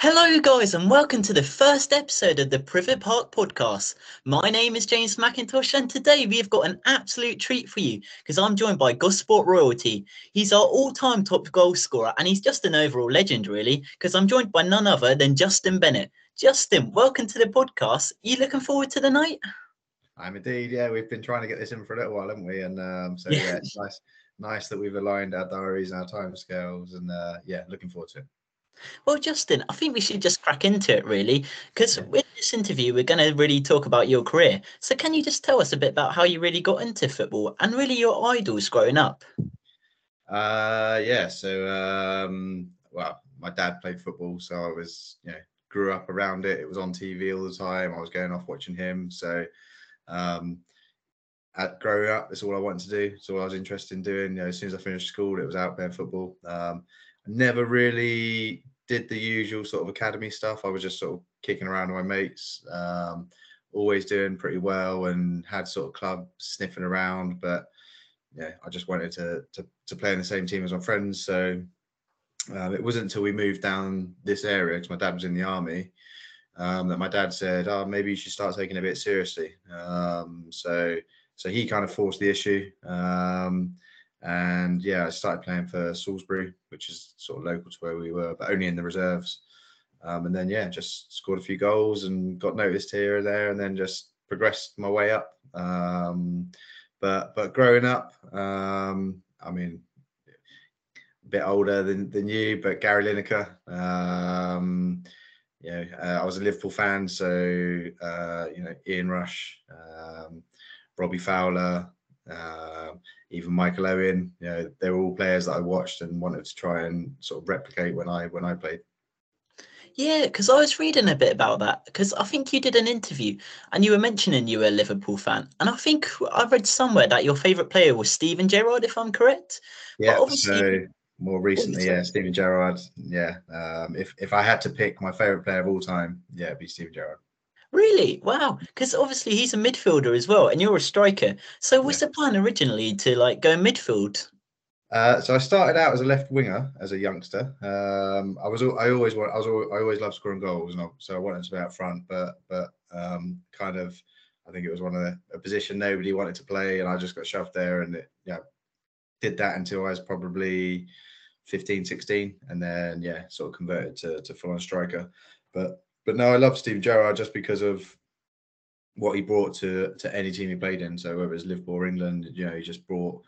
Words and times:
Hello, 0.00 0.38
guys, 0.40 0.74
and 0.74 0.90
welcome 0.90 1.22
to 1.22 1.32
the 1.32 1.42
first 1.42 1.92
episode 1.92 2.38
of 2.38 2.50
the 2.50 2.58
Privett 2.58 3.00
Park 3.00 3.30
podcast. 3.30 3.94
My 4.24 4.50
name 4.50 4.76
is 4.76 4.86
James 4.86 5.16
McIntosh, 5.16 5.72
and 5.72 5.88
today 5.88 6.26
we 6.26 6.36
have 6.36 6.50
got 6.50 6.66
an 6.66 6.80
absolute 6.84 7.38
treat 7.38 7.68
for 7.68 7.80
you 7.80 8.02
because 8.18 8.36
I'm 8.36 8.56
joined 8.56 8.78
by 8.78 8.92
Gosport 8.92 9.46
Royalty. 9.46 10.04
He's 10.32 10.52
our 10.52 10.64
all 10.64 10.92
time 10.92 11.22
top 11.22 11.50
goal 11.52 11.74
scorer, 11.74 12.12
and 12.18 12.26
he's 12.26 12.40
just 12.40 12.66
an 12.66 12.74
overall 12.74 13.10
legend, 13.10 13.46
really, 13.46 13.84
because 13.98 14.14
I'm 14.14 14.26
joined 14.26 14.52
by 14.52 14.62
none 14.62 14.86
other 14.86 15.14
than 15.14 15.36
Justin 15.36 15.78
Bennett. 15.78 16.10
Justin, 16.36 16.92
welcome 16.92 17.28
to 17.28 17.38
the 17.38 17.46
podcast. 17.46 18.12
Are 18.12 18.28
you 18.28 18.36
looking 18.36 18.60
forward 18.60 18.90
to 18.90 19.00
the 19.00 19.10
night? 19.10 19.38
I'm 20.18 20.36
indeed. 20.36 20.72
Yeah, 20.72 20.90
we've 20.90 21.08
been 21.08 21.22
trying 21.22 21.42
to 21.42 21.48
get 21.48 21.60
this 21.60 21.72
in 21.72 21.86
for 21.86 21.94
a 21.94 21.98
little 21.98 22.14
while, 22.14 22.28
haven't 22.28 22.46
we? 22.46 22.62
And 22.62 22.78
um, 22.80 23.16
so, 23.16 23.30
yeah, 23.30 23.44
yeah 23.44 23.56
it's 23.56 23.76
nice, 23.76 24.00
nice 24.40 24.68
that 24.68 24.78
we've 24.78 24.96
aligned 24.96 25.34
our 25.34 25.48
diaries 25.48 25.92
and 25.92 26.02
our 26.02 26.08
time 26.08 26.36
scales, 26.36 26.94
and 26.94 27.10
uh, 27.10 27.36
yeah, 27.46 27.62
looking 27.68 27.88
forward 27.88 28.10
to 28.10 28.18
it. 28.18 28.26
Well, 29.06 29.18
Justin, 29.18 29.64
I 29.68 29.74
think 29.74 29.94
we 29.94 30.00
should 30.00 30.22
just 30.22 30.42
crack 30.42 30.64
into 30.64 30.96
it 30.96 31.04
really, 31.04 31.44
because 31.72 32.00
with 32.00 32.24
this 32.36 32.54
interview, 32.54 32.94
we're 32.94 33.04
going 33.04 33.18
to 33.18 33.34
really 33.34 33.60
talk 33.60 33.86
about 33.86 34.08
your 34.08 34.22
career. 34.22 34.60
So, 34.80 34.94
can 34.94 35.14
you 35.14 35.22
just 35.22 35.44
tell 35.44 35.60
us 35.60 35.72
a 35.72 35.76
bit 35.76 35.90
about 35.90 36.14
how 36.14 36.24
you 36.24 36.40
really 36.40 36.60
got 36.60 36.82
into 36.82 37.08
football 37.08 37.56
and 37.60 37.74
really 37.74 37.98
your 37.98 38.26
idols 38.28 38.68
growing 38.68 38.98
up? 38.98 39.24
Uh, 40.28 41.00
yeah. 41.04 41.28
So, 41.28 41.66
um, 41.68 42.70
well, 42.90 43.20
my 43.38 43.50
dad 43.50 43.80
played 43.80 44.00
football, 44.00 44.38
so 44.40 44.54
I 44.54 44.72
was, 44.72 45.16
you 45.24 45.32
know, 45.32 45.38
grew 45.68 45.92
up 45.92 46.08
around 46.08 46.44
it. 46.44 46.60
It 46.60 46.68
was 46.68 46.78
on 46.78 46.92
TV 46.92 47.36
all 47.36 47.44
the 47.44 47.54
time. 47.54 47.94
I 47.94 48.00
was 48.00 48.10
going 48.10 48.32
off 48.32 48.48
watching 48.48 48.76
him. 48.76 49.10
So, 49.10 49.44
um, 50.08 50.58
at 51.56 51.78
growing 51.80 52.10
up, 52.10 52.28
that's 52.28 52.42
all 52.42 52.56
I 52.56 52.60
wanted 52.60 52.84
to 52.84 52.90
do. 52.90 53.16
So 53.18 53.38
I 53.38 53.44
was 53.44 53.54
interested 53.54 53.94
in 53.94 54.02
doing. 54.02 54.36
You 54.36 54.42
know, 54.42 54.48
as 54.48 54.58
soon 54.58 54.68
as 54.68 54.74
I 54.74 54.78
finished 54.78 55.08
school, 55.08 55.40
it 55.40 55.46
was 55.46 55.56
out 55.56 55.76
there 55.76 55.92
football. 55.92 56.36
Um, 56.44 56.84
never 57.26 57.64
really 57.64 58.62
did 58.88 59.08
the 59.08 59.18
usual 59.18 59.64
sort 59.64 59.82
of 59.82 59.88
academy 59.88 60.30
stuff. 60.30 60.64
I 60.64 60.68
was 60.68 60.82
just 60.82 60.98
sort 60.98 61.14
of 61.14 61.20
kicking 61.42 61.66
around 61.66 61.88
with 61.88 62.04
my 62.04 62.16
mates, 62.16 62.64
um, 62.70 63.28
always 63.72 64.04
doing 64.04 64.36
pretty 64.36 64.58
well, 64.58 65.06
and 65.06 65.44
had 65.46 65.66
sort 65.66 65.88
of 65.88 65.94
club 65.94 66.28
sniffing 66.38 66.84
around. 66.84 67.40
But 67.40 67.66
yeah, 68.34 68.52
I 68.64 68.68
just 68.68 68.88
wanted 68.88 69.12
to 69.12 69.42
to, 69.52 69.66
to 69.86 69.96
play 69.96 70.12
in 70.12 70.18
the 70.18 70.24
same 70.24 70.46
team 70.46 70.64
as 70.64 70.72
my 70.72 70.80
friends. 70.80 71.24
So 71.24 71.62
um, 72.54 72.74
it 72.74 72.82
wasn't 72.82 73.04
until 73.04 73.22
we 73.22 73.32
moved 73.32 73.62
down 73.62 74.14
this 74.24 74.44
area 74.44 74.76
because 74.76 74.90
my 74.90 74.96
dad 74.96 75.14
was 75.14 75.24
in 75.24 75.34
the 75.34 75.42
army 75.42 75.90
um, 76.56 76.88
that 76.88 76.98
my 76.98 77.08
dad 77.08 77.32
said, 77.32 77.68
"Oh, 77.68 77.84
maybe 77.84 78.10
you 78.10 78.16
should 78.16 78.32
start 78.32 78.54
taking 78.56 78.76
it 78.76 78.80
a 78.80 78.82
bit 78.82 78.98
seriously." 78.98 79.54
Um, 79.72 80.46
so 80.50 80.96
so 81.36 81.48
he 81.48 81.66
kind 81.66 81.84
of 81.84 81.92
forced 81.92 82.20
the 82.20 82.28
issue. 82.28 82.70
Um, 82.86 83.76
and 84.24 84.82
yeah, 84.82 85.06
I 85.06 85.10
started 85.10 85.42
playing 85.42 85.66
for 85.66 85.94
Salisbury, 85.94 86.54
which 86.70 86.88
is 86.88 87.14
sort 87.18 87.38
of 87.38 87.44
local 87.44 87.70
to 87.70 87.76
where 87.80 87.98
we 87.98 88.10
were, 88.10 88.34
but 88.34 88.50
only 88.50 88.66
in 88.66 88.76
the 88.76 88.82
reserves. 88.82 89.42
Um, 90.02 90.26
and 90.26 90.34
then 90.34 90.48
yeah, 90.48 90.68
just 90.68 91.14
scored 91.14 91.38
a 91.38 91.42
few 91.42 91.58
goals 91.58 92.04
and 92.04 92.38
got 92.38 92.56
noticed 92.56 92.90
here 92.90 93.18
and 93.18 93.26
there, 93.26 93.50
and 93.50 93.60
then 93.60 93.76
just 93.76 94.10
progressed 94.28 94.78
my 94.78 94.88
way 94.88 95.10
up. 95.10 95.30
Um, 95.52 96.50
but 97.00 97.34
but 97.34 97.52
growing 97.52 97.84
up, 97.84 98.14
um, 98.32 99.22
I 99.42 99.50
mean, 99.50 99.80
a 100.26 101.28
bit 101.28 101.42
older 101.42 101.82
than, 101.82 102.08
than 102.10 102.26
you, 102.26 102.60
but 102.62 102.80
Gary 102.80 103.04
Lineker. 103.04 103.56
Um, 103.68 105.04
you 105.60 105.70
know, 105.70 105.86
uh, 106.02 106.18
I 106.20 106.24
was 106.24 106.38
a 106.38 106.42
Liverpool 106.42 106.70
fan, 106.70 107.08
so 107.08 107.84
uh, 108.02 108.46
you 108.54 108.62
know 108.62 108.74
Ian 108.86 109.10
Rush, 109.10 109.60
um, 109.70 110.42
Robbie 110.96 111.18
Fowler, 111.18 111.90
uh, 112.30 112.90
even 113.34 113.52
Michael 113.52 113.86
Owen. 113.86 114.32
You 114.40 114.48
know, 114.48 114.70
they 114.80 114.90
were 114.90 115.00
all 115.00 115.16
players 115.16 115.46
that 115.46 115.56
I 115.56 115.60
watched 115.60 116.00
and 116.00 116.20
wanted 116.20 116.44
to 116.44 116.54
try 116.54 116.86
and 116.86 117.14
sort 117.20 117.42
of 117.42 117.48
replicate 117.48 117.94
when 117.94 118.08
I 118.08 118.26
when 118.26 118.44
I 118.44 118.54
played. 118.54 118.80
Yeah, 119.96 120.22
because 120.24 120.50
I 120.50 120.56
was 120.56 120.80
reading 120.80 121.08
a 121.08 121.14
bit 121.14 121.32
about 121.32 121.60
that 121.60 121.84
because 121.84 122.12
I 122.14 122.24
think 122.24 122.52
you 122.52 122.60
did 122.60 122.74
an 122.74 122.88
interview 122.88 123.36
and 123.72 123.84
you 123.84 123.92
were 123.92 123.98
mentioning 123.98 124.48
you 124.48 124.58
were 124.58 124.66
a 124.66 124.70
Liverpool 124.70 125.16
fan, 125.16 125.48
and 125.60 125.68
I 125.68 125.76
think 125.76 126.08
I 126.32 126.44
read 126.46 126.66
somewhere 126.66 127.06
that 127.06 127.24
your 127.24 127.36
favourite 127.36 127.70
player 127.70 127.94
was 127.94 128.10
Steven 128.10 128.48
Gerrard, 128.48 128.84
if 128.84 128.98
I'm 128.98 129.12
correct. 129.12 129.60
Yeah, 129.98 130.18
so 130.30 130.86
more 131.20 131.40
recently, 131.40 131.86
yeah, 131.86 132.02
Steven 132.02 132.32
Gerrard. 132.32 132.80
Yeah, 132.96 133.36
um, 133.52 133.94
if 133.96 134.14
if 134.18 134.32
I 134.32 134.42
had 134.42 134.60
to 134.62 134.70
pick 134.70 135.00
my 135.00 135.12
favourite 135.12 135.44
player 135.44 135.60
of 135.60 135.68
all 135.68 135.80
time, 135.80 136.22
yeah, 136.34 136.46
it'd 136.46 136.58
be 136.58 136.66
Steven 136.66 136.92
Gerrard. 136.92 137.18
Really? 137.74 138.20
Wow. 138.22 138.58
Because 138.60 138.94
obviously 138.94 139.34
he's 139.34 139.52
a 139.52 139.56
midfielder 139.56 140.16
as 140.16 140.28
well, 140.28 140.46
and 140.46 140.60
you're 140.60 140.76
a 140.76 140.80
striker. 140.80 141.34
So 141.58 141.82
was 141.82 142.00
yeah. 142.00 142.06
the 142.06 142.12
plan 142.12 142.36
originally 142.36 142.94
to 142.94 143.18
like 143.18 143.40
go 143.40 143.56
midfield? 143.56 144.30
Uh, 144.92 145.20
so 145.20 145.34
I 145.34 145.38
started 145.38 145.76
out 145.76 145.92
as 145.92 146.00
a 146.00 146.04
left 146.04 146.30
winger 146.30 146.70
as 146.80 146.92
a 146.92 146.98
youngster. 146.98 147.52
Um, 147.62 148.38
I 148.42 148.46
was 148.46 148.62
I 148.62 148.90
always 148.90 149.16
want 149.16 149.32
I 149.32 149.38
was 149.38 149.68
I 149.72 149.78
always 149.80 150.00
loved 150.00 150.14
scoring 150.14 150.38
goals, 150.38 150.76
and 150.76 150.88
so 150.98 151.16
I 151.16 151.18
wanted 151.18 151.42
to 151.42 151.50
be 151.50 151.56
out 151.56 151.74
front. 151.74 152.04
But 152.08 152.36
but 152.48 152.70
um, 152.92 153.40
kind 153.50 153.76
of 153.76 154.00
I 154.46 154.52
think 154.52 154.64
it 154.64 154.70
was 154.70 154.80
one 154.80 154.94
of 154.94 155.02
the 155.02 155.18
a 155.34 155.38
position 155.40 155.76
nobody 155.76 156.12
wanted 156.12 156.36
to 156.36 156.44
play, 156.44 156.78
and 156.78 156.88
I 156.88 156.96
just 156.96 157.16
got 157.16 157.26
shoved 157.26 157.54
there, 157.54 157.82
and 157.82 157.96
it 157.96 158.08
yeah 158.24 158.38
did 159.20 159.36
that 159.38 159.56
until 159.56 159.84
I 159.84 159.90
was 159.90 160.00
probably 160.00 160.86
15, 161.46 161.84
16, 161.84 162.36
and 162.50 162.62
then 162.62 163.02
yeah 163.02 163.24
sort 163.28 163.50
of 163.50 163.56
converted 163.56 163.96
to 163.96 164.22
to 164.22 164.32
full 164.32 164.52
on 164.52 164.60
striker. 164.60 165.10
But 165.52 165.83
but 166.04 166.16
no, 166.16 166.32
I 166.32 166.36
love 166.36 166.58
Steve 166.58 166.80
Gerrard 166.80 167.16
just 167.16 167.32
because 167.32 167.62
of 167.62 167.96
what 168.96 169.16
he 169.16 169.22
brought 169.22 169.54
to 169.54 169.94
to 169.98 170.14
any 170.14 170.30
team 170.30 170.48
he 170.48 170.56
played 170.56 170.82
in. 170.82 170.96
So 170.98 171.16
whether 171.16 171.34
it's 171.34 171.44
Liverpool 171.44 171.74
or 171.74 171.86
England, 171.86 172.28
you 172.32 172.46
know, 172.46 172.56
he 172.56 172.62
just 172.62 172.86
brought 172.86 173.22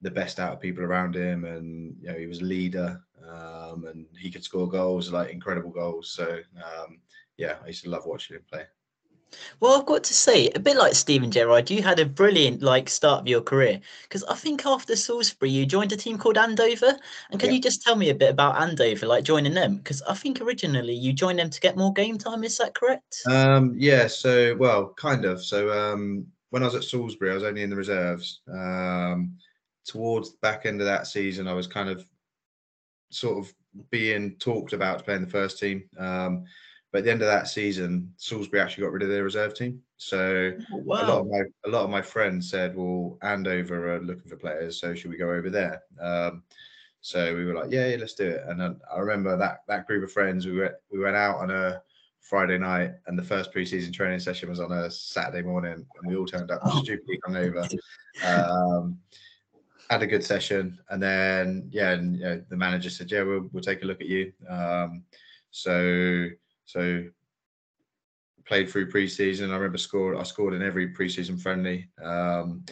the 0.00 0.10
best 0.10 0.40
out 0.40 0.52
of 0.52 0.60
people 0.60 0.84
around 0.84 1.14
him, 1.14 1.44
and 1.44 1.96
you 2.00 2.08
know, 2.08 2.18
he 2.18 2.26
was 2.26 2.40
a 2.40 2.44
leader, 2.44 3.00
um, 3.28 3.86
and 3.86 4.06
he 4.18 4.30
could 4.30 4.44
score 4.44 4.68
goals, 4.68 5.12
like 5.12 5.30
incredible 5.30 5.70
goals. 5.70 6.10
So 6.10 6.38
um, 6.56 6.98
yeah, 7.36 7.56
I 7.62 7.68
used 7.68 7.84
to 7.84 7.90
love 7.90 8.06
watching 8.06 8.36
him 8.36 8.42
play. 8.50 8.64
Well, 9.60 9.78
I've 9.78 9.86
got 9.86 10.04
to 10.04 10.14
say, 10.14 10.50
a 10.50 10.58
bit 10.58 10.76
like 10.76 10.94
Steven 10.94 11.30
Gerrard, 11.30 11.70
you 11.70 11.82
had 11.82 11.98
a 11.98 12.06
brilliant 12.06 12.62
like 12.62 12.88
start 12.88 13.20
of 13.20 13.28
your 13.28 13.40
career 13.40 13.80
because 14.02 14.24
I 14.24 14.34
think 14.34 14.66
after 14.66 14.96
Salisbury 14.96 15.50
you 15.50 15.66
joined 15.66 15.92
a 15.92 15.96
team 15.96 16.18
called 16.18 16.38
Andover. 16.38 16.96
And 17.30 17.40
can 17.40 17.50
yeah. 17.50 17.56
you 17.56 17.60
just 17.60 17.82
tell 17.82 17.96
me 17.96 18.10
a 18.10 18.14
bit 18.14 18.30
about 18.30 18.60
Andover, 18.60 19.06
like 19.06 19.24
joining 19.24 19.54
them? 19.54 19.76
Because 19.76 20.02
I 20.02 20.14
think 20.14 20.40
originally 20.40 20.94
you 20.94 21.12
joined 21.12 21.38
them 21.38 21.50
to 21.50 21.60
get 21.60 21.76
more 21.76 21.92
game 21.92 22.18
time. 22.18 22.44
Is 22.44 22.58
that 22.58 22.74
correct? 22.74 23.22
Um, 23.26 23.74
yeah. 23.76 24.06
So, 24.06 24.56
well, 24.56 24.94
kind 24.96 25.24
of. 25.24 25.44
So, 25.44 25.70
um, 25.72 26.26
when 26.50 26.62
I 26.62 26.66
was 26.66 26.74
at 26.74 26.84
Salisbury, 26.84 27.30
I 27.30 27.34
was 27.34 27.44
only 27.44 27.62
in 27.62 27.70
the 27.70 27.76
reserves. 27.76 28.42
Um, 28.52 29.36
towards 29.86 30.32
the 30.32 30.38
back 30.42 30.66
end 30.66 30.80
of 30.80 30.86
that 30.86 31.06
season, 31.06 31.48
I 31.48 31.54
was 31.54 31.66
kind 31.66 31.88
of 31.88 32.04
sort 33.10 33.38
of 33.38 33.52
being 33.90 34.36
talked 34.36 34.72
about 34.72 34.98
to 34.98 35.04
play 35.04 35.14
in 35.14 35.22
the 35.22 35.30
first 35.30 35.58
team. 35.58 35.84
Um, 35.98 36.44
but 36.92 36.98
at 36.98 37.04
the 37.04 37.10
end 37.10 37.22
of 37.22 37.28
that 37.28 37.48
season, 37.48 38.12
Salisbury 38.18 38.60
actually 38.60 38.84
got 38.84 38.92
rid 38.92 39.02
of 39.02 39.08
their 39.08 39.24
reserve 39.24 39.54
team. 39.54 39.80
So 39.96 40.52
oh, 40.72 40.76
wow. 40.76 40.96
a 40.96 41.06
lot 41.06 41.20
of 41.20 41.26
my 41.26 41.42
a 41.64 41.68
lot 41.70 41.84
of 41.84 41.90
my 41.90 42.02
friends 42.02 42.50
said, 42.50 42.76
"Well, 42.76 43.18
Andover 43.22 43.94
are 43.94 44.00
looking 44.00 44.28
for 44.28 44.36
players, 44.36 44.78
so 44.78 44.94
should 44.94 45.10
we 45.10 45.16
go 45.16 45.30
over 45.30 45.48
there?" 45.48 45.82
Um, 45.98 46.42
so 47.00 47.34
we 47.34 47.46
were 47.46 47.54
like, 47.54 47.70
"Yeah, 47.70 47.88
yeah, 47.88 47.96
let's 47.96 48.12
do 48.12 48.28
it." 48.28 48.42
And 48.46 48.60
then 48.60 48.78
I 48.94 48.98
remember 48.98 49.36
that 49.38 49.60
that 49.68 49.86
group 49.86 50.04
of 50.04 50.12
friends. 50.12 50.46
We 50.46 50.60
went 50.60 50.74
we 50.90 50.98
went 50.98 51.16
out 51.16 51.38
on 51.38 51.50
a 51.50 51.82
Friday 52.20 52.58
night, 52.58 52.92
and 53.06 53.18
the 53.18 53.24
first 53.24 53.54
preseason 53.54 53.92
training 53.92 54.20
session 54.20 54.50
was 54.50 54.60
on 54.60 54.70
a 54.70 54.90
Saturday 54.90 55.46
morning, 55.46 55.86
and 55.96 56.06
we 56.06 56.16
all 56.16 56.26
turned 56.26 56.50
up 56.50 56.60
oh. 56.64 56.82
stupidly 56.82 57.18
hungover. 57.26 57.68
Um, 58.22 58.98
had 59.88 60.02
a 60.02 60.06
good 60.06 60.24
session, 60.24 60.78
and 60.90 61.02
then 61.02 61.68
yeah, 61.70 61.92
and 61.92 62.16
you 62.16 62.24
know, 62.24 62.44
the 62.50 62.56
manager 62.56 62.90
said, 62.90 63.10
"Yeah, 63.10 63.22
we'll, 63.22 63.48
we'll 63.50 63.62
take 63.62 63.82
a 63.82 63.86
look 63.86 64.02
at 64.02 64.06
you." 64.06 64.32
Um, 64.46 65.04
so 65.50 66.28
so 66.72 67.04
played 68.46 68.70
through 68.70 68.90
preseason. 68.90 69.50
I 69.50 69.56
remember 69.56 69.78
scored. 69.78 70.16
I 70.16 70.22
scored 70.22 70.54
in 70.54 70.62
every 70.62 70.92
preseason 70.94 71.40
friendly. 71.40 71.88
Um, 72.02 72.64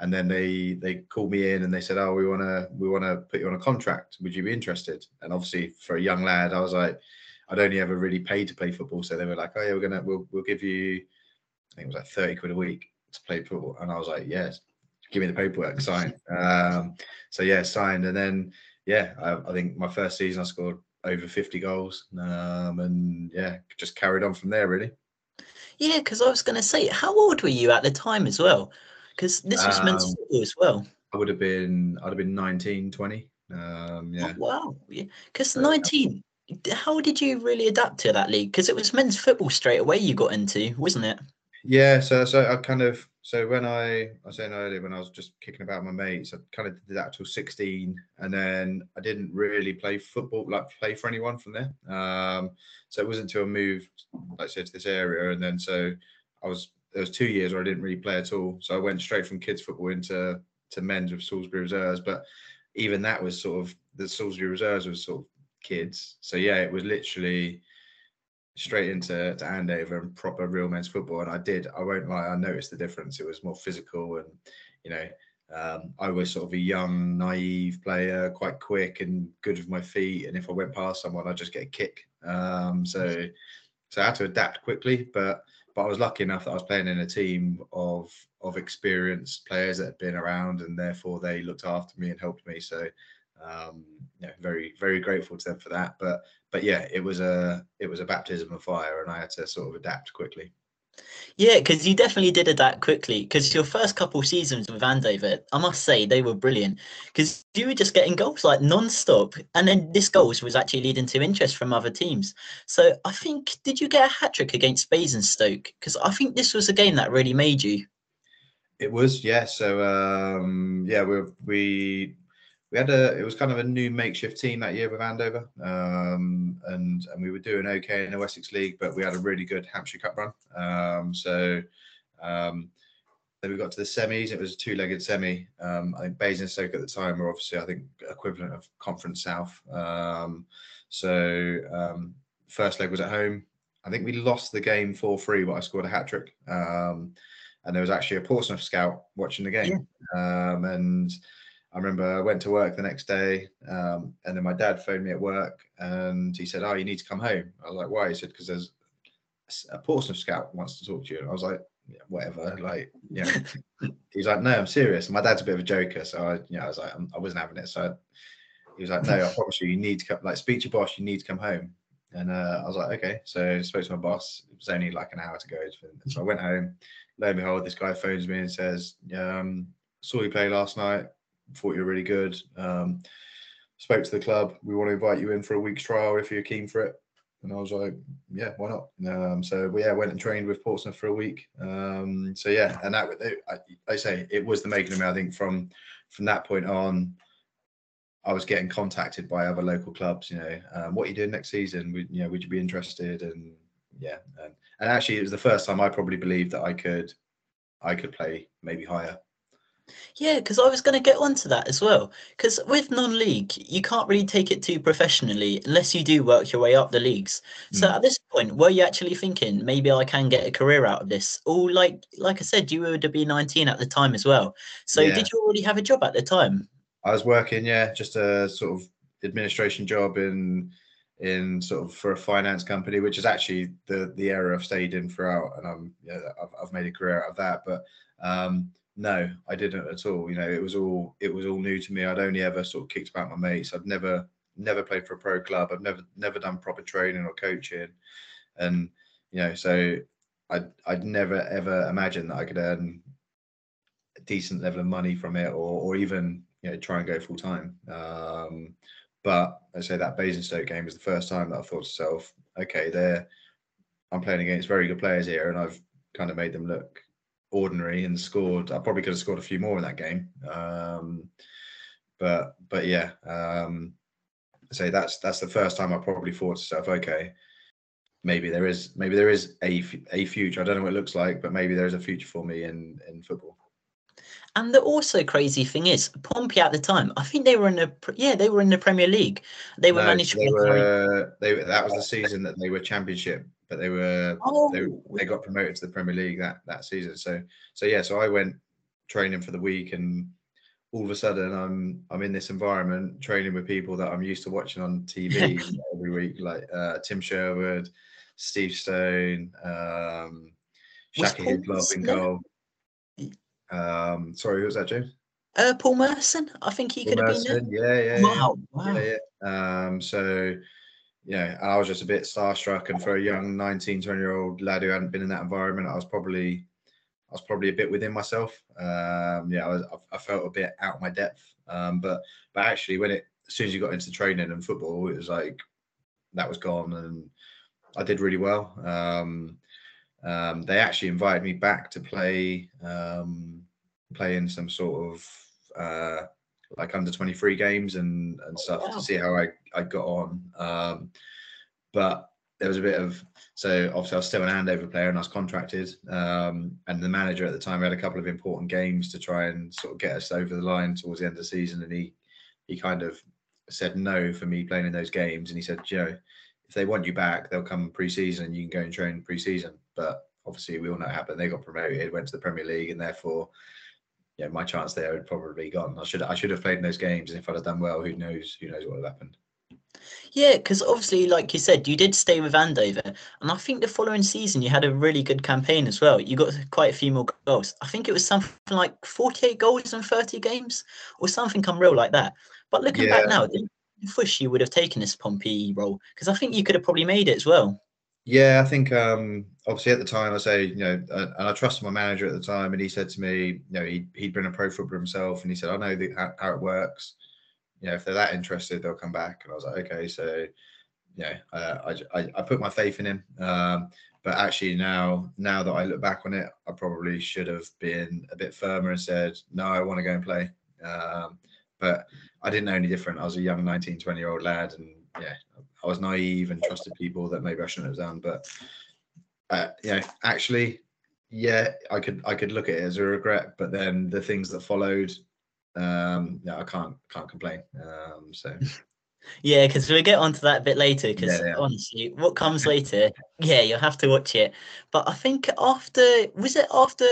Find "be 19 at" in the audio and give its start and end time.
223.12-223.78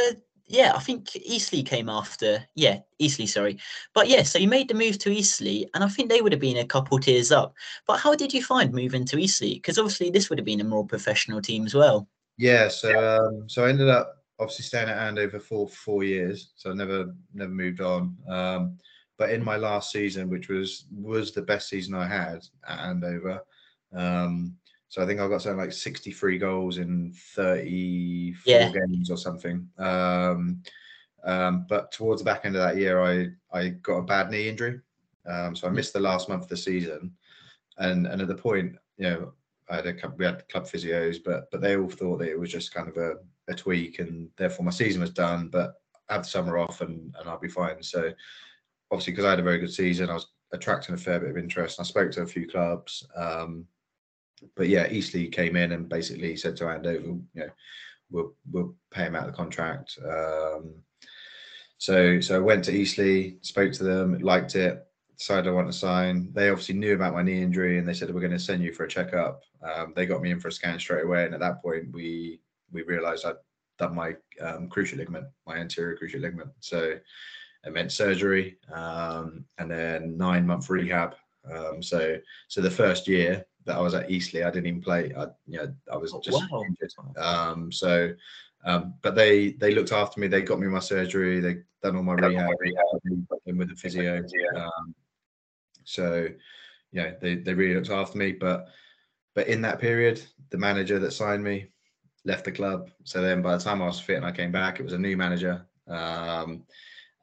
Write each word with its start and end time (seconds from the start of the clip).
Yeah, 0.49 0.73
I 0.77 0.79
think 0.79 1.15
Eastleigh 1.17 1.63
came 1.65 1.89
after. 1.89 2.47
Yeah, 2.55 2.81
Eastleigh, 2.99 3.27
sorry. 3.27 3.59
But 3.95 4.09
yeah, 4.09 4.23
so 4.23 4.39
you 4.39 4.49
made 4.49 4.69
the 4.69 4.75
move 4.75 4.99
to 5.01 5.11
Eastleigh, 5.11 5.67
and 5.75 5.83
I 5.83 5.89
think 5.89 6.09
they 6.09 6.21
would 6.21 6.33
have 6.33 6.41
been 6.41 6.59
a 6.59 6.67
couple 6.67 6.99
tiers 7.01 7.33
up. 7.33 7.55
But 7.87 7.99
how 7.99 8.15
did 8.15 8.33
you 8.33 8.43
find 8.45 8.73
moving 8.73 9.05
to 9.07 9.19
Eastleigh? 9.19 9.55
Because 9.55 9.79
obviously 9.79 10.11
this 10.11 10.31
would 10.31 10.39
have 10.39 10.47
been 10.47 10.61
a 10.61 10.65
more 10.65 10.87
professional 10.87 11.43
team 11.43 11.67
as 11.67 11.75
well. 11.75 12.09
yeah, 12.39 12.69
so 12.69 12.91
um, 13.27 13.49
so 13.49 13.65
I 13.65 13.71
ended 13.71 13.89
up 13.89 14.25
obviously 14.39 14.65
staying 14.65 14.89
at 14.89 14.99
Andover 14.99 15.41
for 15.41 15.69
four 15.69 16.05
years. 16.05 16.53
So 16.57 16.71
I 16.71 16.75
never 16.75 17.15
never 17.35 17.51
moved 17.53 17.81
on. 17.81 18.17
Um, 18.29 18.79
but 19.19 19.31
in 19.31 19.43
my 19.43 19.57
last 19.57 19.91
season, 19.93 20.29
which 20.29 20.49
was 20.49 20.87
was 20.93 21.33
the 21.33 21.43
best 21.43 21.69
season 21.69 21.95
I 21.95 22.07
had 22.07 22.45
at 22.69 22.79
Andover, 22.79 23.41
um, 23.95 24.57
so 24.97 25.03
I 25.03 25.07
think 25.07 25.21
I 25.21 25.29
got 25.29 25.43
something 25.43 25.59
like 25.59 25.73
63 25.75 26.39
goals 26.39 26.79
in 26.79 27.13
34 27.13 28.51
Yeah. 28.51 28.71
games 28.71 29.11
or 29.11 29.19
something. 29.19 29.69
Um, 29.77 30.63
um, 31.23 31.67
but 31.69 31.93
towards 31.93 32.23
the 32.23 32.25
back 32.25 32.47
end 32.47 32.57
of 32.57 32.63
that 32.63 32.79
year, 32.79 33.03
I 33.03 33.29
I 33.53 33.69
got 33.69 33.99
a 33.99 34.03
bad 34.03 34.31
knee 34.31 34.49
injury, 34.49 34.81
um, 35.27 35.55
so 35.55 35.67
I 35.67 35.71
missed 35.71 35.93
the 35.93 36.01
last 36.01 36.31
month 36.31 36.45
of 36.45 36.49
the 36.49 36.57
season, 36.57 37.15
and 37.77 38.07
and 38.07 38.23
at 38.23 38.29
the 38.29 38.35
point, 38.35 38.77
you 38.97 39.11
know, 39.11 39.33
I 39.69 39.77
had 39.77 39.87
a 39.87 39.93
couple, 39.93 40.17
we 40.17 40.25
had 40.25 40.49
club 40.49 40.65
physios, 40.65 41.19
but 41.23 41.51
but 41.51 41.61
they 41.61 41.77
all 41.77 41.91
thought 41.91 42.21
that 42.21 42.31
it 42.31 42.41
was 42.41 42.51
just 42.51 42.73
kind 42.73 42.89
of 42.89 42.97
a, 42.97 43.17
a 43.49 43.55
tweak, 43.55 43.99
and 43.99 44.31
therefore 44.39 44.65
my 44.65 44.71
season 44.71 45.03
was 45.03 45.11
done. 45.11 45.49
But 45.49 45.75
I 46.09 46.15
have 46.15 46.23
the 46.23 46.31
summer 46.31 46.57
off, 46.57 46.81
and 46.81 47.15
and 47.19 47.29
I'll 47.29 47.39
be 47.39 47.49
fine. 47.49 47.83
So 47.83 48.13
obviously, 48.91 49.13
because 49.13 49.27
I 49.27 49.31
had 49.31 49.41
a 49.41 49.51
very 49.51 49.59
good 49.59 49.75
season, 49.75 50.09
I 50.09 50.15
was 50.15 50.29
attracting 50.53 50.95
a 50.95 50.99
fair 50.99 51.21
bit 51.21 51.31
of 51.31 51.37
interest. 51.37 51.79
And 51.79 51.85
I 51.85 51.89
spoke 51.89 52.13
to 52.13 52.23
a 52.23 52.27
few 52.27 52.47
clubs, 52.49 53.07
um, 53.15 53.67
but 54.55 54.69
yeah, 54.69 54.89
Eastleigh 54.89 55.29
came 55.29 55.57
in 55.57 55.73
and 55.73 55.89
basically 55.89 56.37
said 56.37 56.57
to 56.57 56.69
Andover, 56.69 57.07
you 57.07 57.23
know, 57.35 57.49
we'll 58.11 58.35
we'll 58.51 58.75
pay 58.91 59.05
him 59.05 59.17
out 59.17 59.29
of 59.29 59.33
the 59.33 59.37
contract. 59.37 59.99
Um, 60.05 60.75
so 61.79 62.21
so 62.21 62.37
I 62.37 62.39
went 62.39 62.65
to 62.65 62.73
Eastleigh, 62.73 63.35
spoke 63.43 63.73
to 63.73 63.85
them, 63.85 64.19
liked 64.19 64.55
it, 64.57 64.87
decided 65.19 65.49
I 65.49 65.53
want 65.53 65.69
to 65.69 65.79
sign. 65.79 66.31
They 66.33 66.51
obviously 66.51 66.75
knew 66.75 66.95
about 66.95 67.15
my 67.15 67.23
knee 67.23 67.43
injury 67.43 67.79
and 67.79 67.89
they 67.89 67.95
said 67.95 68.13
we're 68.13 68.21
going 68.21 68.33
to 68.33 68.39
send 68.39 68.63
you 68.63 68.73
for 68.73 68.85
a 68.85 68.89
checkup. 68.89 69.43
Um, 69.63 69.93
they 69.97 70.07
got 70.07 70.23
me 70.23 70.31
in 70.31 70.41
for 70.41 70.49
a 70.49 70.53
scan 70.53 70.79
straight 70.79 71.05
away, 71.05 71.25
and 71.25 71.35
at 71.35 71.41
that 71.41 71.63
point 71.63 71.93
we 71.93 72.41
we 72.73 72.83
realised 72.83 73.25
I'd 73.25 73.37
done 73.79 73.95
my 73.95 74.15
um, 74.41 74.69
cruciate 74.69 74.99
ligament, 74.99 75.27
my 75.47 75.57
anterior 75.57 75.97
cruciate 75.97 76.23
ligament. 76.23 76.51
So 76.61 76.99
it 77.65 77.73
meant 77.73 77.93
surgery 77.93 78.59
um, 78.73 79.45
and 79.59 79.71
then 79.71 80.17
nine 80.17 80.47
month 80.47 80.71
rehab. 80.71 81.15
Um, 81.53 81.83
so 81.83 82.17
so 82.49 82.61
the 82.61 82.71
first 82.71 83.09
year 83.09 83.45
that 83.67 83.77
I 83.77 83.81
was 83.81 83.95
at 83.95 84.11
Eastleigh, 84.11 84.45
I 84.45 84.51
didn't 84.51 84.67
even 84.67 84.81
play. 84.81 85.13
I 85.17 85.27
you 85.47 85.59
know 85.59 85.75
I 85.93 85.97
was 85.97 86.13
Oh, 86.13 86.21
just 86.21 86.43
wow. 86.51 86.63
injured. 86.63 86.93
Um, 87.17 87.71
so 87.71 88.15
um, 88.65 88.95
but 89.03 89.15
they 89.15 89.51
they 89.53 89.75
looked 89.75 89.93
after 89.93 90.21
me. 90.21 90.29
They 90.29 90.43
got 90.43 90.59
me 90.59 90.67
my 90.67 90.81
surgery. 90.81 91.41
They 91.41 91.59
done 91.83 91.97
all 91.97 92.03
my 92.03 92.15
rehab, 92.15 92.53
and 93.47 93.59
with 93.59 93.69
the 93.69 93.77
physio. 93.77 94.25
Um, 94.57 94.95
so 95.85 96.29
yeah, 96.93 97.13
they 97.21 97.37
they 97.37 97.55
really 97.55 97.75
looked 97.75 97.91
after 97.91 98.17
me. 98.19 98.33
But 98.33 98.69
but 99.35 99.49
in 99.49 99.61
that 99.63 99.81
period, 99.81 100.23
the 100.51 100.59
manager 100.59 100.99
that 100.99 101.13
signed 101.13 101.45
me 101.45 101.69
left 102.25 102.45
the 102.45 102.53
club. 102.53 102.91
So 103.05 103.21
then 103.21 103.43
by 103.43 103.57
the 103.57 103.63
time 103.63 103.83
I 103.83 103.87
was 103.87 104.01
fit 104.01 104.17
and 104.17 104.27
I 104.27 104.33
came 104.33 104.51
back, 104.51 104.81
it 104.81 104.85
was 104.85 104.95
a 104.95 104.99
new 104.99 105.17
manager. 105.17 105.65
Um, 105.87 106.65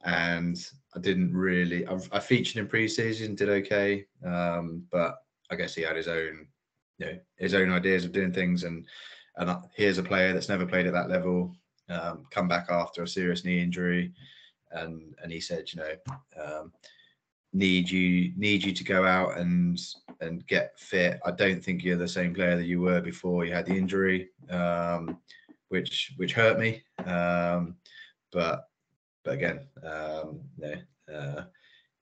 and 0.04 0.56
I 0.94 1.00
didn't 1.00 1.34
really. 1.34 1.86
I, 1.86 1.98
I 2.12 2.20
featured 2.20 2.56
in 2.56 2.68
pre-season, 2.68 3.34
did 3.34 3.48
okay, 3.48 4.06
um, 4.24 4.84
but 4.90 5.23
I 5.54 5.56
guess 5.56 5.74
he 5.74 5.82
had 5.82 5.96
his 5.96 6.08
own, 6.08 6.46
you 6.98 7.06
know, 7.06 7.18
his 7.38 7.54
own 7.54 7.70
ideas 7.70 8.04
of 8.04 8.12
doing 8.12 8.32
things. 8.32 8.64
And 8.64 8.84
and 9.36 9.56
here's 9.74 9.98
a 9.98 10.02
player 10.02 10.32
that's 10.32 10.48
never 10.48 10.66
played 10.66 10.86
at 10.86 10.92
that 10.92 11.10
level, 11.10 11.54
um, 11.88 12.26
come 12.30 12.48
back 12.48 12.66
after 12.70 13.02
a 13.02 13.08
serious 13.08 13.44
knee 13.44 13.60
injury, 13.60 14.12
and 14.72 15.14
and 15.22 15.32
he 15.32 15.40
said, 15.40 15.72
you 15.72 15.80
know, 15.80 15.94
um, 16.42 16.72
need 17.52 17.88
you 17.88 18.32
need 18.36 18.64
you 18.64 18.72
to 18.72 18.84
go 18.84 19.06
out 19.06 19.38
and 19.38 19.80
and 20.20 20.46
get 20.48 20.78
fit. 20.78 21.20
I 21.24 21.30
don't 21.30 21.64
think 21.64 21.84
you're 21.84 21.96
the 21.96 22.08
same 22.08 22.34
player 22.34 22.56
that 22.56 22.66
you 22.66 22.80
were 22.80 23.00
before 23.00 23.44
you 23.44 23.52
had 23.52 23.66
the 23.66 23.76
injury, 23.76 24.30
um, 24.50 25.18
which 25.68 26.12
which 26.16 26.32
hurt 26.32 26.58
me. 26.58 26.82
Um, 27.06 27.76
but 28.32 28.68
but 29.24 29.34
again, 29.34 29.60
um, 29.84 30.40
no, 30.58 30.74
uh, 31.12 31.44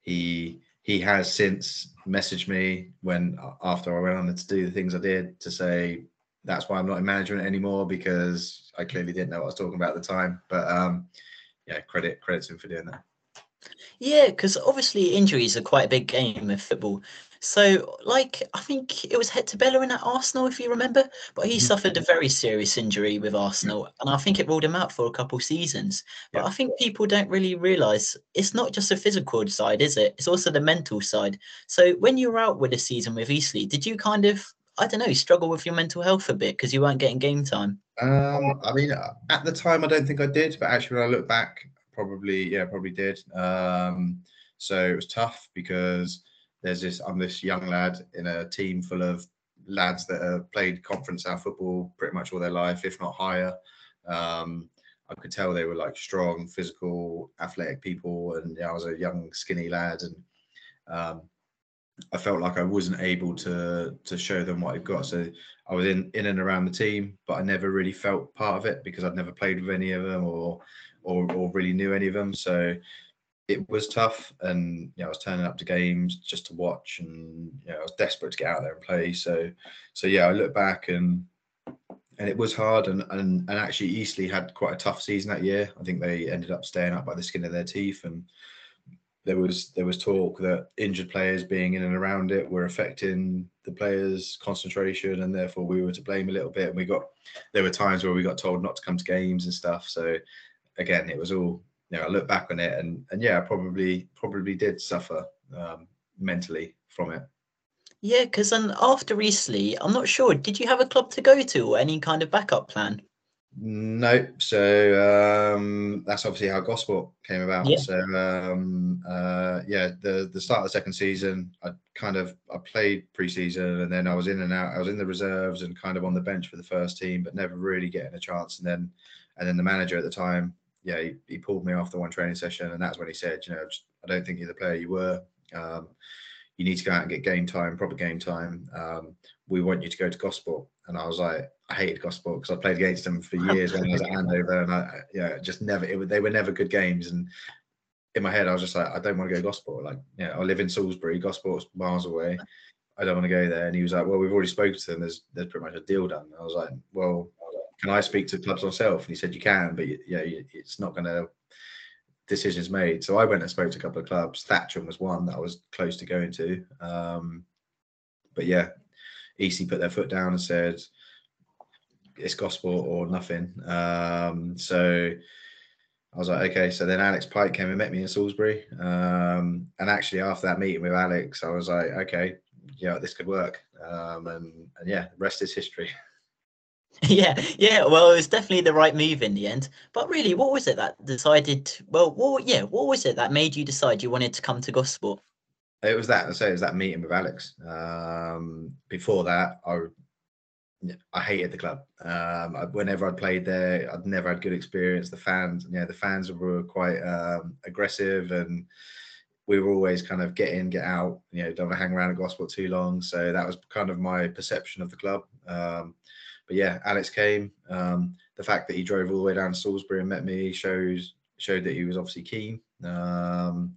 he 0.00 0.60
he 0.82 1.00
has 1.00 1.32
since 1.32 1.94
messaged 2.06 2.48
me 2.48 2.90
when 3.02 3.38
after 3.62 3.96
I 3.96 4.00
went 4.00 4.18
on 4.18 4.34
to 4.34 4.46
do 4.46 4.66
the 4.66 4.72
things 4.72 4.94
I 4.94 4.98
did 4.98 5.40
to 5.40 5.50
say 5.50 6.04
that's 6.44 6.68
why 6.68 6.78
I'm 6.78 6.86
not 6.86 6.98
in 6.98 7.04
management 7.04 7.46
anymore 7.46 7.86
because 7.86 8.72
I 8.76 8.84
clearly 8.84 9.12
didn't 9.12 9.30
know 9.30 9.38
what 9.38 9.44
I 9.44 9.46
was 9.46 9.54
talking 9.54 9.74
about 9.74 9.96
at 9.96 10.02
the 10.02 10.08
time. 10.08 10.40
But 10.48 10.68
um, 10.68 11.06
yeah, 11.66 11.80
credit 11.82 12.20
credits 12.20 12.50
him 12.50 12.58
for 12.58 12.68
doing 12.68 12.86
that. 12.86 13.02
Yeah, 14.00 14.26
because 14.26 14.56
obviously 14.56 15.14
injuries 15.14 15.56
are 15.56 15.62
quite 15.62 15.86
a 15.86 15.88
big 15.88 16.08
game 16.08 16.50
of 16.50 16.60
football. 16.60 17.02
So, 17.44 17.96
like, 18.04 18.40
I 18.54 18.60
think 18.60 19.04
it 19.04 19.18
was 19.18 19.28
Hector 19.28 19.56
Bellerin 19.56 19.90
at 19.90 20.00
Arsenal, 20.04 20.46
if 20.46 20.60
you 20.60 20.70
remember, 20.70 21.10
but 21.34 21.46
he 21.46 21.56
Mhm. 21.56 21.62
suffered 21.62 21.96
a 21.96 22.00
very 22.00 22.28
serious 22.28 22.78
injury 22.78 23.18
with 23.18 23.34
Arsenal, 23.34 23.88
and 24.00 24.08
I 24.08 24.16
think 24.16 24.38
it 24.38 24.46
ruled 24.46 24.62
him 24.62 24.76
out 24.76 24.92
for 24.92 25.06
a 25.06 25.10
couple 25.10 25.40
seasons. 25.40 26.04
But 26.32 26.42
Yeah. 26.42 26.46
I 26.46 26.50
think 26.52 26.78
people 26.78 27.04
don't 27.04 27.28
really 27.28 27.56
realise 27.56 28.16
it's 28.34 28.54
not 28.54 28.72
just 28.72 28.90
the 28.90 28.96
physical 28.96 29.44
side, 29.48 29.82
is 29.82 29.96
it? 29.96 30.14
It's 30.18 30.28
also 30.28 30.52
the 30.52 30.60
mental 30.60 31.00
side. 31.00 31.36
So, 31.66 31.94
when 31.94 32.16
you 32.16 32.30
were 32.30 32.38
out 32.38 32.60
with 32.60 32.72
a 32.74 32.78
season 32.78 33.16
with 33.16 33.28
Eastleigh, 33.28 33.66
did 33.66 33.84
you 33.84 33.96
kind 33.96 34.24
of, 34.24 34.46
I 34.78 34.86
don't 34.86 35.00
know, 35.04 35.12
struggle 35.12 35.48
with 35.48 35.66
your 35.66 35.74
mental 35.74 36.00
health 36.02 36.28
a 36.28 36.34
bit 36.34 36.56
because 36.56 36.72
you 36.72 36.80
weren't 36.80 37.00
getting 37.00 37.18
game 37.18 37.42
time? 37.42 37.82
Um, 38.00 38.60
I 38.62 38.72
mean, 38.72 38.92
at 39.30 39.44
the 39.44 39.52
time, 39.52 39.82
I 39.82 39.88
don't 39.88 40.06
think 40.06 40.20
I 40.20 40.26
did, 40.26 40.58
but 40.60 40.70
actually, 40.70 40.98
when 41.00 41.08
I 41.08 41.10
look 41.10 41.26
back, 41.26 41.58
probably, 41.92 42.48
yeah, 42.52 42.66
probably 42.66 42.90
did. 42.90 43.18
Um, 43.34 44.22
so 44.58 44.90
it 44.90 44.94
was 44.94 45.08
tough 45.08 45.48
because 45.54 46.22
there's 46.62 46.80
this, 46.80 47.00
I'm 47.00 47.18
this 47.18 47.42
young 47.42 47.66
lad 47.66 48.06
in 48.14 48.26
a 48.26 48.48
team 48.48 48.82
full 48.82 49.02
of 49.02 49.26
lads 49.66 50.06
that 50.06 50.22
have 50.22 50.50
played 50.52 50.82
conference 50.82 51.24
South 51.24 51.42
football 51.42 51.92
pretty 51.98 52.14
much 52.14 52.32
all 52.32 52.40
their 52.40 52.50
life, 52.50 52.84
if 52.84 53.00
not 53.00 53.14
higher. 53.14 53.54
Um, 54.06 54.68
I 55.08 55.14
could 55.20 55.30
tell 55.30 55.52
they 55.52 55.64
were 55.64 55.74
like 55.74 55.96
strong, 55.96 56.46
physical, 56.46 57.30
athletic 57.40 57.82
people, 57.82 58.36
and 58.36 58.56
I 58.64 58.72
was 58.72 58.86
a 58.86 58.96
young, 58.96 59.32
skinny 59.32 59.68
lad, 59.68 60.02
and 60.02 60.16
um, 60.88 61.22
I 62.12 62.16
felt 62.16 62.40
like 62.40 62.56
I 62.56 62.62
wasn't 62.62 63.00
able 63.00 63.34
to 63.36 63.96
to 64.02 64.18
show 64.18 64.42
them 64.42 64.60
what 64.60 64.74
I've 64.74 64.84
got. 64.84 65.06
So 65.06 65.26
I 65.68 65.74
was 65.74 65.86
in 65.86 66.10
in 66.14 66.26
and 66.26 66.40
around 66.40 66.64
the 66.64 66.70
team, 66.70 67.18
but 67.26 67.34
I 67.34 67.42
never 67.42 67.70
really 67.70 67.92
felt 67.92 68.34
part 68.34 68.56
of 68.56 68.66
it 68.66 68.82
because 68.84 69.04
I'd 69.04 69.14
never 69.14 69.32
played 69.32 69.60
with 69.60 69.74
any 69.74 69.92
of 69.92 70.04
them 70.04 70.24
or 70.24 70.60
or, 71.02 71.30
or 71.32 71.50
really 71.52 71.72
knew 71.72 71.92
any 71.92 72.06
of 72.06 72.14
them. 72.14 72.32
So 72.32 72.74
it 73.52 73.68
was 73.68 73.88
tough, 73.88 74.32
and 74.40 74.92
you 74.96 75.02
know, 75.02 75.06
I 75.06 75.08
was 75.08 75.18
turning 75.18 75.46
up 75.46 75.58
to 75.58 75.64
games 75.64 76.16
just 76.16 76.46
to 76.46 76.54
watch, 76.54 76.98
and 77.00 77.50
you 77.64 77.72
know, 77.72 77.78
I 77.78 77.82
was 77.82 77.92
desperate 77.98 78.32
to 78.32 78.38
get 78.38 78.48
out 78.48 78.62
there 78.62 78.74
and 78.74 78.82
play. 78.82 79.12
So 79.12 79.50
so 79.92 80.06
yeah, 80.06 80.26
I 80.26 80.32
look 80.32 80.54
back 80.54 80.88
and 80.88 81.24
and 82.18 82.28
it 82.28 82.36
was 82.36 82.54
hard 82.54 82.88
and, 82.88 83.04
and 83.10 83.48
and 83.48 83.58
actually 83.58 83.88
Eastleigh 83.88 84.28
had 84.28 84.54
quite 84.54 84.74
a 84.74 84.76
tough 84.76 85.02
season 85.02 85.30
that 85.30 85.44
year. 85.44 85.70
I 85.80 85.82
think 85.82 86.00
they 86.00 86.30
ended 86.30 86.50
up 86.50 86.64
staying 86.64 86.92
up 86.92 87.06
by 87.06 87.14
the 87.14 87.22
skin 87.22 87.44
of 87.44 87.52
their 87.52 87.64
teeth 87.64 88.04
and 88.04 88.24
there 89.24 89.38
was 89.38 89.70
there 89.70 89.84
was 89.84 89.98
talk 89.98 90.38
that 90.38 90.68
injured 90.76 91.10
players 91.10 91.44
being 91.44 91.74
in 91.74 91.84
and 91.84 91.94
around 91.94 92.32
it 92.32 92.50
were 92.50 92.64
affecting 92.64 93.48
the 93.64 93.72
players' 93.72 94.36
concentration, 94.42 95.22
and 95.22 95.34
therefore 95.34 95.64
we 95.64 95.82
were 95.82 95.92
to 95.92 96.02
blame 96.02 96.28
a 96.28 96.32
little 96.32 96.50
bit. 96.50 96.68
And 96.68 96.76
we 96.76 96.84
got 96.84 97.04
there 97.52 97.62
were 97.62 97.70
times 97.70 98.02
where 98.02 98.12
we 98.12 98.22
got 98.22 98.38
told 98.38 98.62
not 98.62 98.76
to 98.76 98.82
come 98.82 98.96
to 98.96 99.04
games 99.04 99.44
and 99.44 99.54
stuff. 99.54 99.88
So 99.88 100.16
again, 100.78 101.08
it 101.08 101.18
was 101.18 101.30
all 101.30 101.62
you 101.92 101.98
know. 101.98 102.04
I 102.04 102.08
look 102.08 102.26
back 102.26 102.48
on 102.50 102.58
it, 102.58 102.78
and 102.78 103.04
and 103.10 103.22
yeah, 103.22 103.38
I 103.38 103.40
probably 103.42 104.08
probably 104.16 104.54
did 104.54 104.80
suffer 104.80 105.24
um, 105.56 105.86
mentally 106.18 106.74
from 106.88 107.12
it. 107.12 107.22
Yeah, 108.00 108.24
because 108.24 108.50
then 108.50 108.74
after 108.80 109.20
Eastleigh, 109.20 109.76
I'm 109.80 109.92
not 109.92 110.08
sure. 110.08 110.34
Did 110.34 110.58
you 110.58 110.66
have 110.66 110.80
a 110.80 110.86
club 110.86 111.10
to 111.12 111.20
go 111.20 111.40
to 111.40 111.74
or 111.74 111.78
any 111.78 112.00
kind 112.00 112.22
of 112.22 112.32
backup 112.32 112.68
plan? 112.68 113.00
No, 113.54 114.26
so 114.38 115.54
um, 115.54 116.04
that's 116.06 116.24
obviously 116.24 116.48
how 116.48 116.60
Gosport 116.60 117.10
came 117.24 117.42
about. 117.42 117.66
Yeah. 117.66 117.76
So 117.76 117.98
um, 118.16 119.02
uh, 119.06 119.60
yeah, 119.68 119.90
the 120.00 120.30
the 120.32 120.40
start 120.40 120.60
of 120.60 120.64
the 120.64 120.70
second 120.70 120.94
season, 120.94 121.54
I 121.62 121.70
kind 121.94 122.16
of 122.16 122.34
I 122.52 122.56
played 122.58 123.04
preseason 123.12 123.82
and 123.82 123.92
then 123.92 124.06
I 124.06 124.14
was 124.14 124.26
in 124.26 124.40
and 124.40 124.54
out. 124.54 124.74
I 124.74 124.78
was 124.78 124.88
in 124.88 124.96
the 124.96 125.04
reserves 125.04 125.62
and 125.62 125.78
kind 125.78 125.98
of 125.98 126.04
on 126.04 126.14
the 126.14 126.20
bench 126.20 126.48
for 126.48 126.56
the 126.56 126.62
first 126.62 126.96
team, 126.96 127.22
but 127.22 127.34
never 127.34 127.56
really 127.56 127.90
getting 127.90 128.14
a 128.14 128.18
chance. 128.18 128.58
And 128.58 128.66
then 128.66 128.90
and 129.36 129.46
then 129.46 129.58
the 129.58 129.62
manager 129.62 129.98
at 129.98 130.04
the 130.04 130.10
time, 130.10 130.54
yeah, 130.84 131.00
he, 131.00 131.14
he 131.28 131.38
pulled 131.38 131.64
me 131.64 131.72
after 131.72 131.98
one 131.98 132.10
training 132.10 132.34
session, 132.34 132.72
and 132.72 132.80
that's 132.80 132.98
when 132.98 133.08
he 133.08 133.14
said, 133.14 133.40
you 133.46 133.54
know, 133.54 133.66
I 134.04 134.08
don't 134.08 134.26
think 134.26 134.38
you're 134.38 134.48
the 134.48 134.54
player 134.54 134.74
you 134.74 134.90
were. 134.90 135.22
Um, 135.54 135.88
you 136.58 136.64
need 136.64 136.78
to 136.78 136.84
go 136.84 136.92
out 136.92 137.02
and 137.02 137.10
get 137.10 137.24
game 137.24 137.46
time, 137.46 137.76
proper 137.76 137.94
game 137.94 138.18
time. 138.18 138.68
Um, 138.76 139.14
we 139.48 139.62
want 139.62 139.82
you 139.82 139.88
to 139.88 139.96
go 139.96 140.08
to 140.08 140.18
Gosport. 140.18 140.66
And 140.88 140.98
I 140.98 141.06
was 141.06 141.18
like, 141.18 141.48
I 141.70 141.74
hated 141.74 142.02
Gosport 142.02 142.42
because 142.42 142.56
I 142.56 142.60
played 142.60 142.76
against 142.76 143.04
them 143.04 143.22
for 143.22 143.36
years 143.36 143.72
when 143.72 143.88
I 143.88 143.92
was 143.92 144.02
at 144.02 144.10
Andover, 144.16 144.62
and 144.62 144.72
I, 144.72 144.88
yeah, 145.14 145.38
just 145.38 145.62
never. 145.62 145.84
It, 145.84 146.08
they 146.08 146.20
were 146.20 146.30
never 146.30 146.52
good 146.52 146.70
games, 146.70 147.10
and 147.10 147.28
in 148.14 148.22
my 148.22 148.30
head, 148.30 148.48
I 148.48 148.52
was 148.52 148.62
just 148.62 148.74
like, 148.74 148.88
I 148.88 148.98
don't 148.98 149.16
want 149.16 149.30
to 149.30 149.36
go 149.36 149.42
Gosport. 149.42 149.84
Like, 149.84 149.98
yeah, 150.18 150.30
I 150.30 150.42
live 150.42 150.60
in 150.60 150.68
Salisbury. 150.68 151.20
Gosport's 151.20 151.66
miles 151.74 152.06
away. 152.06 152.38
I 152.98 153.04
don't 153.04 153.16
want 153.16 153.24
to 153.24 153.28
go 153.28 153.48
there. 153.48 153.66
And 153.66 153.74
he 153.74 153.82
was 153.82 153.92
like, 153.92 154.06
Well, 154.06 154.18
we've 154.18 154.32
already 154.32 154.48
spoken 154.48 154.78
to 154.78 154.90
them. 154.90 155.00
There's 155.00 155.22
there's 155.32 155.48
pretty 155.48 155.64
much 155.64 155.74
a 155.74 155.80
deal 155.80 156.08
done. 156.08 156.26
I 156.38 156.42
was 156.42 156.54
like, 156.54 156.70
Well, 156.92 157.30
can 157.82 157.90
I 157.90 158.00
speak 158.00 158.28
to 158.28 158.38
clubs 158.38 158.62
myself? 158.62 159.02
And 159.02 159.08
he 159.08 159.14
said, 159.16 159.34
You 159.34 159.40
can, 159.40 159.74
but 159.74 159.88
you, 159.88 159.98
yeah, 160.06 160.22
it's 160.24 160.80
not 160.80 160.94
going 160.94 161.04
to. 161.04 161.28
Decisions 162.28 162.70
made. 162.70 163.02
So 163.02 163.18
I 163.18 163.24
went 163.24 163.42
and 163.42 163.50
spoke 163.50 163.70
to 163.72 163.78
a 163.78 163.82
couple 163.82 164.00
of 164.00 164.08
clubs. 164.08 164.44
Thatcham 164.44 164.86
was 164.86 165.00
one 165.00 165.26
that 165.26 165.34
I 165.34 165.40
was 165.40 165.62
close 165.72 165.96
to 165.98 166.06
going 166.06 166.30
to. 166.32 166.64
Um, 166.80 167.44
but 168.34 168.46
yeah, 168.46 168.68
EC 169.38 169.68
put 169.68 169.80
their 169.80 169.90
foot 169.90 170.08
down 170.08 170.28
and 170.28 170.40
said, 170.40 170.80
it's 172.16 172.34
Gosport 172.34 172.86
or 172.86 173.06
nothing. 173.06 173.52
Um, 173.66 174.56
so 174.56 175.12
I 176.14 176.18
was 176.18 176.28
like, 176.28 176.50
okay. 176.50 176.70
So 176.70 176.86
then 176.86 177.00
Alex 177.00 177.26
Pike 177.26 177.52
came 177.52 177.68
and 177.68 177.78
met 177.78 177.92
me 177.92 178.02
in 178.02 178.08
Salisbury. 178.08 178.64
Um, 178.80 179.66
and 179.80 179.90
actually, 179.90 180.20
after 180.22 180.46
that 180.46 180.60
meeting 180.60 180.82
with 180.82 180.92
Alex, 180.92 181.42
I 181.42 181.50
was 181.50 181.68
like, 181.68 181.86
okay, 181.86 182.36
yeah, 182.78 182.98
this 182.98 183.14
could 183.14 183.26
work. 183.26 183.60
Um, 183.84 184.28
and, 184.28 184.52
and 184.78 184.88
yeah, 184.88 185.06
rest 185.18 185.42
is 185.42 185.54
history. 185.54 185.90
Yeah, 187.08 187.40
yeah. 187.58 187.84
Well, 187.84 188.12
it 188.12 188.16
was 188.16 188.28
definitely 188.28 188.60
the 188.60 188.72
right 188.72 188.94
move 188.94 189.22
in 189.22 189.34
the 189.34 189.48
end. 189.48 189.68
But 189.92 190.08
really, 190.08 190.34
what 190.34 190.52
was 190.52 190.68
it 190.68 190.76
that 190.76 191.04
decided? 191.04 191.70
Well, 191.88 192.12
what? 192.14 192.46
Yeah, 192.46 192.62
what 192.62 192.86
was 192.86 193.04
it 193.04 193.16
that 193.16 193.32
made 193.32 193.56
you 193.56 193.64
decide 193.64 194.02
you 194.02 194.10
wanted 194.10 194.32
to 194.34 194.42
come 194.42 194.60
to 194.60 194.72
Gosport? 194.72 195.20
It 195.82 195.96
was 195.96 196.06
that. 196.06 196.26
I 196.26 196.32
say 196.32 196.48
it 196.48 196.52
was 196.52 196.60
that 196.60 196.76
meeting 196.76 197.02
with 197.02 197.10
Alex. 197.10 197.54
Um, 197.68 198.72
before 198.88 199.24
that, 199.24 199.60
I 199.66 199.78
I 201.12 201.20
hated 201.20 201.52
the 201.52 201.58
club. 201.58 201.80
Um, 202.04 202.54
whenever 202.72 203.08
I 203.08 203.12
played 203.12 203.44
there, 203.44 203.92
I'd 203.92 204.06
never 204.06 204.28
had 204.28 204.42
good 204.42 204.52
experience. 204.52 205.10
The 205.10 205.16
fans, 205.16 205.66
yeah, 205.70 205.84
the 205.84 205.92
fans 205.92 206.30
were 206.32 206.62
quite 206.62 207.00
um, 207.00 207.56
aggressive, 207.64 208.30
and 208.30 208.66
we 209.46 209.60
were 209.60 209.72
always 209.72 210.02
kind 210.02 210.22
of 210.22 210.34
get 210.34 210.50
in, 210.50 210.70
get 210.70 210.84
out. 210.84 211.20
You 211.30 211.44
know, 211.44 211.52
don't 211.52 211.72
hang 211.72 211.92
around 211.92 212.10
at 212.10 212.16
Gosport 212.16 212.50
too 212.50 212.68
long. 212.68 213.02
So 213.02 213.32
that 213.32 213.46
was 213.46 213.58
kind 213.68 213.90
of 213.90 213.98
my 213.98 214.28
perception 214.28 214.82
of 214.82 214.90
the 214.90 214.96
club. 214.96 215.22
Um, 215.46 215.94
but 216.46 216.56
yeah, 216.56 216.78
Alex 216.84 217.10
came. 217.10 217.50
Um, 217.68 218.14
the 218.36 218.44
fact 218.44 218.68
that 218.68 218.76
he 218.76 218.82
drove 218.82 219.10
all 219.10 219.18
the 219.18 219.22
way 219.22 219.34
down 219.34 219.52
to 219.52 219.58
Salisbury 219.58 220.00
and 220.00 220.08
met 220.08 220.24
me 220.24 220.52
shows 220.52 221.14
showed 221.38 221.64
that 221.64 221.74
he 221.74 221.84
was 221.84 221.96
obviously 221.96 222.22
keen. 222.22 222.60
Um, 222.84 223.74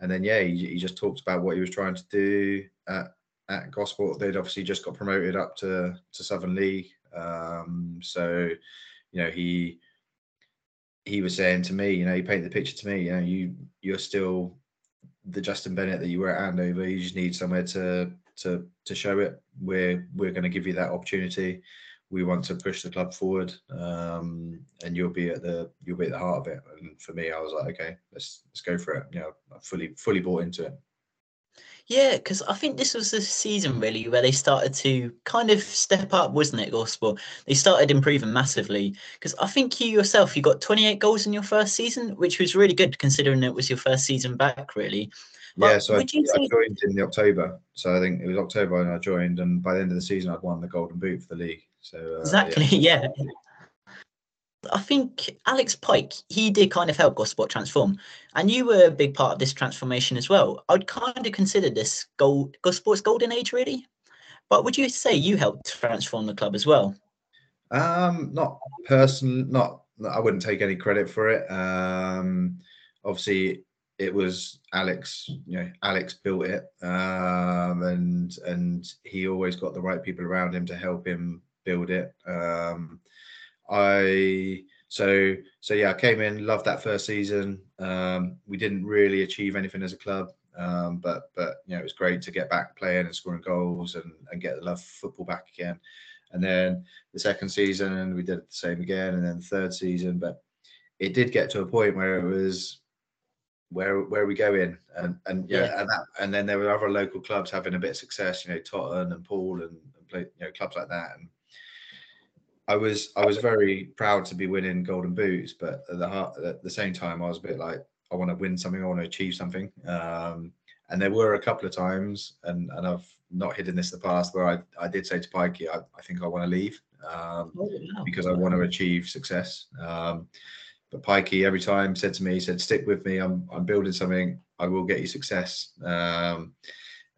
and 0.00 0.10
then 0.10 0.24
yeah, 0.24 0.40
he, 0.40 0.66
he 0.66 0.78
just 0.78 0.96
talked 0.96 1.20
about 1.20 1.42
what 1.42 1.54
he 1.54 1.60
was 1.60 1.70
trying 1.70 1.94
to 1.94 2.04
do 2.10 2.64
at 2.88 3.14
at 3.48 3.70
Gosport, 3.70 4.18
they'd 4.18 4.36
obviously 4.36 4.62
just 4.62 4.84
got 4.84 4.94
promoted 4.94 5.36
up 5.36 5.56
to 5.58 5.94
to 6.12 6.24
Southern 6.24 6.54
League. 6.54 6.88
Um, 7.14 8.00
so, 8.02 8.50
you 9.12 9.22
know, 9.22 9.30
he 9.30 9.78
he 11.04 11.20
was 11.20 11.36
saying 11.36 11.62
to 11.62 11.72
me, 11.72 11.90
you 11.92 12.04
know, 12.04 12.14
he 12.14 12.22
painted 12.22 12.44
the 12.44 12.54
picture 12.54 12.76
to 12.76 12.88
me, 12.88 13.02
you 13.02 13.12
know, 13.12 13.18
you 13.18 13.54
you're 13.80 13.98
still 13.98 14.56
the 15.26 15.40
Justin 15.40 15.74
Bennett 15.74 16.00
that 16.00 16.08
you 16.08 16.20
were 16.20 16.30
at 16.30 16.48
Andover. 16.48 16.88
You 16.88 17.00
just 17.00 17.16
need 17.16 17.34
somewhere 17.34 17.64
to 17.64 18.12
to 18.38 18.66
to 18.84 18.94
show 18.94 19.18
it. 19.18 19.40
We're 19.60 20.08
we're 20.14 20.32
going 20.32 20.44
to 20.44 20.48
give 20.48 20.66
you 20.66 20.72
that 20.74 20.90
opportunity. 20.90 21.62
We 22.12 22.22
want 22.22 22.44
to 22.44 22.54
push 22.54 22.82
the 22.82 22.90
club 22.90 23.12
forward, 23.12 23.54
um, 23.70 24.60
and 24.84 24.96
you'll 24.96 25.10
be 25.10 25.30
at 25.30 25.42
the 25.42 25.70
you'll 25.82 25.96
be 25.96 26.04
at 26.04 26.12
the 26.12 26.18
heart 26.18 26.40
of 26.40 26.46
it. 26.46 26.60
And 26.78 27.00
for 27.00 27.14
me, 27.14 27.32
I 27.32 27.40
was 27.40 27.52
like, 27.52 27.74
okay, 27.74 27.96
let's 28.12 28.42
let's 28.46 28.60
go 28.60 28.78
for 28.78 28.94
it. 28.94 29.06
You 29.12 29.20
know, 29.20 29.32
I 29.50 29.58
fully 29.60 29.94
fully 29.96 30.20
bought 30.20 30.42
into 30.42 30.66
it. 30.66 30.78
Yeah, 31.86 32.16
because 32.16 32.42
I 32.42 32.54
think 32.54 32.76
this 32.76 32.94
was 32.94 33.10
the 33.10 33.20
season 33.20 33.80
really 33.80 34.08
where 34.08 34.22
they 34.22 34.30
started 34.30 34.72
to 34.74 35.12
kind 35.24 35.50
of 35.50 35.60
step 35.60 36.14
up, 36.14 36.30
wasn't 36.30 36.62
it, 36.62 36.70
Gosport? 36.70 37.20
They 37.46 37.54
started 37.54 37.90
improving 37.90 38.32
massively. 38.32 38.94
Because 39.14 39.34
I 39.40 39.46
think 39.48 39.80
you 39.80 39.88
yourself, 39.88 40.36
you 40.36 40.42
got 40.42 40.60
28 40.60 41.00
goals 41.00 41.26
in 41.26 41.32
your 41.32 41.42
first 41.42 41.74
season, 41.74 42.10
which 42.16 42.38
was 42.38 42.54
really 42.54 42.74
good 42.74 42.98
considering 42.98 43.42
it 43.42 43.54
was 43.54 43.68
your 43.68 43.78
first 43.78 44.04
season 44.04 44.36
back, 44.36 44.76
really. 44.76 45.10
But 45.56 45.72
yeah, 45.72 45.78
so 45.78 45.96
I, 45.96 45.98
I, 45.98 46.04
joined 46.04 46.78
in 46.82 46.94
the 46.94 47.02
October. 47.02 47.60
So 47.74 47.94
I 47.94 48.00
think 48.00 48.22
it 48.22 48.26
was 48.26 48.38
October 48.38 48.78
when 48.78 48.90
I 48.90 48.98
joined, 48.98 49.38
and 49.38 49.62
by 49.62 49.74
the 49.74 49.80
end 49.80 49.90
of 49.90 49.96
the 49.96 50.02
season, 50.02 50.30
I'd 50.30 50.42
won 50.42 50.60
the 50.60 50.68
Golden 50.68 50.98
Boot 50.98 51.22
for 51.22 51.34
the 51.34 51.44
league. 51.44 51.62
So 51.80 51.98
uh, 51.98 52.20
exactly, 52.20 52.64
yeah. 52.66 53.08
yeah. 53.16 53.26
I 54.72 54.78
think 54.78 55.36
Alex 55.46 55.74
Pike, 55.74 56.12
he 56.28 56.50
did 56.50 56.70
kind 56.70 56.88
of 56.88 56.96
help 56.96 57.16
Gosport 57.16 57.50
transform, 57.50 57.98
and 58.34 58.50
you 58.50 58.64
were 58.64 58.86
a 58.86 58.90
big 58.90 59.14
part 59.14 59.32
of 59.32 59.38
this 59.38 59.52
transformation 59.52 60.16
as 60.16 60.28
well. 60.28 60.64
I'd 60.68 60.86
kind 60.86 61.26
of 61.26 61.32
consider 61.32 61.68
this 61.68 62.06
gold 62.16 62.56
Gosport's 62.62 63.00
golden 63.00 63.32
age, 63.32 63.52
really. 63.52 63.86
But 64.48 64.64
would 64.64 64.78
you 64.78 64.88
say 64.88 65.14
you 65.14 65.36
helped 65.36 65.72
transform 65.78 66.26
the 66.26 66.34
club 66.34 66.54
as 66.54 66.66
well? 66.66 66.94
Um, 67.70 68.30
not 68.32 68.58
personally, 68.86 69.44
not. 69.48 69.82
I 70.08 70.20
wouldn't 70.20 70.42
take 70.42 70.62
any 70.62 70.76
credit 70.76 71.08
for 71.08 71.28
it. 71.28 71.50
Um, 71.50 72.58
obviously, 73.04 73.64
it 74.02 74.12
was 74.12 74.58
Alex. 74.72 75.30
You 75.46 75.58
know, 75.58 75.70
Alex 75.82 76.14
built 76.14 76.46
it, 76.46 76.64
um, 76.82 77.82
and 77.82 78.36
and 78.46 78.92
he 79.04 79.28
always 79.28 79.56
got 79.56 79.74
the 79.74 79.80
right 79.80 80.02
people 80.02 80.24
around 80.24 80.54
him 80.54 80.66
to 80.66 80.76
help 80.76 81.06
him 81.06 81.40
build 81.64 81.90
it. 81.90 82.12
Um, 82.26 83.00
I 83.70 84.64
so 84.88 85.36
so 85.60 85.74
yeah, 85.74 85.90
I 85.90 85.94
came 85.94 86.20
in, 86.20 86.46
loved 86.46 86.64
that 86.64 86.82
first 86.82 87.06
season. 87.06 87.60
Um, 87.78 88.36
we 88.46 88.56
didn't 88.56 88.84
really 88.84 89.22
achieve 89.22 89.56
anything 89.56 89.82
as 89.82 89.92
a 89.92 89.98
club, 89.98 90.32
um, 90.58 90.98
but 90.98 91.30
but 91.36 91.56
you 91.66 91.74
know 91.74 91.80
it 91.80 91.84
was 91.84 91.92
great 91.92 92.22
to 92.22 92.32
get 92.32 92.50
back 92.50 92.76
playing 92.76 93.06
and 93.06 93.14
scoring 93.14 93.42
goals 93.42 93.94
and 93.94 94.12
and 94.30 94.42
get 94.42 94.56
the 94.56 94.64
love 94.64 94.80
football 94.80 95.26
back 95.26 95.46
again. 95.56 95.78
And 96.32 96.42
then 96.42 96.84
the 97.12 97.20
second 97.20 97.50
season, 97.50 98.14
we 98.14 98.22
did 98.22 98.38
the 98.38 98.46
same 98.48 98.80
again, 98.80 99.14
and 99.14 99.24
then 99.24 99.36
the 99.38 99.46
third 99.46 99.72
season. 99.72 100.18
But 100.18 100.42
it 100.98 101.14
did 101.14 101.32
get 101.32 101.50
to 101.50 101.60
a 101.60 101.66
point 101.66 101.96
where 101.96 102.18
it 102.18 102.24
was 102.24 102.81
where 103.72 104.00
where 104.02 104.26
we 104.26 104.34
go 104.34 104.54
in 104.54 104.76
and 104.96 105.16
and 105.26 105.48
yeah, 105.48 105.64
yeah. 105.64 105.80
and 105.80 105.88
that 105.88 106.04
and 106.20 106.32
then 106.32 106.46
there 106.46 106.58
were 106.58 106.74
other 106.74 106.90
local 106.90 107.20
clubs 107.20 107.50
having 107.50 107.74
a 107.74 107.78
bit 107.78 107.90
of 107.90 107.96
success 107.96 108.44
you 108.44 108.52
know 108.52 108.60
Totton 108.60 109.12
and 109.12 109.24
Poole 109.24 109.62
and, 109.62 109.76
and 109.98 110.08
play, 110.08 110.20
you 110.20 110.46
know 110.46 110.52
clubs 110.52 110.76
like 110.76 110.88
that 110.88 111.10
and 111.18 111.28
I 112.68 112.76
was 112.76 113.12
I 113.16 113.26
was 113.26 113.38
very 113.38 113.84
proud 113.96 114.24
to 114.26 114.34
be 114.34 114.46
winning 114.46 114.84
golden 114.84 115.14
boots, 115.14 115.52
but 115.52 115.84
at 115.90 115.98
the 115.98 116.08
heart, 116.08 116.36
at 116.44 116.62
the 116.62 116.70
same 116.70 116.92
time, 116.92 117.22
I 117.22 117.28
was 117.28 117.38
a 117.38 117.42
bit 117.42 117.58
like 117.58 117.84
I 118.10 118.14
want 118.14 118.30
to 118.30 118.36
win 118.36 118.56
something, 118.56 118.82
I 118.82 118.86
want 118.86 119.00
to 119.00 119.06
achieve 119.06 119.34
something. 119.34 119.70
Um, 119.86 120.52
and 120.88 121.00
there 121.00 121.10
were 121.10 121.34
a 121.34 121.42
couple 121.42 121.66
of 121.66 121.74
times, 121.74 122.34
and 122.44 122.70
and 122.76 122.86
I've 122.86 123.06
not 123.30 123.56
hidden 123.56 123.74
this 123.74 123.92
in 123.92 123.98
the 123.98 124.06
past 124.06 124.34
where 124.34 124.46
I, 124.46 124.58
I 124.80 124.88
did 124.88 125.06
say 125.06 125.18
to 125.18 125.28
Pikey, 125.28 125.68
I, 125.68 125.78
I 125.98 126.02
think 126.02 126.22
I 126.22 126.26
want 126.26 126.44
to 126.44 126.48
leave 126.48 126.80
um, 127.06 127.52
oh, 127.58 127.70
because 128.04 128.26
I 128.26 128.32
want 128.32 128.54
to 128.54 128.60
achieve 128.60 129.08
success. 129.08 129.66
Um, 129.80 130.28
but 130.92 131.02
Pikey 131.02 131.46
every 131.46 131.60
time 131.60 131.96
said 131.96 132.12
to 132.14 132.22
me, 132.22 132.34
he 132.34 132.40
said, 132.40 132.60
"Stick 132.60 132.86
with 132.86 133.04
me. 133.04 133.18
I'm 133.18 133.48
I'm 133.50 133.64
building 133.64 133.92
something. 133.92 134.38
I 134.58 134.66
will 134.66 134.84
get 134.84 135.00
you 135.00 135.06
success." 135.06 135.72
Um, 135.82 136.52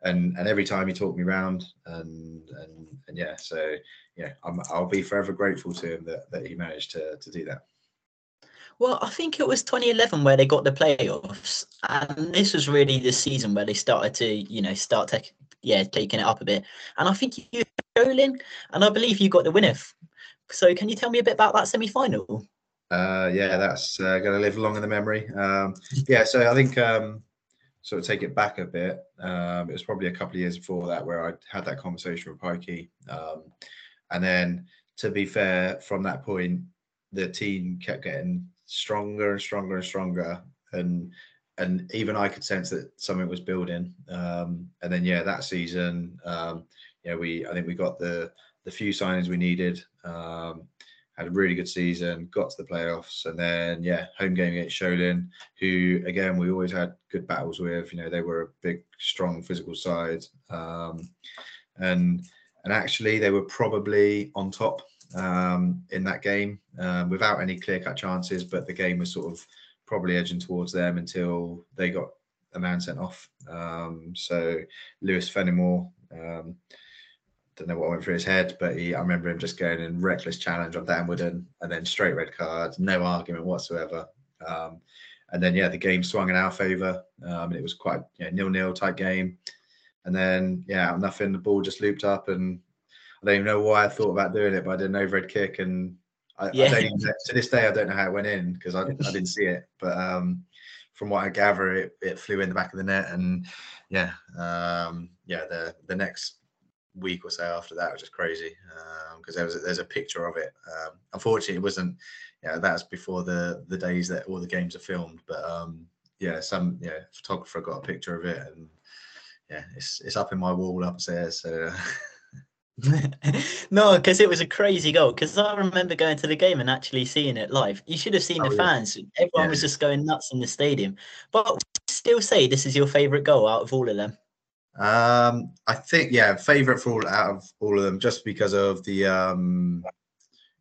and 0.05 0.37
and 0.39 0.47
every 0.47 0.65
time 0.65 0.87
he 0.87 0.95
talked 0.95 1.19
me 1.19 1.25
around, 1.25 1.65
and 1.87 2.49
and 2.49 2.87
and 3.09 3.19
yeah, 3.19 3.37
so 3.37 3.75
yeah, 4.17 4.33
I'm, 4.45 4.61
I'll 4.73 4.87
be 4.87 5.03
forever 5.03 5.33
grateful 5.33 5.73
to 5.75 5.97
him 5.97 6.05
that 6.05 6.31
that 6.31 6.47
he 6.47 6.55
managed 6.55 6.93
to 6.93 7.17
to 7.17 7.31
do 7.31 7.45
that. 7.47 7.63
Well, 8.79 8.99
I 9.03 9.09
think 9.09 9.39
it 9.39 9.47
was 9.47 9.63
2011 9.63 10.25
where 10.25 10.37
they 10.37 10.47
got 10.47 10.65
the 10.65 10.73
playoffs, 10.73 11.67
and 11.89 12.35
this 12.35 12.55
was 12.55 12.69
really 12.69 12.99
the 12.99 13.13
season 13.13 13.55
where 13.55 13.65
they 13.65 13.75
started 13.75 14.15
to, 14.15 14.27
you 14.27 14.63
know, 14.63 14.75
start 14.75 15.09
taking, 15.09 15.33
yeah, 15.63 15.85
taking 15.85 16.21
it 16.21 16.27
up 16.27 16.41
a 16.41 16.45
bit. 16.45 16.65
And 16.97 17.09
I 17.09 17.13
think 17.13 17.39
you 17.53 17.63
Jolin, 17.97 18.41
and 18.73 18.85
I 18.85 18.91
believe 18.91 19.19
you 19.19 19.29
got 19.29 19.45
the 19.45 19.53
winner. 19.53 19.75
So, 20.51 20.75
can 20.75 20.89
you 20.89 20.97
tell 20.97 21.11
me 21.11 21.21
a 21.21 21.25
bit 21.25 21.35
about 21.35 21.55
that 21.55 21.69
semi-final? 21.69 22.47
Uh, 22.90 23.31
yeah, 23.33 23.57
that's 23.57 23.99
uh, 24.01 24.18
going 24.18 24.35
to 24.35 24.38
live 24.38 24.59
long 24.59 24.77
in 24.77 24.83
the 24.83 24.88
memory. 24.88 25.29
Um, 25.31 25.75
yeah, 26.07 26.25
so 26.25 26.51
I 26.51 26.55
think 26.55 26.77
um, 26.79 27.23
sort 27.83 28.01
of 28.01 28.07
take 28.07 28.23
it 28.23 28.35
back 28.35 28.59
a 28.59 28.64
bit. 28.64 29.03
Um, 29.20 29.68
it 29.68 29.73
was 29.73 29.83
probably 29.83 30.09
a 30.09 30.12
couple 30.12 30.37
of 30.37 30.40
years 30.40 30.59
before 30.59 30.87
that 30.88 31.05
where 31.05 31.29
I 31.29 31.33
had 31.51 31.64
that 31.64 31.79
conversation 31.79 32.33
with 32.33 32.40
Pikey, 32.40 32.88
um, 33.09 33.42
and 34.11 34.23
then 34.23 34.66
to 34.99 35.11
be 35.11 35.27
fair, 35.27 35.81
from 35.81 36.03
that 36.05 36.23
point, 36.23 36.61
the 37.12 37.29
team 37.29 37.79
kept 37.83 38.05
getting 38.05 38.47
stronger 38.66 39.33
and 39.33 39.40
stronger 39.40 39.77
and 39.77 39.85
stronger, 39.85 40.42
and 40.73 41.11
and 41.59 41.90
even 41.94 42.16
I 42.16 42.29
could 42.29 42.44
sense 42.44 42.70
that 42.70 42.90
something 42.97 43.29
was 43.29 43.40
building. 43.40 43.94
Um, 44.09 44.68
and 44.83 44.92
then 44.92 45.05
yeah, 45.05 45.23
that 45.23 45.44
season, 45.44 46.18
um, 46.25 46.64
yeah, 47.05 47.14
we 47.14 47.47
I 47.47 47.53
think 47.53 47.66
we 47.66 47.75
got 47.75 47.99
the 47.99 48.33
the 48.64 48.70
few 48.70 48.92
signings 48.92 49.29
we 49.29 49.37
needed. 49.37 49.83
Um, 50.05 50.62
had 51.16 51.29
a 51.29 51.31
really 51.31 51.55
good 51.55 51.68
season, 51.68 52.29
got 52.33 52.50
to 52.50 52.62
the 52.62 52.68
playoffs, 52.68 53.27
and 53.27 53.38
then 53.38 53.83
yeah, 53.83 54.07
home 54.18 54.35
game 54.35 54.55
against 54.55 54.77
Sholing, 54.77 55.31
who 55.61 56.03
again 56.07 56.37
we 56.37 56.50
always 56.50 56.72
had 56.72 56.94
good 57.11 57.27
battles 57.27 57.61
with. 57.61 57.92
You 57.92 58.03
know, 58.03 58.11
they 58.11 58.20
were 58.20 58.42
a 58.42 58.48
big, 58.62 58.83
strong 58.98 59.42
physical 59.42 59.74
side, 59.74 60.24
um, 60.50 61.09
and 61.77 62.22
and 62.64 62.72
actually 62.72 63.18
they 63.18 63.31
were 63.31 63.44
probably 63.44 64.33
on 64.35 64.50
top 64.50 64.83
um, 65.14 65.83
in 65.90 66.03
that 66.05 66.22
game 66.22 66.59
um, 66.79 67.11
without 67.11 67.40
any 67.40 67.59
clear 67.59 67.79
cut 67.79 67.96
chances. 67.96 68.42
But 68.42 68.66
the 68.66 68.72
game 68.72 68.98
was 68.98 69.12
sort 69.12 69.33
of 69.33 69.46
probably 69.87 70.16
edging 70.16 70.40
towards 70.40 70.72
them 70.72 70.98
until 70.98 71.64
they 71.77 71.90
got 71.90 72.09
a 72.55 72.59
man 72.59 72.81
sent 72.81 72.98
off. 72.98 73.29
Um, 73.48 74.14
so 74.16 74.61
Lewis 75.00 75.29
Fenimore, 75.29 75.88
um, 76.12 76.57
don't 77.57 77.69
know 77.69 77.79
what 77.79 77.90
went 77.90 78.03
through 78.03 78.14
his 78.14 78.25
head, 78.25 78.57
but 78.59 78.77
he, 78.77 78.95
I 78.95 79.01
remember 79.01 79.29
him 79.29 79.38
just 79.38 79.59
going 79.59 79.81
in 79.81 80.01
reckless 80.01 80.38
challenge 80.38 80.77
on 80.77 80.85
Dan 80.85 81.07
Wooden 81.07 81.47
and 81.61 81.73
then 81.73 81.85
straight 81.85 82.14
red 82.14 82.37
card, 82.37 82.75
no 82.79 83.03
argument 83.03 83.45
whatsoever. 83.45 84.07
Um, 84.47 84.81
and 85.33 85.43
then 85.43 85.55
yeah, 85.55 85.69
the 85.69 85.79
game 85.79 86.03
swung 86.03 86.31
in 86.31 86.37
our 86.37 86.51
favour. 86.51 87.05
Um, 87.25 87.51
and 87.51 87.57
it 87.57 87.62
was 87.62 87.75
quite 87.75 88.03
you 88.19 88.27
know, 88.27 88.31
nil-nil 88.31 88.73
type 88.73 88.97
game. 88.97 89.38
And 90.05 90.14
then 90.14 90.64
yeah, 90.69 90.97
nothing. 90.99 91.33
The 91.33 91.38
ball 91.38 91.62
just 91.62 91.81
looped 91.81 92.05
up, 92.05 92.29
and 92.29 92.61
I 93.23 93.27
don't 93.27 93.35
even 93.37 93.47
know 93.47 93.62
why 93.62 93.85
I 93.85 93.88
thought 93.88 94.11
about 94.11 94.35
doing 94.35 94.55
it, 94.55 94.64
but 94.64 94.73
I 94.73 94.77
did 94.77 94.90
an 94.90 94.97
overhead 94.97 95.31
kick, 95.31 95.61
and 95.61 95.97
I, 96.38 96.51
yeah. 96.53 96.67
I 96.67 96.69
don't 96.69 96.85
even, 96.85 96.99
to 96.99 97.33
this 97.33 97.49
day 97.49 97.67
I 97.67 97.71
don't 97.71 97.88
know 97.88 97.95
how 97.95 98.09
it 98.09 98.12
went 98.12 98.27
in 98.27 98.53
because 98.53 98.75
I, 98.75 98.83
I 98.83 98.85
didn't 99.12 99.27
see 99.27 99.47
it. 99.47 99.67
But 99.81 99.97
um, 99.97 100.45
from 100.93 101.09
what 101.09 101.25
I 101.25 101.31
gather, 101.31 101.73
it, 101.75 101.93
it 102.03 102.19
flew 102.19 102.40
in 102.40 102.51
the 102.51 102.55
back 102.55 102.73
of 102.75 102.77
the 102.77 102.85
net, 102.85 103.07
and 103.11 103.47
yeah, 103.88 104.12
um, 104.38 105.09
yeah, 105.27 105.47
the 105.49 105.75
the 105.87 105.97
next 105.97 106.37
week 106.94 107.24
or 107.24 107.30
so 107.30 107.44
after 107.44 107.74
that 107.74 107.92
was 107.92 108.00
just 108.00 108.12
crazy 108.12 108.54
because 109.18 109.37
um, 109.37 109.38
there 109.38 109.44
was 109.44 109.57
a, 109.57 109.59
there's 109.61 109.78
a 109.78 109.85
picture 109.85 110.26
of 110.26 110.37
it. 110.37 110.52
Um, 110.66 110.92
unfortunately, 111.12 111.57
it 111.57 111.62
wasn't. 111.62 111.96
Yeah, 112.42 112.59
that's 112.59 112.83
before 112.83 113.24
the 113.24 113.64
the 113.68 113.78
days 113.78 114.09
that 114.09 114.26
all 114.26 114.40
the 114.40 114.46
games 114.46 114.76
are 114.76 114.80
filmed. 114.80 115.20
But 115.26 115.44
um, 115.44 115.87
yeah, 116.18 116.40
some 116.40 116.78
yeah 116.80 117.00
photographer 117.12 117.61
got 117.61 117.78
a 117.78 117.87
picture 117.87 118.18
of 118.18 118.24
it, 118.24 118.38
and 118.38 118.68
yeah, 119.50 119.64
it's 119.76 120.00
it's 120.00 120.16
up 120.16 120.33
in 120.33 120.38
my 120.38 120.52
wall 120.52 120.85
upstairs. 120.85 121.40
So. 121.40 121.72
no, 123.70 123.96
because 123.96 124.18
it 124.18 124.28
was 124.28 124.40
a 124.40 124.46
crazy 124.46 124.90
goal. 124.90 125.12
Because 125.12 125.38
I 125.38 125.54
remember 125.54 125.94
going 125.94 126.16
to 126.18 126.26
the 126.26 126.35
game 126.35 126.61
and 126.61 126.68
actually 126.68 127.04
seeing 127.04 127.37
it 127.37 127.52
live. 127.52 127.83
You 127.87 127.96
should 127.96 128.14
have 128.14 128.24
seen 128.24 128.42
oh, 128.42 128.48
the 128.48 128.57
yeah. 128.57 128.62
fans. 128.62 128.98
Everyone 129.16 129.44
yeah. 129.44 129.48
was 129.48 129.61
just 129.61 129.78
going 129.78 130.04
nuts 130.04 130.33
in 130.33 130.40
the 130.40 130.46
stadium. 130.46 130.96
But 131.30 131.62
still 131.88 132.20
say 132.20 132.46
this 132.46 132.66
is 132.66 132.74
your 132.74 132.88
favourite 132.88 133.24
goal 133.24 133.46
out 133.46 133.62
of 133.62 133.72
all 133.72 133.88
of 133.88 133.96
them. 133.96 134.18
Um, 134.79 135.53
I 135.67 135.75
think 135.75 136.11
yeah, 136.13 136.35
favourite 136.35 136.81
for 136.81 136.93
all 136.93 137.09
out 137.09 137.37
of 137.37 137.53
all 137.61 137.79
of 137.79 137.85
them, 137.85 138.01
just 138.01 138.25
because 138.25 138.53
of 138.53 138.83
the 138.85 139.07
um, 139.07 139.85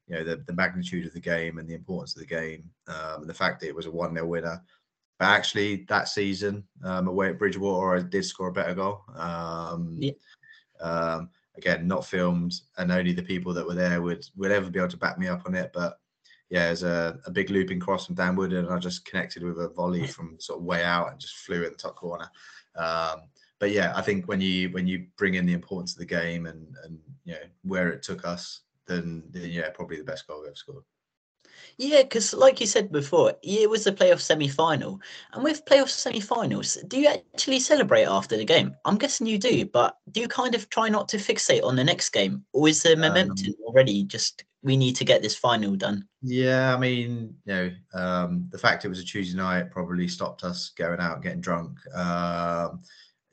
you 0.08 0.16
know 0.16 0.24
the, 0.24 0.38
the 0.46 0.54
magnitude 0.54 1.06
of 1.08 1.14
the 1.14 1.20
game 1.20 1.58
and 1.58 1.68
the 1.68 1.74
importance 1.74 2.16
of 2.16 2.22
the 2.22 2.28
game, 2.28 2.70
um, 2.88 3.22
and 3.22 3.30
the 3.30 3.34
fact 3.34 3.62
that 3.62 3.68
it 3.68 3.76
was 3.76 3.88
a 3.88 3.92
one 3.92 4.14
0 4.14 4.28
winner. 4.28 4.62
But 5.20 5.26
actually, 5.26 5.86
that 5.90 6.10
season 6.10 6.64
um, 6.84 7.08
away 7.08 7.30
at 7.30 7.40
Bridgwater, 7.40 7.98
I 7.98 8.02
did 8.02 8.26
score 8.26 8.50
a 8.50 8.54
better 8.54 8.74
goal. 8.74 9.02
Um, 9.16 9.98
yeah. 10.00 10.12
Um, 10.82 11.30
again, 11.56 11.88
not 11.88 12.06
filmed, 12.06 12.54
and 12.78 12.92
only 12.92 13.14
the 13.14 13.24
people 13.24 13.54
that 13.54 13.66
were 13.66 13.76
there 13.76 14.02
would 14.02 14.26
would 14.36 14.52
ever 14.52 14.70
be 14.70 14.80
able 14.80 14.90
to 14.90 14.98
back 14.98 15.18
me 15.18 15.28
up 15.28 15.44
on 15.46 15.56
it. 15.56 15.72
But 15.74 15.98
yeah, 16.50 16.68
it 16.68 16.72
was 16.72 16.84
a, 16.84 17.20
a 17.26 17.32
big 17.32 17.50
looping 17.50 17.80
cross 17.80 18.06
from 18.06 18.16
Dan 18.16 18.36
Wood, 18.36 18.54
and 18.54 18.70
I 18.70 18.78
just 18.78 19.06
connected 19.06 19.44
with 19.44 19.60
a 19.60 19.70
volley 19.70 20.06
from 20.06 20.40
sort 20.40 20.60
of 20.60 20.66
way 20.66 20.84
out 20.84 21.12
and 21.12 21.20
just 21.20 21.38
flew 21.38 21.64
in 21.64 21.72
the 21.72 21.78
top 21.78 21.96
corner. 21.96 22.30
Um, 22.76 23.22
but 23.64 23.72
yeah, 23.72 23.94
I 23.96 24.02
think 24.02 24.28
when 24.28 24.42
you 24.42 24.68
when 24.72 24.88
you 24.88 25.06
bring 25.18 25.36
in 25.36 25.46
the 25.46 25.54
importance 25.54 25.94
of 25.94 26.00
the 26.00 26.06
game 26.06 26.48
and 26.48 26.68
and 26.84 27.00
you 27.24 27.32
know 27.32 27.40
where 27.62 27.88
it 27.94 28.04
took 28.04 28.28
us, 28.28 28.64
then, 28.88 29.24
then 29.30 29.50
yeah, 29.50 29.70
probably 29.70 29.96
the 29.96 30.04
best 30.04 30.28
goal 30.28 30.42
we 30.42 30.48
ever 30.48 30.56
scored. 30.56 30.84
Yeah, 31.78 32.02
because 32.02 32.34
like 32.34 32.60
you 32.60 32.68
said 32.68 32.92
before, 32.92 33.36
it 33.42 33.70
was 33.70 33.86
the 33.86 33.94
playoff 33.94 34.20
semi 34.20 34.50
final. 34.50 35.00
And 35.32 35.46
with 35.46 35.64
playoff 35.64 35.88
semi 35.88 36.20
finals, 36.20 36.78
do 36.90 37.00
you 37.00 37.08
actually 37.08 37.62
celebrate 37.62 38.04
after 38.04 38.36
the 38.36 38.44
game? 38.44 38.76
I'm 38.84 38.98
guessing 38.98 39.28
you 39.28 39.38
do, 39.38 39.64
but 39.64 39.96
do 40.12 40.20
you 40.20 40.28
kind 40.28 40.56
of 40.56 40.70
try 40.70 40.90
not 40.90 41.08
to 41.10 41.18
fixate 41.18 41.64
on 41.64 41.78
the 41.78 41.86
next 41.86 42.10
game? 42.10 42.44
Or 42.52 42.68
is 42.68 42.84
the 42.84 42.98
momentum 42.98 43.48
um, 43.48 43.56
already 43.66 44.04
just 44.04 44.44
we 44.62 44.76
need 44.76 44.98
to 44.98 45.06
get 45.06 45.22
this 45.22 45.38
final 45.38 45.78
done? 45.78 46.06
Yeah, 46.22 46.76
I 46.76 46.78
mean, 46.78 47.34
you 47.46 47.54
know, 47.54 47.72
um, 47.94 48.50
the 48.52 48.58
fact 48.58 48.84
it 48.84 48.90
was 48.90 49.00
a 49.00 49.06
Tuesday 49.06 49.38
night 49.38 49.72
probably 49.72 50.10
stopped 50.10 50.44
us 50.44 50.72
going 50.78 51.00
out 51.00 51.24
getting 51.24 51.40
drunk. 51.40 51.78
Um, 51.96 52.82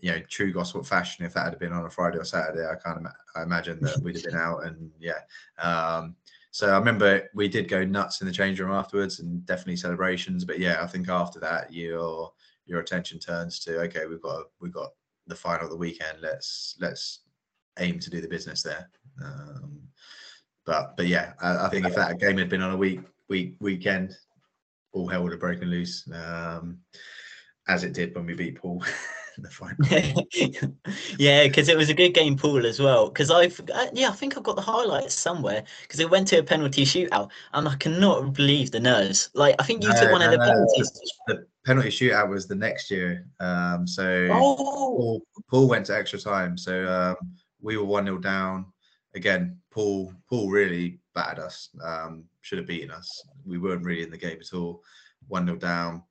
you 0.00 0.12
know, 0.12 0.20
true 0.28 0.52
Gosport 0.52 0.86
fashion, 0.86 1.24
if 1.24 1.34
that 1.34 1.44
had 1.44 1.58
been 1.58 1.72
on 1.72 1.86
a 1.86 1.90
Friday 1.90 2.18
or 2.18 2.24
Saturday, 2.24 2.66
I 2.66 2.74
can't 2.74 3.06
I 3.36 3.42
imagine 3.42 3.80
that 3.80 4.00
we'd 4.02 4.16
have 4.16 4.24
been 4.24 4.34
out 4.36 4.64
and 4.64 4.90
yeah. 4.98 5.20
Um, 5.58 6.16
so 6.52 6.68
I 6.70 6.78
remember 6.78 7.28
we 7.34 7.48
did 7.48 7.68
go 7.68 7.84
nuts 7.84 8.20
in 8.20 8.26
the 8.26 8.32
change 8.32 8.58
room 8.58 8.72
afterwards 8.72 9.20
and 9.20 9.44
definitely 9.46 9.76
celebrations. 9.76 10.44
But 10.44 10.58
yeah, 10.58 10.82
I 10.82 10.86
think 10.86 11.08
after 11.08 11.38
that, 11.40 11.72
your 11.72 12.32
your 12.66 12.80
attention 12.80 13.18
turns 13.18 13.60
to 13.60 13.80
okay, 13.82 14.06
we've 14.06 14.22
got 14.22 14.46
we've 14.60 14.72
got 14.72 14.90
the 15.26 15.34
final 15.34 15.64
of 15.64 15.70
the 15.70 15.76
weekend. 15.76 16.18
Let's 16.20 16.76
let's 16.80 17.20
aim 17.78 17.98
to 18.00 18.10
do 18.10 18.20
the 18.20 18.28
business 18.28 18.62
there. 18.62 18.90
Um, 19.24 19.80
but 20.66 20.96
but 20.96 21.06
yeah, 21.06 21.32
I, 21.40 21.66
I, 21.66 21.68
think 21.68 21.86
if 21.86 21.94
that 21.94 22.18
game 22.18 22.38
had 22.38 22.48
been 22.48 22.62
on 22.62 22.72
a 22.72 22.76
week 22.76 23.00
week 23.28 23.56
weekend, 23.60 24.16
all 24.92 25.06
hell 25.06 25.22
would 25.22 25.32
have 25.32 25.40
broken 25.40 25.68
loose, 25.68 26.08
um, 26.12 26.78
as 27.68 27.84
it 27.84 27.92
did 27.92 28.14
when 28.14 28.26
we 28.26 28.34
beat 28.34 28.56
Poole. 28.56 28.84
in 29.40 29.42
the 29.42 29.50
final. 29.50 30.76
yeah, 31.18 31.44
because 31.44 31.68
it 31.68 31.76
was 31.76 31.88
a 31.88 31.94
good 31.94 32.10
game 32.10 32.36
pool 32.36 32.66
as 32.66 32.80
well. 32.80 33.08
Because 33.08 33.30
I've 33.30 33.60
uh, 33.72 33.86
yeah, 33.92 34.08
I 34.08 34.12
think 34.12 34.36
I've 34.36 34.42
got 34.42 34.56
the 34.56 34.62
highlights 34.62 35.14
somewhere. 35.14 35.64
Because 35.82 36.00
it 36.00 36.10
went 36.10 36.28
to 36.28 36.38
a 36.38 36.42
penalty 36.42 36.84
shootout, 36.84 37.30
and 37.52 37.68
I 37.68 37.76
cannot 37.76 38.32
believe 38.34 38.70
the 38.70 38.80
nerves. 38.80 39.30
Like 39.34 39.56
I 39.58 39.64
think 39.64 39.82
you 39.82 39.88
no, 39.88 40.00
took 40.00 40.12
one 40.12 40.20
no, 40.20 40.26
of 40.26 40.32
the 40.32 40.38
no, 40.38 40.44
penalties. 40.44 41.00
The 41.26 41.46
penalty 41.64 41.88
shootout 41.88 42.28
was 42.28 42.46
the 42.46 42.54
next 42.54 42.90
year. 42.90 43.26
Um, 43.40 43.86
so 43.86 44.28
oh. 44.30 44.56
Poole, 44.56 45.22
Poole 45.48 45.68
went 45.68 45.86
to 45.86 45.96
extra 45.96 46.18
time. 46.18 46.56
So 46.56 46.86
um, 46.86 47.16
we 47.60 47.76
were 47.76 47.84
one 47.84 48.04
0 48.04 48.18
down. 48.18 48.66
Again, 49.14 49.58
Paul 49.70 50.12
Poole 50.28 50.50
really 50.50 51.00
battered 51.14 51.44
us. 51.44 51.70
Um, 51.82 52.24
should 52.42 52.58
have 52.58 52.66
beaten 52.66 52.90
us. 52.90 53.22
We 53.44 53.58
weren't 53.58 53.84
really 53.84 54.02
in 54.02 54.10
the 54.10 54.18
game 54.18 54.38
at 54.40 54.54
all. 54.56 54.82
One 55.28 55.46
0 55.46 55.58
down 55.58 56.02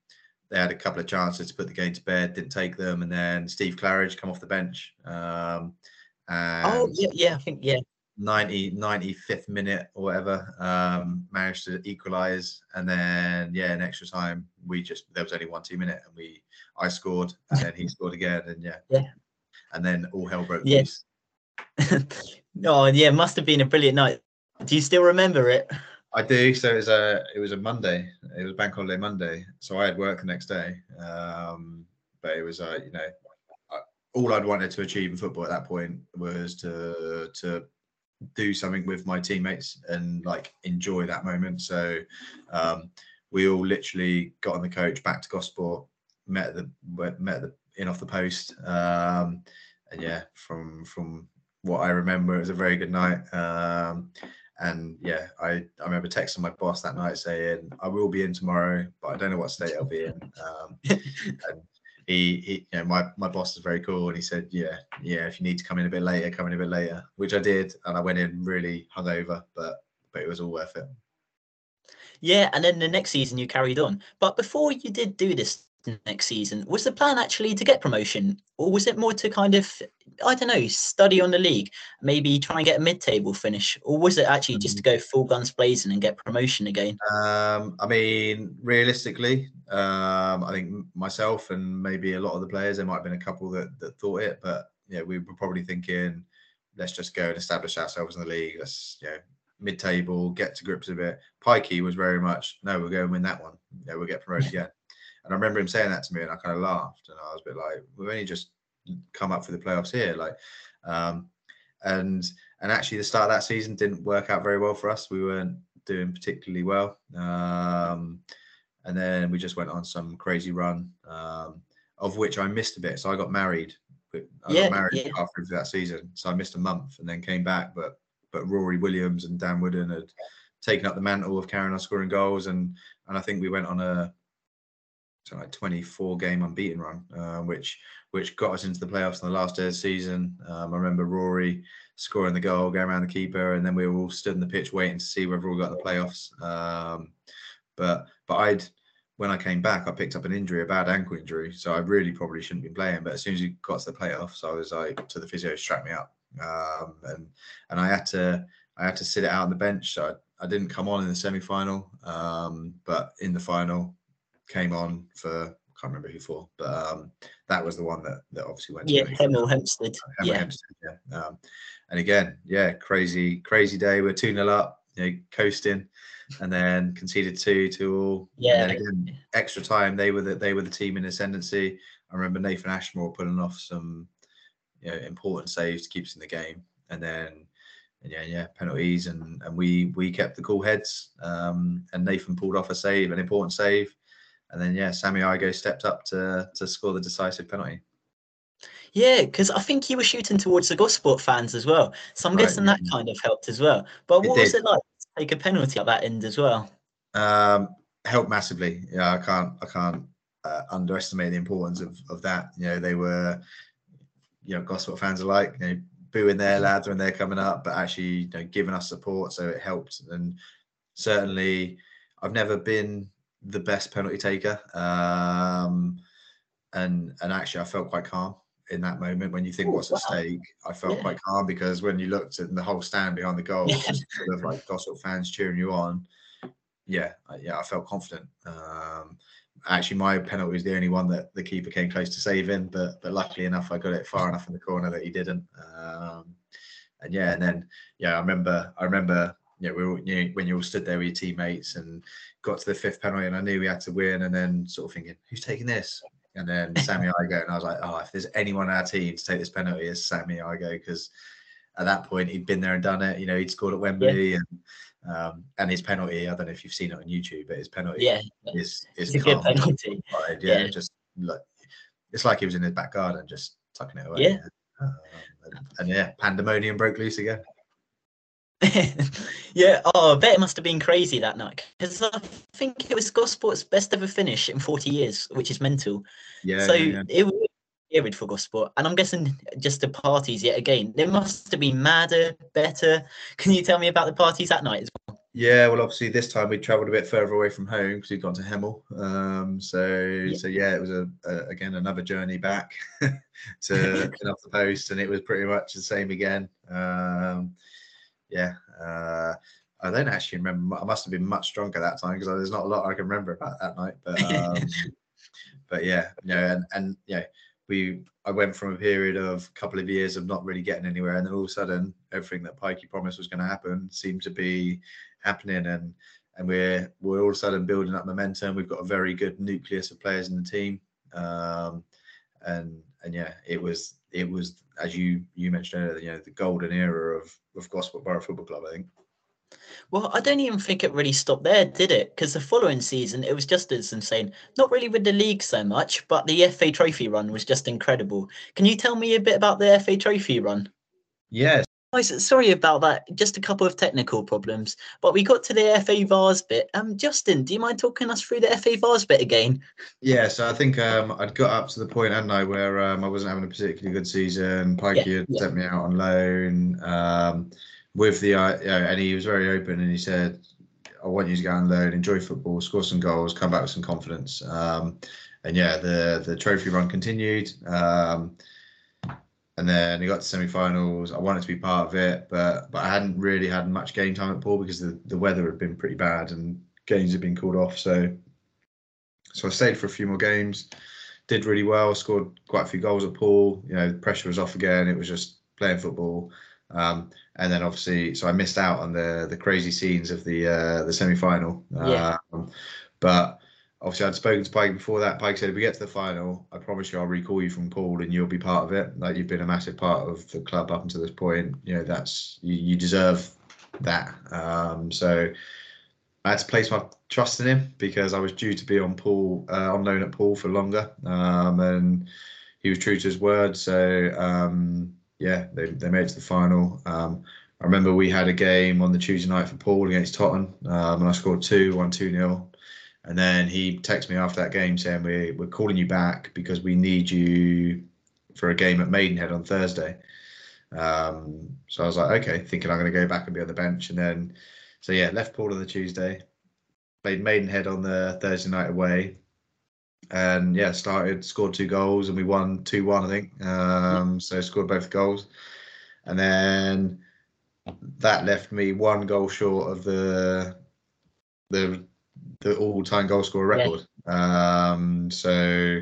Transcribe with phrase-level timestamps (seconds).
[0.50, 3.02] they had a couple of chances to put the game to bed, didn't take them,
[3.02, 4.94] and then Steve Claridge come off the bench.
[5.06, 5.74] Um,
[6.30, 7.80] oh yeah, yeah, I think yeah.
[8.22, 14.46] 90 95th minute or whatever um managed to equalize and then yeah in extra time
[14.68, 16.42] we just there was only one two minute and we
[16.78, 19.06] i scored and then he scored again and yeah yeah
[19.74, 20.80] and then all hell broke yeah.
[20.80, 21.06] loose
[22.66, 24.20] oh yeah must have been a brilliant night
[24.66, 25.72] do you still remember it
[26.13, 26.54] I do.
[26.54, 28.10] So it was a it was a Monday.
[28.38, 29.45] It was bank holiday Monday.
[29.60, 30.76] So I had work the next day.
[31.00, 31.86] Um,
[32.22, 33.08] but it was uh, you know
[34.13, 37.63] all I'd wanted to achieve in football at that point was to to
[38.36, 41.62] do something with my teammates and like enjoy that moment.
[41.62, 42.00] So
[42.52, 42.89] um,
[43.32, 45.86] we all literally got on the coach back to Gosport,
[46.28, 49.41] met the met the in off the post, um,
[49.91, 51.28] and yeah, from from
[51.62, 53.22] what I remember, it was a very good night.
[53.34, 54.12] Um,
[54.60, 58.34] and yeah, I, I remember texting my boss that night saying, I will be in
[58.34, 60.22] tomorrow, but I don't know what state I'll be in.
[60.22, 61.62] Um, and
[62.08, 64.08] he, he, you know, my, my boss is very cool.
[64.10, 66.48] And he said, yeah, yeah, if you need to come in a bit later, come
[66.48, 67.74] in a bit later, which I did.
[67.86, 70.86] And I went in really hungover, but, but it was all worth it.
[72.19, 72.50] Yeah.
[72.52, 74.04] And then the next season you carried on.
[74.19, 75.69] But before you did do this
[76.06, 76.65] next season.
[76.68, 79.72] Was the plan actually to get promotion, or was it more to kind of,
[80.26, 83.98] I don't know, study on the league, maybe try and get a mid-table finish, or
[83.98, 84.86] was it actually just to mm.
[84.86, 86.98] go full guns blazing and get promotion again?
[87.12, 92.78] Um, I mean, realistically, um, I think myself and maybe a lot of the players,
[92.78, 95.63] there might have been a couple that that thought it, but yeah, we were probably
[95.63, 96.24] thinking,
[96.78, 98.56] let's just go and establish ourselves in the league.
[98.60, 99.18] Let's you know
[99.62, 101.20] mid-table, get to grips with it.
[101.46, 103.54] Pikey was very much, no, we're going to win that one.
[103.86, 104.68] Yeah, we'll get promoted again.
[105.30, 107.34] And I remember him saying that to me, and I kind of laughed, and I
[107.34, 108.50] was a bit like, "We've only just
[109.13, 110.36] come up for the playoffs here." Like,
[110.86, 111.30] um,
[111.84, 112.26] and
[112.62, 115.12] and actually, the start of that season didn't work out very well for us.
[115.12, 118.22] We weren't doing particularly well, um,
[118.86, 121.62] and then we just went on some crazy run, um,
[122.00, 122.98] of which I missed a bit.
[122.98, 123.76] So I got married.
[124.15, 125.12] I yeah, got married yeah.
[125.20, 127.76] after that season, so I missed a month, and then came back.
[127.76, 128.00] But
[128.32, 130.12] but Rory Williams and Dan Wooden had
[130.60, 132.76] taken up the mantle of carrying on scoring goals, and
[133.08, 134.12] and I think we went on a
[135.32, 137.80] like 24 game unbeaten run, uh, which
[138.12, 140.36] which got us into the playoffs in the last day of the season.
[140.48, 141.64] Um, I remember Rory
[141.96, 144.48] scoring the goal, going around the keeper, and then we were all stood in the
[144.48, 146.32] pitch waiting to see whether we got the playoffs.
[146.42, 147.12] Um,
[147.76, 148.64] but but I'd
[149.18, 151.80] when I came back, I picked up an injury, a bad ankle injury, so I
[151.80, 153.04] really probably shouldn't be playing.
[153.04, 155.56] But as soon as you got to the playoffs, I was like to the physio,
[155.56, 157.28] strap me up, um, and
[157.70, 158.46] and I had to
[158.78, 159.94] I had to sit it out on the bench.
[159.94, 163.94] So I, I didn't come on in the semi final, um, but in the final
[164.50, 167.12] came on for I can't remember who for, but um,
[167.48, 168.90] that was the one that that obviously went.
[168.90, 169.96] Yeah, Hemel Hempstead.
[170.20, 170.38] Hemel yeah.
[170.38, 170.76] Hempstead.
[170.84, 171.18] Yeah.
[171.18, 171.38] Um,
[171.90, 174.02] and again, yeah, crazy, crazy day.
[174.02, 175.88] We're two 0 up, you know, coasting,
[176.42, 178.30] and then conceded two, to all.
[178.38, 178.64] Yeah.
[178.64, 179.96] And again, extra time.
[179.96, 181.80] They were the they were the team in ascendancy.
[182.12, 184.08] I remember Nathan Ashmore pulling off some,
[184.82, 187.46] you know, important saves to keep us in the game, and then
[188.04, 191.12] yeah, yeah, penalties, and and we we kept the cool heads.
[191.22, 193.96] Um, and Nathan pulled off a save, an important save,
[194.52, 197.82] and then yeah, Sammy Igoe stepped up to to score the decisive penalty.
[198.94, 201.94] Yeah, because I think he was shooting towards the Gosport fans as well.
[202.16, 202.74] So I'm right, guessing yeah.
[202.74, 203.86] that kind of helped as well.
[204.08, 206.70] But what it was it like to take a penalty at that end as well?
[207.14, 207.70] Um,
[208.06, 208.84] helped massively.
[208.92, 210.04] Yeah, I can't I can't
[210.44, 212.52] uh, underestimate the importance of of that.
[212.58, 213.40] You know, they were
[214.44, 215.56] you know Gosport fans alike.
[215.60, 215.82] You know,
[216.12, 219.48] booing their lads when they're coming up, but actually you know giving us support, so
[219.50, 220.02] it helped.
[220.10, 220.36] And
[220.96, 221.78] certainly,
[222.22, 223.08] I've never been
[223.43, 224.60] the best penalty taker.
[224.73, 225.97] Um,
[226.73, 228.36] and and actually, I felt quite calm
[228.71, 229.97] in that moment when you think Ooh, what's wow.
[229.97, 230.41] at stake.
[230.65, 231.02] I felt yeah.
[231.02, 233.78] quite calm because when you looked at the whole stand behind the goal, yeah.
[233.82, 236.06] sort of like Gosport fans cheering you on.
[236.86, 238.28] Yeah, yeah, I felt confident.
[238.45, 239.17] Um,
[239.67, 243.02] actually, my penalty was the only one that the keeper came close to saving, but
[243.02, 245.43] but luckily enough, I got it far enough in the corner that he didn't.
[245.78, 246.36] Um,
[247.02, 250.32] and yeah, and then yeah, I remember I remember you know, we were, you know,
[250.34, 252.04] when you all stood there with your teammates and
[252.41, 254.89] got to the fifth penalty and I knew we had to win and then sort
[254.89, 256.02] of thinking, who's taking this?
[256.36, 259.15] And then Sammy Igoe and I was like, oh, if there's anyone on our team
[259.15, 261.10] to take this penalty, it's Sammy Igoe because
[261.78, 263.19] at that point he'd been there and done it.
[263.19, 264.38] You know, he'd scored at Wembley yeah.
[264.38, 264.60] and
[265.15, 266.28] um, and his penalty.
[266.28, 268.19] I don't know if you've seen it on YouTube, but his penalty yeah.
[268.54, 270.02] is is a good penalty.
[270.13, 270.38] Right?
[270.41, 271.39] Yeah, yeah, just like
[272.12, 274.24] it's like he was in his back garden just tucking it away.
[274.24, 274.38] Yeah.
[274.82, 274.98] Um,
[275.45, 277.41] and, and yeah, pandemonium broke loose again.
[279.54, 282.19] yeah, oh, I bet it must have been crazy that night because I
[282.54, 286.04] think it was Gosport's best ever finish in 40 years, which is mental.
[286.43, 286.65] Yeah.
[286.65, 287.19] So yeah, yeah.
[287.19, 287.48] it was
[287.91, 290.93] period for Gosport, and I'm guessing just the parties yet again.
[290.95, 293.04] They must have been madder, better.
[293.38, 295.19] Can you tell me about the parties that night as well?
[295.34, 298.22] Yeah, well, obviously this time we travelled a bit further away from home because we'd
[298.22, 298.82] gone to Hemel.
[299.00, 300.38] Um, so, yeah.
[300.38, 305.00] so yeah, it was a, a again another journey back to off the post, and
[305.00, 306.50] it was pretty much the same again.
[306.69, 307.56] Um,
[308.30, 309.34] yeah, uh,
[309.82, 310.78] I don't actually remember.
[310.78, 313.08] I must have been much drunker that time because there's not a lot I can
[313.08, 313.94] remember about that night.
[314.04, 314.68] But um,
[315.70, 317.24] but yeah, you know, and and yeah,
[317.68, 320.86] we I went from a period of a couple of years of not really getting
[320.86, 323.89] anywhere, and then all of a sudden, everything that Pikey promised was going to happen
[323.92, 324.82] seemed to be
[325.24, 325.94] happening, and
[326.38, 328.56] and we're we're all of a sudden building up momentum.
[328.56, 330.82] We've got a very good nucleus of players in the team,
[331.13, 331.84] um,
[332.46, 336.32] and and yeah, it was it was as you you mentioned earlier, you know, the
[336.32, 338.63] golden era of of Gosport Borough Football Club.
[338.67, 338.88] I think.
[339.91, 342.15] Well, I don't even think it really stopped there, did it?
[342.15, 344.32] Because the following season, it was just as insane.
[344.58, 348.30] Not really with the league so much, but the FA Trophy run was just incredible.
[348.56, 350.69] Can you tell me a bit about the FA Trophy run?
[351.32, 353.04] Yes, Guys, sorry about that.
[353.15, 356.69] Just a couple of technical problems, but we got to the FA Vars bit.
[356.75, 359.60] Um, Justin, do you mind talking us through the FA Vars bit again?
[359.99, 363.04] Yeah, so I think um, I'd got up to the point, hadn't I, where um,
[363.04, 364.78] I wasn't having a particularly good season.
[364.78, 365.39] Pikey Yeah, had yeah.
[365.39, 367.49] sent me out on loan um,
[367.95, 370.39] with the, uh, you know, and he was very open and he said,
[371.04, 373.71] I want you to go on loan, enjoy football, score some goals, come back with
[373.71, 374.43] some confidence.
[374.45, 374.99] Um,
[375.43, 377.52] and yeah, the the trophy run continued.
[377.65, 378.36] Um,
[379.60, 381.12] and then he got to semi-finals.
[381.12, 384.13] I wanted to be part of it, but but I hadn't really had much game
[384.13, 387.36] time at Poole because the, the weather had been pretty bad and games had been
[387.36, 387.78] called off.
[387.78, 388.15] So
[389.34, 390.69] so I stayed for a few more games,
[391.28, 393.62] did really well, scored quite a few goals at Poole.
[393.67, 394.88] You know, the pressure was off again.
[394.88, 396.32] It was just playing football.
[396.72, 400.48] Um, and then obviously, so I missed out on the the crazy scenes of the
[400.48, 401.65] uh, the semi final.
[401.69, 402.15] Yeah.
[402.32, 402.50] Um,
[403.02, 403.39] but
[403.82, 405.20] obviously, I'd spoken to Pike before that.
[405.20, 407.70] Pike said, if we get to the final, I promise you, I'll recall you from
[407.70, 408.98] Poole, and you'll be part of it.
[409.00, 411.56] Like you've been a massive part of the club up until this point.
[411.63, 413.30] You know, that's you, you deserve
[413.82, 414.13] that.
[414.32, 415.32] Um, so
[416.26, 418.96] I had to place my trust in him because I was due to be on
[418.96, 422.08] Poole uh, on loan at Poole for longer, um, and
[422.62, 423.56] he was true to his word.
[423.56, 426.82] So um, yeah, they, they made it to the final.
[426.86, 427.24] Um,
[427.62, 431.02] I remember we had a game on the Tuesday night for Poole against Tottenham, um,
[431.02, 432.50] and I scored two, one two nil.
[433.06, 436.62] And then he texted me after that game saying we we're calling you back because
[436.62, 437.84] we need you
[438.36, 439.98] for a game at Maidenhead on Thursday.
[440.72, 443.48] Um, so I was like, okay, thinking I'm going to go back and be on
[443.48, 444.34] the bench, and then
[444.82, 446.22] so yeah, left Poole on the Tuesday,
[447.04, 449.18] played Maidenhead on the Thursday night away,
[450.12, 453.46] and yeah, started scored two goals and we won two one I think.
[453.46, 455.28] Um, so scored both goals,
[456.06, 457.00] and then
[458.00, 460.58] that left me one goal short of the
[461.50, 461.84] the
[462.41, 463.63] the all time goal scorer Yeah.
[463.63, 463.86] record.
[464.06, 465.82] Um, so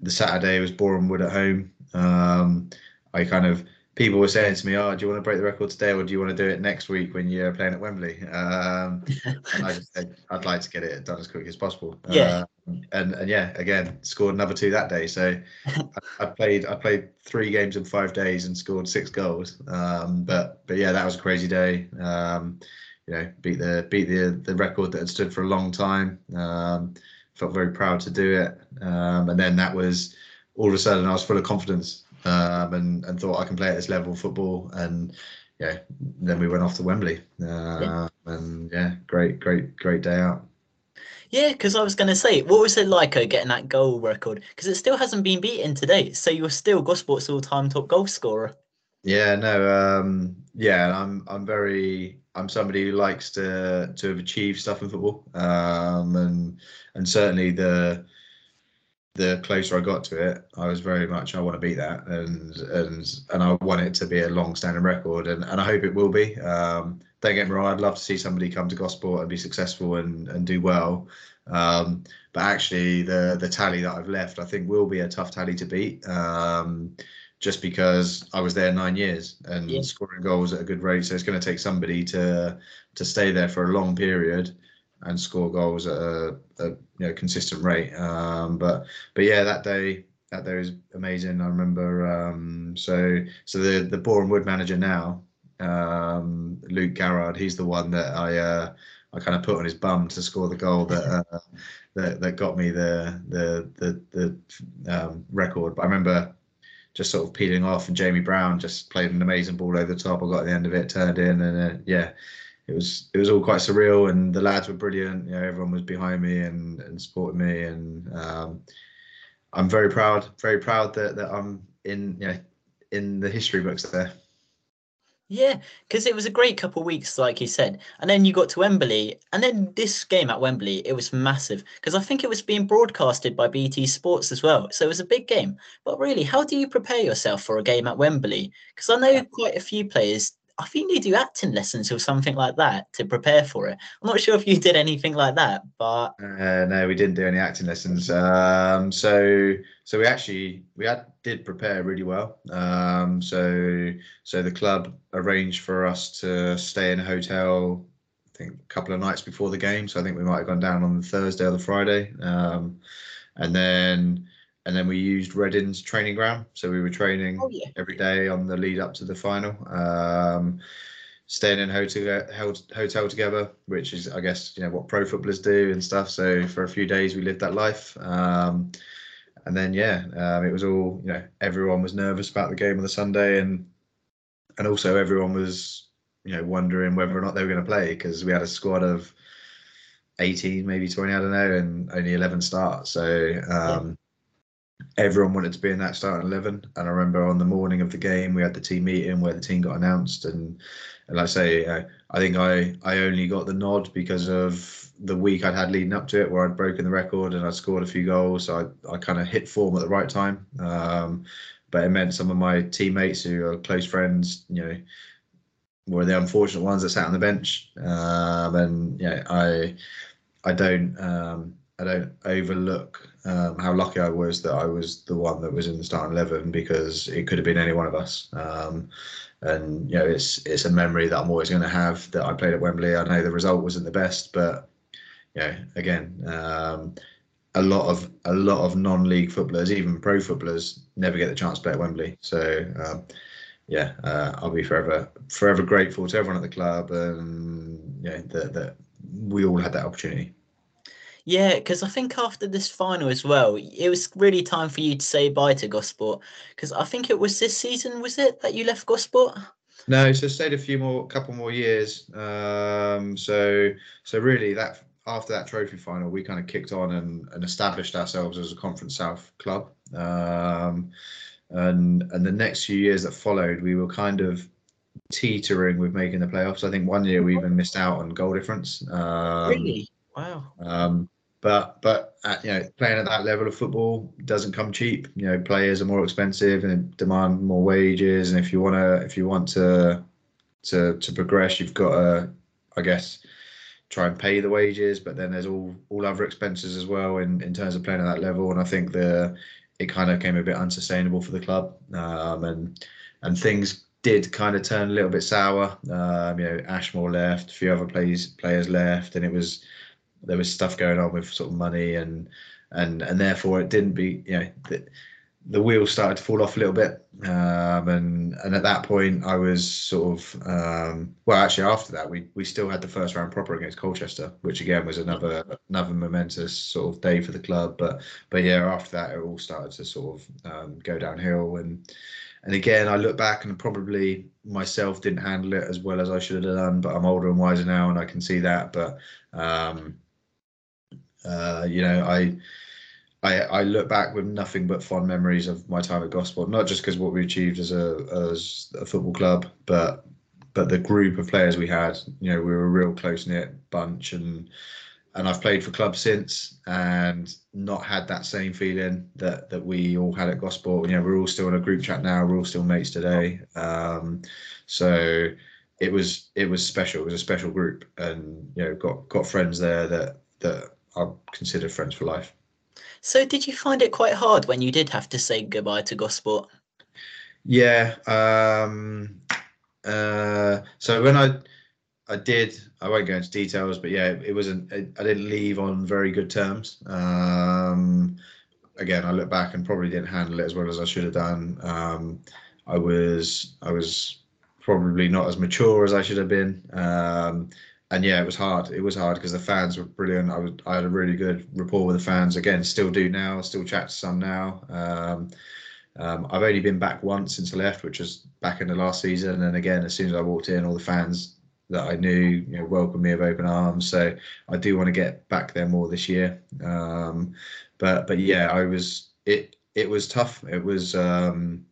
[0.00, 1.72] the Saturday was Boreham Wood at home.
[1.94, 2.70] Um,
[3.12, 5.44] I kind of people were saying to me, "Oh, do you want to break the
[5.44, 7.80] record today, or do you want to do it next week when you're playing at
[7.80, 9.04] Wembley?" Um,
[9.52, 12.44] and I just said, "I'd like to get it done as quickly as possible." Yeah.
[12.66, 15.06] Um, and and yeah, again, scored another two that day.
[15.06, 15.82] So I,
[16.20, 19.60] I played I played three games in five days and scored six goals.
[19.68, 21.88] Um, but but yeah, that was a crazy day.
[22.00, 22.58] Um,
[23.06, 26.18] you know, beat the beat the the record that had stood for a long time.
[26.36, 26.94] Um,
[27.34, 28.60] felt very proud to do it.
[28.80, 30.14] Um, and then that was
[30.56, 33.56] all of a sudden I was full of confidence um, and and thought I can
[33.56, 34.70] play at this level of football.
[34.74, 35.14] And
[35.58, 35.78] yeah,
[36.20, 37.20] then we went off to Wembley.
[37.42, 40.46] Uh, And yeah, great great great day out.
[41.30, 43.98] Yeah, because I was going to say, what was it like uh, getting that goal
[43.98, 44.44] record?
[44.50, 46.12] Because it still hasn't been beaten today.
[46.12, 48.56] So you're still Gosport's all-time top goal scorer.
[49.04, 54.60] Yeah, no, um, yeah, I'm I'm very I'm somebody who likes to to have achieved
[54.60, 56.60] stuff in football, um, and
[56.94, 58.06] and certainly the
[59.14, 62.06] the closer I got to it, I was very much I want to beat that,
[62.06, 65.84] and and and I want it to be a long-standing record, and and I hope
[65.84, 66.40] it will be.
[66.40, 69.36] Um, don't get me wrong, I'd love to see somebody come to Gosport and be
[69.36, 71.08] successful and and do well.
[71.46, 75.30] Um, but actually, the the tally that I've left, I think, will be a tough
[75.30, 76.06] tally to beat.
[76.08, 76.96] Um,
[77.44, 79.82] just because I was there nine years and Yeah.
[79.82, 81.04] scoring goals at a good rate.
[81.04, 82.58] So it's going to take somebody to
[82.94, 84.56] to stay there for a long period
[85.02, 87.92] and score goals at a, a you know consistent rate.
[87.94, 91.42] Um, but but yeah, that day that day was amazing.
[91.42, 92.06] I remember.
[92.10, 95.22] Um, so so the the Boreham Wood manager now,
[95.60, 98.38] um, Luke Garrard, he's the one that I.
[98.38, 98.74] Uh,
[99.16, 101.38] I kind of put on his bum to score the goal that uh,
[101.94, 104.02] that, that got me the the the,
[104.86, 105.76] the um, record.
[105.76, 106.34] But I remember
[106.94, 110.00] just sort of peeling off, and Jamie Brown just played an amazing ball over the
[110.00, 110.22] top.
[110.22, 112.10] I got at the end of it, turned in, and uh, yeah,
[112.68, 114.10] it was it was all quite surreal.
[114.10, 115.26] And the lads were brilliant.
[115.26, 118.60] You know, everyone was behind me and and supporting me, and um,
[119.52, 122.38] I'm very proud, very proud that that I'm in you know
[122.92, 124.12] in the history books there.
[125.28, 127.80] Yeah, because it was a great couple of weeks, like you said.
[127.98, 129.18] And then you got to Wembley.
[129.32, 132.66] And then this game at Wembley, it was massive because I think it was being
[132.66, 134.68] broadcasted by BT Sports as well.
[134.70, 135.56] So it was a big game.
[135.84, 138.52] But really, how do you prepare yourself for a game at Wembley?
[138.74, 142.36] Because I know quite a few players, I think they do acting lessons or something
[142.36, 143.76] like that to prepare for it.
[144.02, 147.26] I'm not sure if you did anything like that, but Uh, no, we didn't do
[147.26, 148.08] any acting lessons.
[148.10, 152.38] Um, so so we actually we had did prepare really well.
[152.50, 153.92] Um, so
[154.22, 157.84] so the club arranged for us to stay in a hotel.
[158.34, 159.88] I think a couple of nights before the game.
[159.88, 162.12] So I think we might have gone down on the Thursday or the Friday.
[162.20, 162.80] Um,
[163.36, 164.28] and then
[164.66, 166.46] and then we used Reading's training ground.
[166.54, 167.66] So we were training Oh, yeah.
[167.76, 169.56] every day on the lead up to the final.
[169.68, 170.60] Um,
[171.26, 172.26] staying in hotel
[172.74, 176.08] hotel together, which is I guess you know what pro footballers do and stuff.
[176.10, 177.96] So for a few days we lived that life.
[178.00, 178.72] Um,
[179.46, 181.22] and then yeah, um, it was all you know.
[181.40, 183.66] Everyone was nervous about the game on the Sunday, and
[184.58, 185.88] and also everyone was
[186.24, 188.46] you know wondering whether or not they were going to play because we had a
[188.46, 189.12] squad of
[190.20, 192.90] 18, maybe 20, I don't know, and only 11 starts.
[192.90, 193.98] So um,
[194.96, 196.64] everyone wanted to be in that starting 11.
[196.76, 199.32] And I remember on the morning of the game, we had the team meeting where
[199.32, 200.24] the team got announced.
[200.24, 200.60] And,
[201.08, 204.90] and like I say, uh, I think I, I only got the nod because of
[205.00, 207.54] the week I'd had leading up to it where I'd broken the record and I'd
[207.54, 208.46] scored a few goals.
[208.46, 210.46] So I, I kind of hit form at the right time.
[210.60, 211.24] Um,
[211.70, 214.76] but it meant some of my teammates who are close friends, you know,
[215.88, 217.72] were the unfortunate ones that sat on the bench.
[217.82, 219.74] Um, and yeah, I
[220.44, 225.16] I don't um, I don't overlook um, how lucky I was that I was the
[225.16, 227.94] one that was in the starting eleven because it could have been any one of
[227.94, 228.28] us.
[228.32, 228.88] Um,
[229.42, 232.32] and you know, it's it's a memory that I'm always going to have that I
[232.32, 232.96] played at Wembley.
[232.96, 234.68] I know the result wasn't the best, but
[235.36, 236.94] know, again, um,
[237.54, 241.58] a lot of a lot of non-league footballers, even pro footballers, never get the chance
[241.58, 242.16] to play at Wembley.
[242.20, 243.04] So um,
[243.68, 248.52] yeah, uh, I'll be forever forever grateful to everyone at the club and yeah, that
[248.52, 248.76] that
[249.26, 250.34] we all had that opportunity.
[251.24, 254.94] Yeah, because I think after this final as well, it was really time for you
[254.94, 256.20] to say bye to Gosport.
[256.54, 259.38] Because I think it was this season, was it, that you left Gosport?
[259.88, 262.10] No, so stayed a few more, couple more years.
[262.14, 263.70] Um, so
[264.02, 267.94] so really that after that trophy final, we kind of kicked on and, and established
[267.94, 269.70] ourselves as a Conference South club.
[269.94, 270.90] Um,
[271.50, 274.46] and and the next few years that followed, we were kind of
[275.12, 276.64] teetering with making the playoffs.
[276.64, 278.86] I think one year we even missed out on goal difference.
[278.90, 279.88] Um, really?
[280.16, 280.44] Wow.
[280.60, 281.08] Um,
[281.44, 285.08] but but at, you know, playing at that level of football doesn't come cheap.
[285.14, 288.32] You know, players are more expensive and demand more wages.
[288.32, 290.02] And if you want to if you want to
[290.62, 292.30] to to progress, you've got to,
[292.78, 293.18] I guess,
[293.90, 294.98] try and pay the wages.
[294.98, 298.06] But then there's all all other expenses as well in in terms of playing at
[298.06, 298.50] that level.
[298.50, 299.36] And I think the
[299.78, 301.76] it kind of came a bit unsustainable for the club.
[301.92, 302.86] Um, and
[303.20, 305.76] and things did kind of turn a little bit sour.
[305.90, 309.62] Um, you know, Ashmore left, a few other players players left, and it was
[310.26, 312.28] there was stuff going on with sort of money and
[312.72, 314.86] and and therefore it didn't be you know the,
[315.46, 317.06] the wheels started to fall off a little bit.
[317.24, 322.08] Um, and and at that point I was sort of um, well actually after that
[322.08, 325.94] we we still had the first round proper against Colchester which again was another another
[325.94, 327.76] momentous sort of day for the club.
[327.78, 331.56] But but yeah after that it all started to sort of um, go downhill.
[331.56, 331.92] And
[332.44, 336.18] and again I look back and probably myself didn't handle it as well as I
[336.18, 338.72] should have done but I'm older and wiser now and I can see that.
[338.72, 338.98] But
[339.34, 339.98] um,
[341.24, 342.36] uh, you know, I,
[343.22, 346.50] I, I look back with nothing but fond memories of my time at Gosport.
[346.50, 350.06] Not just because what we achieved as a as a football club, but
[350.52, 351.98] but the group of players we had.
[352.20, 354.50] You know, we were a real close knit bunch, and
[355.14, 359.96] and I've played for clubs since, and not had that same feeling that that we
[359.96, 360.88] all had at Gosport.
[360.88, 362.24] You know, we're all still in a group chat now.
[362.24, 363.40] We're all still mates today.
[363.56, 364.22] Um,
[364.66, 365.28] so
[365.80, 367.02] it was it was special.
[367.02, 371.12] It was a special group, and you know, got got friends there that that are
[371.32, 372.34] considered friends for life.
[373.00, 375.94] So, did you find it quite hard when you did have to say goodbye to
[375.94, 376.48] Gosport?
[377.44, 377.94] Yeah.
[378.06, 379.20] Um,
[379.84, 381.38] uh, so when I
[382.08, 384.72] I did, I won't go into details, but yeah, it, wasn't.
[384.72, 386.82] I didn't leave on very good terms.
[386.86, 388.16] Um,
[388.76, 391.14] again, I look back and probably didn't handle it as well as I should have
[391.14, 391.58] done.
[391.62, 392.20] Um,
[392.66, 394.18] I was I was
[394.60, 396.62] probably not as mature as I should have been.
[396.72, 397.50] Um,
[397.94, 398.70] and yeah, it was hard.
[398.70, 400.30] It was hard because the fans were brilliant.
[400.30, 402.36] I was I had a really good rapport with the fans.
[402.36, 403.40] Again, still do now.
[403.40, 404.62] Still chat to some now.
[404.68, 405.30] Um,
[405.96, 409.00] um, I've only been back once since I left, which was back in the last
[409.00, 409.42] season.
[409.42, 411.36] And again, as soon as I walked in, all the fans
[411.70, 413.88] that I knew, you know, welcomed me with open arms.
[413.88, 414.14] So
[414.48, 416.42] I do want to get back there more this year.
[416.64, 417.32] Um,
[417.78, 419.56] but but yeah, I was it.
[419.76, 420.44] It was tough.
[420.48, 420.94] It was.
[420.96, 421.66] Um,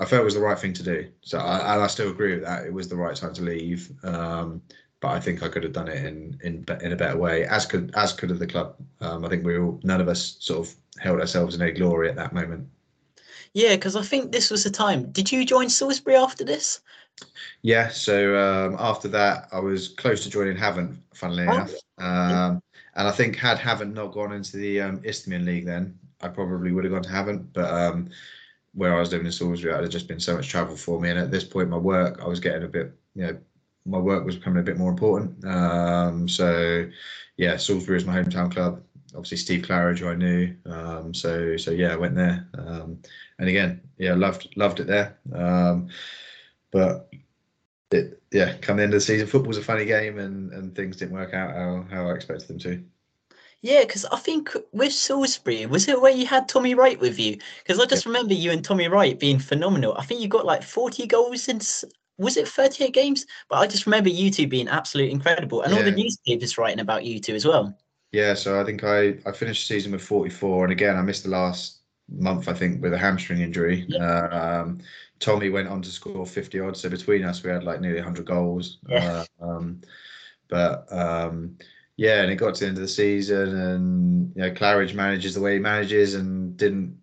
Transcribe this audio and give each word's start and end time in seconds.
I 0.00 0.04
felt 0.04 0.20
it 0.20 0.24
was 0.24 0.34
the 0.34 0.40
right 0.40 0.58
thing 0.58 0.74
to 0.74 0.82
do. 0.82 1.10
So 1.22 1.38
I, 1.38 1.74
and 1.74 1.82
I 1.82 1.86
still 1.88 2.10
agree 2.10 2.34
with 2.34 2.44
that. 2.44 2.64
It 2.64 2.72
was 2.72 2.88
the 2.88 2.96
right 2.96 3.16
time 3.16 3.34
to 3.34 3.42
leave. 3.42 3.90
Um, 4.04 4.62
but 5.00 5.08
I 5.08 5.20
think 5.20 5.42
I 5.42 5.48
could 5.48 5.62
have 5.62 5.72
done 5.72 5.88
it 5.88 6.04
in 6.04 6.38
in 6.42 6.64
in 6.82 6.92
a 6.92 6.96
better 6.96 7.16
way. 7.16 7.44
As 7.44 7.66
could 7.66 7.92
as 7.94 8.12
could 8.12 8.30
have 8.30 8.38
the 8.38 8.46
club. 8.46 8.76
Um, 9.00 9.24
I 9.24 9.28
think 9.28 9.44
we 9.44 9.58
all 9.58 9.80
none 9.82 10.00
of 10.00 10.08
us 10.08 10.36
sort 10.40 10.66
of 10.66 10.74
held 10.98 11.20
ourselves 11.20 11.54
in 11.54 11.62
a 11.62 11.70
glory 11.72 12.08
at 12.08 12.16
that 12.16 12.32
moment. 12.32 12.68
Yeah, 13.54 13.76
because 13.76 13.96
I 13.96 14.02
think 14.02 14.32
this 14.32 14.50
was 14.50 14.64
the 14.64 14.70
time. 14.70 15.10
Did 15.10 15.32
you 15.32 15.44
join 15.44 15.68
Salisbury 15.68 16.16
after 16.16 16.44
this? 16.44 16.80
Yeah. 17.62 17.88
So 17.88 18.36
um, 18.38 18.76
after 18.78 19.08
that, 19.08 19.48
I 19.52 19.60
was 19.60 19.88
close 19.88 20.22
to 20.24 20.30
joining 20.30 20.56
Havant, 20.56 20.96
funnily 21.14 21.46
oh. 21.46 21.54
enough. 21.54 21.72
Um, 21.98 22.62
and 22.94 23.08
I 23.08 23.10
think 23.10 23.36
had 23.36 23.58
Havant 23.58 23.94
not 23.94 24.12
gone 24.12 24.32
into 24.32 24.56
the 24.56 24.80
um, 24.80 25.00
Isthmian 25.04 25.44
League, 25.44 25.66
then 25.66 25.98
I 26.20 26.28
probably 26.28 26.72
would 26.72 26.84
have 26.84 26.92
gone 26.92 27.02
to 27.02 27.08
Havant. 27.08 27.52
But 27.52 27.72
um, 27.72 28.10
where 28.74 28.94
I 28.94 29.00
was 29.00 29.12
living 29.12 29.26
in 29.26 29.32
Salisbury, 29.32 29.74
it 29.74 29.82
had 29.82 29.90
just 29.90 30.08
been 30.08 30.20
so 30.20 30.36
much 30.36 30.48
travel 30.48 30.76
for 30.76 31.00
me. 31.00 31.10
And 31.10 31.18
at 31.18 31.30
this 31.30 31.44
point, 31.44 31.70
my 31.70 31.76
work, 31.76 32.20
I 32.22 32.28
was 32.28 32.40
getting 32.40 32.64
a 32.64 32.68
bit, 32.68 32.92
you 33.14 33.22
know, 33.22 33.38
my 33.88 33.98
work 33.98 34.24
was 34.24 34.36
becoming 34.36 34.60
a 34.60 34.64
bit 34.64 34.78
more 34.78 34.90
important. 34.90 35.44
Um, 35.44 36.28
so, 36.28 36.88
yeah, 37.36 37.56
Salisbury 37.56 37.96
is 37.96 38.04
my 38.04 38.16
hometown 38.16 38.52
club. 38.52 38.82
obviously 39.14 39.38
Steve 39.38 39.62
Claridge, 39.62 39.98
who 39.98 40.08
I 40.08 40.14
knew. 40.14 40.54
Um, 40.66 41.14
so 41.14 41.56
so 41.56 41.70
yeah, 41.70 41.92
I 41.92 41.96
went 41.96 42.14
there. 42.14 42.46
Um, 42.54 42.98
and 43.38 43.48
again, 43.48 43.80
yeah, 43.98 44.14
loved 44.14 44.48
loved 44.56 44.80
it 44.80 44.86
there. 44.86 45.18
Um, 45.32 45.88
but 46.70 47.08
it, 47.90 48.20
yeah, 48.32 48.56
come 48.58 48.76
the 48.76 48.82
end 48.82 48.92
of 48.92 48.98
the 48.98 49.00
season, 49.00 49.26
football's 49.26 49.56
a 49.56 49.62
funny 49.62 49.84
game, 49.84 50.18
and 50.18 50.52
and 50.52 50.74
things 50.74 50.96
didn't 50.96 51.14
work 51.14 51.34
out 51.34 51.54
how 51.54 51.86
how 51.90 52.08
I 52.08 52.14
expected 52.14 52.48
them 52.48 52.58
to. 52.60 52.84
Yeah, 53.60 53.80
because 53.80 54.04
I 54.06 54.18
think 54.18 54.54
with 54.72 54.92
Salisbury, 54.92 55.66
was 55.66 55.88
it 55.88 56.00
where 56.00 56.12
you 56.12 56.26
had 56.26 56.48
Tommy 56.48 56.74
Wright 56.74 56.98
with 57.00 57.18
you? 57.18 57.38
Because 57.58 57.80
I 57.80 57.86
just 57.86 58.04
yeah. 58.04 58.10
remember 58.10 58.34
you 58.34 58.52
and 58.52 58.64
Tommy 58.64 58.86
Wright 58.86 59.18
being 59.18 59.40
phenomenal. 59.40 59.94
I 59.98 60.04
think 60.04 60.20
you 60.20 60.28
got 60.28 60.46
like 60.46 60.62
40 60.62 61.08
goals 61.08 61.48
in, 61.48 61.60
was 62.18 62.36
it 62.36 62.48
38 62.48 62.92
games? 62.92 63.26
But 63.48 63.56
I 63.56 63.66
just 63.66 63.86
remember 63.86 64.10
you 64.10 64.30
two 64.30 64.46
being 64.46 64.68
absolutely 64.68 65.12
incredible 65.12 65.62
and 65.62 65.72
yeah. 65.72 65.78
all 65.78 65.84
the 65.84 65.92
newspapers 65.92 66.58
writing 66.58 66.80
about 66.80 67.04
you 67.04 67.20
two 67.20 67.34
as 67.34 67.46
well. 67.46 67.76
Yeah, 68.12 68.34
so 68.34 68.60
I 68.60 68.64
think 68.64 68.84
I, 68.84 69.18
I 69.26 69.32
finished 69.32 69.68
the 69.68 69.74
season 69.74 69.92
with 69.92 70.02
44. 70.02 70.64
And 70.64 70.72
again, 70.72 70.96
I 70.96 71.02
missed 71.02 71.24
the 71.24 71.30
last 71.30 71.80
month, 72.10 72.48
I 72.48 72.54
think, 72.54 72.82
with 72.82 72.92
a 72.92 72.98
hamstring 72.98 73.40
injury. 73.40 73.84
Yeah. 73.88 74.28
Um, 74.28 74.80
Tommy 75.20 75.50
went 75.50 75.68
on 75.68 75.82
to 75.82 75.90
score 75.90 76.24
50 76.24 76.60
odd. 76.60 76.76
So 76.76 76.88
between 76.88 77.24
us, 77.24 77.42
we 77.42 77.50
had 77.50 77.64
like 77.64 77.80
nearly 77.80 77.98
100 77.98 78.24
goals. 78.24 78.78
Yeah. 78.88 79.24
Uh, 79.40 79.44
um, 79.44 79.80
but 80.48 80.90
um, 80.90 81.58
yeah, 81.96 82.22
and 82.22 82.32
it 82.32 82.36
got 82.36 82.54
to 82.54 82.60
the 82.60 82.68
end 82.68 82.78
of 82.78 82.82
the 82.82 82.88
season, 82.88 83.56
and 83.58 84.32
you 84.34 84.42
know, 84.42 84.50
Claridge 84.52 84.94
manages 84.94 85.34
the 85.34 85.40
way 85.40 85.54
he 85.54 85.58
manages, 85.58 86.14
and 86.14 86.56
didn't 86.56 86.96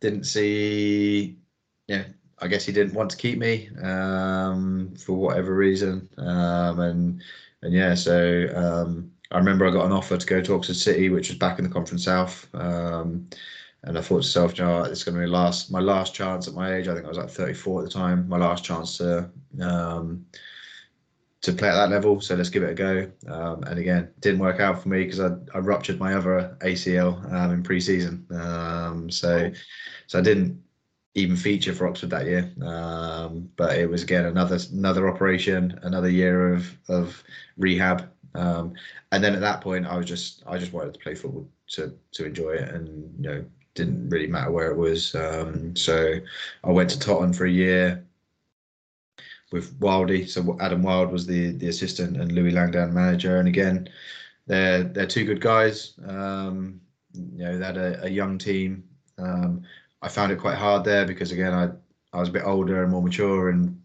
didn't 0.00 0.24
see, 0.24 1.38
yeah, 1.86 2.04
I 2.40 2.48
guess 2.48 2.64
he 2.64 2.72
didn't 2.72 2.94
want 2.94 3.10
to 3.10 3.16
keep 3.16 3.38
me 3.38 3.68
um, 3.82 4.94
for 4.96 5.12
whatever 5.14 5.54
reason, 5.54 6.08
um, 6.18 6.80
and 6.80 7.22
and 7.62 7.74
yeah, 7.74 7.94
so 7.94 8.48
um, 8.54 9.10
I 9.30 9.38
remember 9.38 9.66
I 9.66 9.70
got 9.70 9.86
an 9.86 9.92
offer 9.92 10.16
to 10.16 10.26
go 10.26 10.40
to 10.40 10.54
Oxford 10.54 10.76
City, 10.76 11.08
which 11.08 11.28
was 11.28 11.38
back 11.38 11.58
in 11.58 11.64
the 11.64 11.70
Conference 11.70 12.04
South. 12.04 12.48
Um, 12.54 13.28
and 13.82 13.96
I 13.96 14.02
thought 14.02 14.22
to 14.22 14.28
myself, 14.28 14.58
you 14.58 14.64
know, 14.64 14.82
it's 14.82 15.04
going 15.04 15.14
to 15.14 15.20
be 15.20 15.26
last 15.26 15.70
my 15.70 15.80
last 15.80 16.14
chance 16.14 16.48
at 16.48 16.54
my 16.54 16.74
age. 16.74 16.88
I 16.88 16.94
think 16.94 17.06
I 17.06 17.08
was 17.08 17.18
like 17.18 17.30
34 17.30 17.80
at 17.80 17.84
the 17.86 17.92
time. 17.92 18.28
My 18.28 18.36
last 18.36 18.64
chance 18.64 18.98
to 18.98 19.30
um, 19.60 20.26
to 21.42 21.52
play 21.52 21.68
at 21.68 21.74
that 21.74 21.90
level. 21.90 22.20
So 22.20 22.34
let's 22.34 22.50
give 22.50 22.62
it 22.62 22.70
a 22.70 22.74
go. 22.74 23.10
Um, 23.26 23.62
and 23.64 23.78
again, 23.78 24.12
didn't 24.20 24.40
work 24.40 24.60
out 24.60 24.82
for 24.82 24.88
me 24.88 25.04
because 25.04 25.20
I, 25.20 25.30
I 25.54 25.58
ruptured 25.58 25.98
my 25.98 26.14
other 26.14 26.56
ACL 26.60 27.32
um, 27.32 27.52
in 27.52 27.62
pre-season. 27.62 28.26
Um, 28.30 29.10
so 29.10 29.50
so 30.06 30.18
I 30.18 30.22
didn't 30.22 30.62
even 31.14 31.36
feature 31.36 31.72
for 31.74 31.88
Oxford 31.88 32.10
that 32.10 32.26
year. 32.26 32.52
Um, 32.62 33.50
but 33.56 33.76
it 33.76 33.88
was 33.88 34.02
again 34.02 34.26
another 34.26 34.58
another 34.72 35.08
operation, 35.08 35.78
another 35.82 36.10
year 36.10 36.52
of 36.52 36.76
of 36.88 37.22
rehab. 37.56 38.10
Um, 38.34 38.74
and 39.12 39.22
then 39.24 39.34
at 39.34 39.40
that 39.40 39.60
point, 39.60 39.86
I 39.86 39.96
was 39.96 40.06
just 40.06 40.42
I 40.46 40.58
just 40.58 40.72
wanted 40.72 40.94
to 40.94 41.00
play 41.00 41.14
football 41.14 41.48
to 41.68 41.94
to 42.12 42.24
enjoy 42.24 42.52
it, 42.52 42.68
and 42.68 43.14
you 43.18 43.30
know 43.30 43.44
didn't 43.74 44.08
really 44.08 44.26
matter 44.26 44.50
where 44.50 44.70
it 44.70 44.76
was. 44.76 45.14
Um, 45.14 45.74
so 45.76 46.14
I 46.64 46.70
went 46.70 46.90
to 46.90 46.98
Tottenham 46.98 47.32
for 47.32 47.46
a 47.46 47.50
year 47.50 48.04
with 49.52 49.78
Wildy. 49.80 50.28
So 50.28 50.56
Adam 50.60 50.82
Wild 50.82 51.10
was 51.10 51.26
the 51.26 51.52
the 51.52 51.68
assistant 51.68 52.16
and 52.16 52.32
Louis 52.32 52.52
Langdon 52.52 52.94
manager. 52.94 53.38
And 53.38 53.48
again, 53.48 53.88
they're 54.46 54.84
they're 54.84 55.06
two 55.06 55.24
good 55.24 55.40
guys. 55.40 55.94
Um, 56.06 56.80
you 57.14 57.44
know, 57.44 57.58
they 57.58 57.66
had 57.66 57.76
a, 57.76 58.04
a 58.04 58.08
young 58.08 58.38
team. 58.38 58.84
Um, 59.18 59.62
I 60.02 60.08
found 60.08 60.32
it 60.32 60.38
quite 60.38 60.56
hard 60.56 60.84
there 60.84 61.06
because 61.06 61.32
again, 61.32 61.52
I 61.52 61.70
I 62.12 62.20
was 62.20 62.28
a 62.28 62.32
bit 62.32 62.44
older 62.44 62.82
and 62.82 62.90
more 62.90 63.02
mature, 63.02 63.50
and 63.50 63.80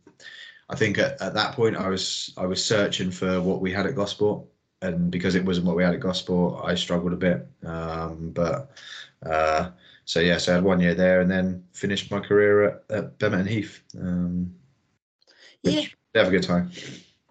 I 0.70 0.76
think 0.76 0.97
at, 0.97 1.22
at 1.22 1.34
that 1.34 1.53
point 1.53 1.76
I 1.76 1.89
was 1.89 2.34
I 2.38 2.45
was 2.45 2.63
searching 2.63 3.11
for 3.11 3.41
what 3.41 3.61
we 3.61 3.72
had 3.72 3.86
at 3.86 3.95
Gosport, 3.95 4.45
and 4.82 5.11
because 5.11 5.36
it 5.36 5.45
wasn't 5.45 5.68
what 5.68 5.76
we 5.76 5.84
had 5.84 5.93
at 5.93 5.99
Gosport, 5.99 6.63
I 6.66 6.76
struggled 6.76 7.13
a 7.13 7.18
bit. 7.18 7.47
Um, 7.63 8.32
but 8.32 8.72
uh, 9.26 9.70
so 10.05 10.20
yeah, 10.20 10.38
so 10.38 10.51
I 10.51 10.55
had 10.55 10.63
one 10.63 10.80
year 10.80 10.95
there, 10.95 11.22
and 11.22 11.30
then 11.30 11.63
finished 11.74 12.11
my 12.11 12.20
career 12.20 12.66
at, 12.66 12.84
at 12.89 13.20
Bemerton 13.20 13.47
Heath. 13.47 13.82
Um, 13.99 14.55
yeah, 15.63 15.86
have 16.16 16.28
a 16.28 16.32
good 16.32 16.43
time. 16.43 16.72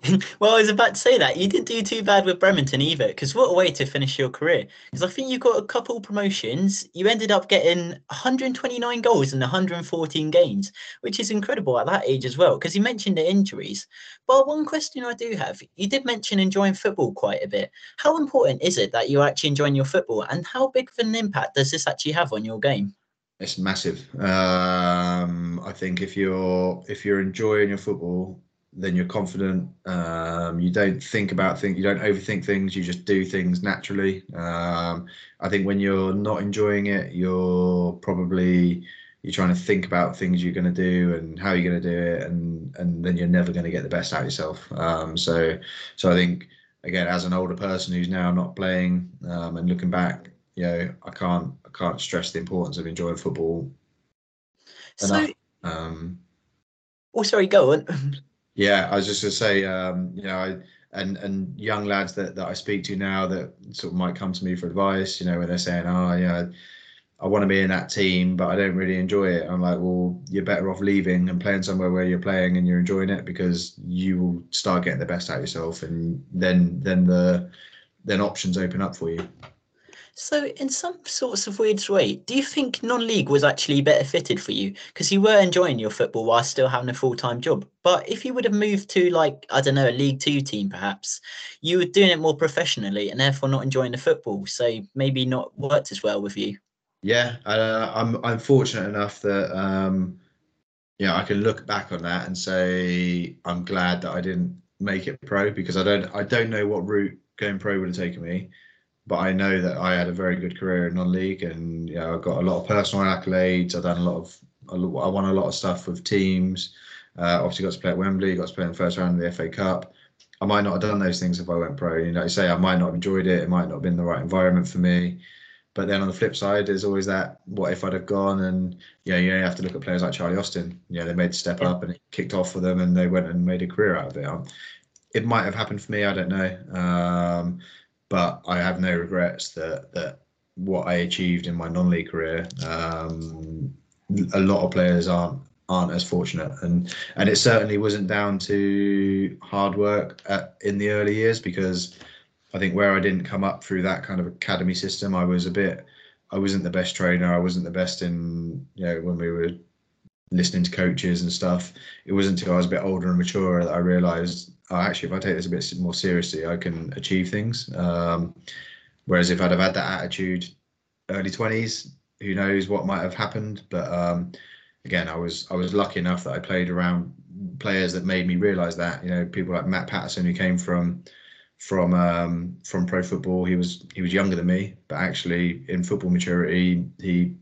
well, 0.41 0.55
I 0.55 0.61
was 0.61 0.69
about 0.69 0.95
to 0.95 1.01
say 1.01 1.19
that 1.19 1.37
you 1.37 1.49
didn't 1.49 1.67
do 1.67 1.83
too 1.83 2.03
bad 2.03 2.25
with 2.25 2.39
Bemerton 2.39 2.83
either, 2.83 3.09
because 3.09 3.35
what 3.35 3.51
a 3.51 3.55
way 3.55 3.71
to 3.71 3.87
finish 3.87 4.19
your 4.19 4.29
career. 4.29 4.67
Because 4.91 5.03
I 5.03 5.09
think 5.09 5.31
you 5.31 5.39
got 5.39 5.59
a 5.59 5.67
couple 5.67 6.01
promotions. 6.01 6.89
You 6.93 7.09
ended 7.09 7.31
up 7.31 7.49
getting 7.49 7.91
129 7.91 9.01
goals 9.01 9.33
in 9.33 9.41
114 9.41 10.31
games, 10.31 10.73
which 11.01 11.21
is 11.21 11.31
incredible 11.31 11.79
at 11.79 11.87
that 11.87 12.05
age 12.07 12.25
as 12.25 12.37
well. 12.37 12.59
Because 12.59 12.77
you 12.77 12.83
mentioned 12.83 13.17
the 13.17 13.29
injuries. 13.29 13.87
But 14.27 14.47
one 14.47 14.65
question 14.65 15.05
I 15.05 15.15
do 15.15 15.37
have, 15.37 15.61
you 15.77 15.89
did 15.89 16.05
mention 16.05 16.39
enjoying 16.39 16.75
football 16.75 17.13
quite 17.13 17.43
a 17.43 17.49
bit. 17.49 17.71
How 17.97 18.17
important 18.17 18.63
is 18.63 18.79
it 18.79 18.93
that 18.93 19.11
you're 19.11 19.27
actually 19.27 19.51
enjoying 19.51 19.75
your 19.75 19.85
football, 19.85 20.23
and 20.23 20.47
how 20.47 20.69
big 20.69 20.91
of 20.91 21.07
an 21.07 21.15
impact 21.15 21.55
does 21.55 21.71
this 21.71 21.87
actually 21.87 22.13
have 22.13 22.33
on 22.33 22.45
your 22.45 22.59
game? 22.59 22.95
It's 23.41 23.59
massive. 23.59 24.07
Um, 24.21 25.61
I 25.65 25.73
think 25.73 26.01
if 26.01 26.17
you're 26.17 26.83
if 26.89 27.05
you're 27.05 27.21
enjoying 27.21 27.71
your 27.71 27.79
football, 27.79 28.41
then 28.77 28.97
you're 28.97 29.05
confident. 29.07 29.69
Um, 29.87 30.61
you 30.61 30.71
don't 30.71 31.03
think 31.03 31.33
about 31.33 31.59
things. 31.59 31.77
You 31.77 31.83
don't 31.83 32.01
overthink 32.01 32.45
things. 32.45 32.75
You 32.75 32.83
just 32.83 33.05
do 33.05 33.25
things 33.25 33.63
naturally. 33.63 34.25
Um, 34.35 35.07
I 35.41 35.49
think 35.49 35.67
when 35.67 35.81
you're 35.81 36.15
not 36.15 36.43
enjoying 36.43 36.87
it, 36.87 37.13
you're 37.13 37.93
probably 37.95 38.85
you're 39.23 39.33
trying 39.33 39.49
to 39.49 39.55
think 39.55 39.87
about 39.87 40.17
things 40.17 40.45
you're 40.45 40.53
going 40.53 40.65
to 40.65 40.71
do 40.71 41.15
and 41.15 41.39
how 41.39 41.53
you're 41.53 41.71
going 41.71 41.83
to 41.83 41.91
do 41.91 41.97
it, 41.97 42.23
and 42.23 42.75
and 42.77 43.05
then 43.05 43.17
you're 43.17 43.27
never 43.27 43.53
going 43.53 43.65
to 43.65 43.71
get 43.71 43.83
the 43.83 43.89
best 43.89 44.13
out 44.13 44.21
of 44.21 44.27
yourself. 44.27 44.71
Um, 44.73 45.17
so 45.17 45.59
so 45.97 46.11
I 46.11 46.15
think 46.15 46.49
again, 46.83 47.07
as 47.07 47.25
an 47.25 47.33
older 47.33 47.55
person 47.55 47.95
who's 47.95 48.09
now 48.09 48.31
not 48.31 48.57
playing 48.57 49.11
um, 49.29 49.57
and 49.57 49.69
looking 49.69 49.91
back, 49.91 50.31
you 50.57 50.65
know, 50.65 50.95
I 51.03 51.11
can't 51.11 51.53
I 51.65 51.71
can't 51.77 52.01
stress 52.01 52.33
the 52.33 52.39
importance 52.39 52.79
of 52.79 52.87
enjoying 52.87 53.17
football. 53.17 53.71
So, 54.97 55.27
um, 55.65 56.21
oh, 57.15 57.23
sorry, 57.23 57.47
go 57.47 57.73
on. 57.73 57.87
Yeah, 58.55 58.89
I 58.91 58.97
was 58.97 59.07
just 59.07 59.23
gonna 59.23 59.33
say, 59.33 59.65
um, 59.65 60.13
you 60.15 60.23
know, 60.23 60.37
I, 60.37 60.57
and 60.93 61.17
and 61.19 61.59
young 61.59 61.85
lads 61.87 62.15
that, 62.15 62.37
that 62.37 62.47
I 62.47 62.53
speak 62.55 62.85
to 62.85 62.97
now 62.97 63.27
that 63.27 63.53
sort 63.73 63.93
of 63.93 63.99
might 63.99 64.15
come 64.15 64.33
to 64.33 64.45
me 64.45 64.55
for 64.55 64.67
advice, 64.69 65.21
you 65.21 65.27
know, 65.27 65.39
when 65.39 65.49
they're 65.49 65.59
saying, 65.59 65.87
oh, 65.87 66.15
yeah, 66.17 66.47
I 67.21 67.27
want 67.27 67.43
to 67.43 67.49
be 67.49 67.61
in 67.61 67.71
that 67.71 67.89
team, 67.91 68.37
but 68.37 68.49
I 68.49 68.57
don't 68.57 68.77
really 68.77 68.99
enjoy 68.99 69.29
it. 69.29 69.49
I'm 69.49 69.61
like, 69.61 69.79
well, 69.79 70.21
you're 70.31 70.45
better 70.45 70.71
off 70.71 70.81
leaving 70.81 71.29
and 71.31 71.41
playing 71.41 71.63
somewhere 71.65 71.91
where 71.91 72.05
you're 72.05 72.19
playing 72.21 72.57
and 72.57 72.67
you're 72.67 72.79
enjoying 72.81 73.11
it 73.11 73.25
because 73.25 73.75
you 73.87 74.19
will 74.21 74.45
start 74.51 74.85
getting 74.85 75.01
the 75.01 75.07
best 75.07 75.31
out 75.31 75.37
of 75.37 75.43
yourself, 75.43 75.83
and 75.83 76.25
then 76.33 76.81
then 76.83 77.07
the 77.07 77.51
then 78.05 78.21
options 78.21 78.59
open 78.59 78.83
up 78.83 78.95
for 78.97 79.11
you. 79.11 79.29
So, 80.17 80.47
in 80.47 80.69
some 80.69 81.01
sorts 81.05 81.49
of 81.49 81.59
weird 81.59 81.89
way, 81.89 82.15
do 82.15 82.37
you 82.37 82.45
think 82.45 82.85
non-league 82.85 83.29
was 83.29 83.43
actually 83.43 83.81
better 83.81 84.05
fitted 84.05 84.41
for 84.41 84.53
you 84.53 84.73
because 84.89 85.11
you 85.11 85.21
were 85.21 85.41
enjoying 85.41 85.81
your 85.81 85.91
football 85.91 86.25
while 86.25 86.45
still 86.45 86.69
having 86.69 86.89
a 86.89 86.95
full-time 86.95 87.41
job? 87.41 87.67
But 87.83 88.09
if 88.09 88.25
you 88.25 88.33
would 88.33 88.45
have 88.45 88.55
moved 88.55 88.89
to 88.91 89.11
like 89.11 89.45
I 89.51 89.61
don't 89.61 89.75
know 89.75 89.89
a 89.89 89.91
League 89.91 90.21
Two 90.21 90.41
team, 90.41 90.71
perhaps 90.71 91.21
you 91.63 91.79
were 91.79 91.85
doing 91.85 92.11
it 92.11 92.21
more 92.21 92.37
professionally 92.37 93.11
and 93.11 93.19
therefore 93.19 93.49
not 93.49 93.65
enjoying 93.65 93.91
the 93.91 93.99
football, 93.99 94.47
so 94.47 94.81
maybe 94.95 95.27
not 95.27 95.59
worked 95.59 95.91
as 95.91 96.05
well 96.05 96.23
with 96.23 96.37
you. 96.37 96.59
Yeah, 97.03 97.37
uh, 97.45 97.91
I'm 97.93 98.25
I'm 98.25 98.39
fortunate 98.39 98.89
enough 98.89 99.21
that 99.23 99.53
um, 99.59 100.21
yeah 101.01 101.17
I 101.17 101.25
can 101.25 101.41
look 101.41 101.67
back 101.67 101.91
on 101.91 102.03
that 102.03 102.29
and 102.29 102.39
say 102.39 103.37
I'm 103.45 103.65
glad 103.65 104.03
that 104.03 104.13
I 104.13 104.21
didn't 104.21 104.63
make 104.79 105.09
it 105.09 105.21
pro 105.27 105.51
because 105.51 105.77
I 105.77 105.83
don't 105.83 106.07
I 106.15 106.23
don't 106.23 106.51
know 106.51 106.69
what 106.69 106.87
route 106.87 107.19
going 107.37 107.59
pro 107.59 107.81
would 107.81 107.89
have 107.89 107.97
taken 107.97 108.23
me 108.23 108.51
but 109.07 109.19
I 109.19 109.33
know 109.33 109.61
that 109.61 109.77
I 109.77 109.95
had 109.95 110.09
a 110.09 110.13
very 110.13 110.37
good 110.37 110.59
career 110.59 110.89
in 110.89 110.95
non-league, 110.95 111.43
and 111.43 111.89
you 111.89 111.97
know, 111.97 112.15
I 112.15 112.19
got 112.19 112.43
a 112.43 112.47
lot 112.47 112.61
of 112.61 112.69
personal 112.69 113.05
accolades. 113.05 113.75
I've 113.75 113.83
done 113.83 113.99
a 113.99 114.11
lot 114.11 114.17
of, 114.17 114.39
I 114.71 115.09
won 115.09 115.27
a 115.27 115.33
lot 115.33 115.47
of 115.47 115.55
stuff 115.55 115.87
with 115.87 116.05
teams. 116.05 116.75
Uh, 117.19 117.39
obviously, 117.43 117.65
got 117.65 117.73
to 117.75 117.81
play 117.81 117.91
at 117.91 117.99
Wembley, 117.99 118.35
got 118.35 118.49
to 118.49 118.55
play 118.55 118.65
in 118.65 118.71
the 118.71 118.77
first 118.77 118.97
round 118.97 119.23
of 119.23 119.25
the 119.25 119.31
FA 119.31 119.49
Cup. 119.49 119.93
I 120.41 120.47
might 120.47 120.63
not 120.63 120.73
have 120.73 120.83
done 120.83 120.99
those 120.99 121.21
things 121.21 121.39
if 121.39 121.49
I 121.49 121.55
went 121.55 121.77
pro. 121.77 121.99
You 121.99 122.13
know, 122.13 122.27
say 122.29 122.49
I 122.49 122.57
might 122.57 122.79
not 122.79 122.87
have 122.87 122.95
enjoyed 122.95 123.27
it. 123.27 123.43
It 123.43 123.49
might 123.49 123.67
not 123.67 123.75
have 123.75 123.83
been 123.83 123.97
the 123.97 124.03
right 124.03 124.23
environment 124.23 124.67
for 124.67 124.79
me. 124.79 125.21
But 125.75 125.89
then 125.89 126.01
on 126.01 126.07
the 126.07 126.15
flip 126.15 126.37
side, 126.37 126.67
there's 126.67 126.85
always 126.85 127.07
that 127.07 127.41
what 127.47 127.73
if 127.73 127.83
I'd 127.83 127.95
have 127.95 128.07
gone 128.07 128.45
and 128.45 128.77
you 129.05 129.13
know, 129.13 129.19
you 129.19 129.33
have 129.33 129.57
to 129.57 129.63
look 129.63 129.75
at 129.75 129.81
players 129.81 130.03
like 130.03 130.13
Charlie 130.13 130.37
Austin. 130.37 130.81
You 130.89 131.01
know, 131.01 131.07
they 131.07 131.15
made 131.15 131.31
the 131.31 131.37
step 131.37 131.61
yeah. 131.61 131.71
up 131.71 131.83
and 131.83 131.93
it 131.93 132.01
kicked 132.13 132.33
off 132.33 132.53
for 132.53 132.61
them 132.61 132.81
and 132.81 132.97
they 132.97 133.09
went 133.09 133.27
and 133.27 133.45
made 133.45 133.63
a 133.63 133.67
career 133.67 133.97
out 133.97 134.13
of 134.13 134.17
it. 134.17 134.25
Um, 134.25 134.45
it 135.15 135.25
might 135.25 135.45
have 135.45 135.55
happened 135.55 135.83
for 135.83 135.91
me, 135.93 136.05
I 136.05 136.15
don't 136.15 136.29
know. 136.29 136.79
Um, 136.79 137.59
but 138.15 138.43
I 138.47 138.59
have 138.59 138.81
no 138.81 138.97
regrets 138.97 139.49
that 139.55 139.93
that 139.93 140.21
what 140.55 140.87
I 140.87 140.95
achieved 141.09 141.49
in 141.49 141.57
my 141.57 141.69
non-league 141.69 142.11
career. 142.13 142.47
Um, 142.65 143.75
a 144.35 144.39
lot 144.39 144.65
of 144.65 144.71
players 144.71 145.09
aren't 145.09 145.41
aren't 145.69 145.91
as 145.91 146.05
fortunate, 146.05 146.53
and 146.63 146.95
and 147.17 147.29
it 147.29 147.39
certainly 147.39 147.77
wasn't 147.77 148.07
down 148.07 148.39
to 148.51 149.37
hard 149.43 149.75
work 149.75 150.23
at, 150.29 150.57
in 150.61 150.79
the 150.79 150.91
early 150.91 151.13
years 151.13 151.41
because 151.41 151.99
I 152.55 152.61
think 152.61 152.77
where 152.77 152.95
I 152.97 153.01
didn't 153.01 153.25
come 153.25 153.43
up 153.43 153.65
through 153.65 153.83
that 153.83 154.05
kind 154.05 154.21
of 154.21 154.29
academy 154.29 154.75
system, 154.75 155.17
I 155.17 155.25
was 155.25 155.47
a 155.47 155.51
bit. 155.51 155.85
I 156.31 156.39
wasn't 156.39 156.63
the 156.63 156.79
best 156.79 156.95
trainer. 156.95 157.35
I 157.35 157.39
wasn't 157.39 157.65
the 157.65 157.79
best 157.83 158.01
in 158.01 158.65
you 158.77 158.87
know 158.87 159.01
when 159.01 159.17
we 159.17 159.29
were 159.29 159.51
listening 160.31 160.63
to 160.63 160.71
coaches 160.71 161.23
and 161.23 161.33
stuff. 161.33 161.73
It 162.07 162.13
wasn't 162.13 162.39
until 162.39 162.55
I 162.55 162.59
was 162.59 162.67
a 162.67 162.77
bit 162.77 162.85
older 162.85 163.09
and 163.09 163.19
mature 163.19 163.65
that 163.65 163.75
I 163.75 163.79
realised 163.79 164.54
oh, 164.71 164.77
actually, 164.77 165.11
if 165.11 165.15
I 165.15 165.19
take 165.19 165.37
this 165.37 165.47
a 165.47 165.51
bit 165.51 165.73
more 165.79 165.95
seriously, 165.95 166.47
I 166.47 166.57
can 166.57 166.93
achieve 166.97 167.31
things. 167.31 167.71
Um, 167.75 168.35
whereas 169.07 169.31
if 169.31 169.41
I'd 169.41 169.51
have 169.51 169.61
had 169.61 169.75
that 169.75 170.01
attitude 170.01 170.47
early 171.11 171.31
20s, 171.31 171.89
who 172.21 172.35
knows 172.35 172.69
what 172.69 172.87
might 172.87 173.03
have 173.03 173.15
happened. 173.15 173.63
But 173.71 173.93
um, 173.93 174.33
again, 174.85 175.09
I 175.09 175.17
was 175.17 175.47
I 175.51 175.55
was 175.55 175.75
lucky 175.75 176.01
enough 176.01 176.25
that 176.25 176.35
I 176.35 176.39
played 176.39 176.71
around 176.71 177.13
players 177.59 177.93
that 177.93 178.05
made 178.05 178.27
me 178.27 178.37
realise 178.37 178.75
that. 178.77 179.05
You 179.05 179.11
know, 179.11 179.27
people 179.27 179.55
like 179.55 179.67
Matt 179.67 179.89
Patterson, 179.89 180.25
who 180.25 180.33
came 180.33 180.59
from 180.59 181.05
from 181.59 181.95
um, 181.95 182.57
from 182.65 182.87
pro 182.87 183.03
football. 183.03 183.45
He 183.45 183.57
was 183.57 183.87
he 183.95 184.03
was 184.03 184.13
younger 184.13 184.37
than 184.37 184.47
me, 184.47 184.75
but 184.89 184.97
actually 184.97 185.65
in 185.69 185.83
football 185.83 186.11
maturity, 186.11 186.87
he 187.01 187.35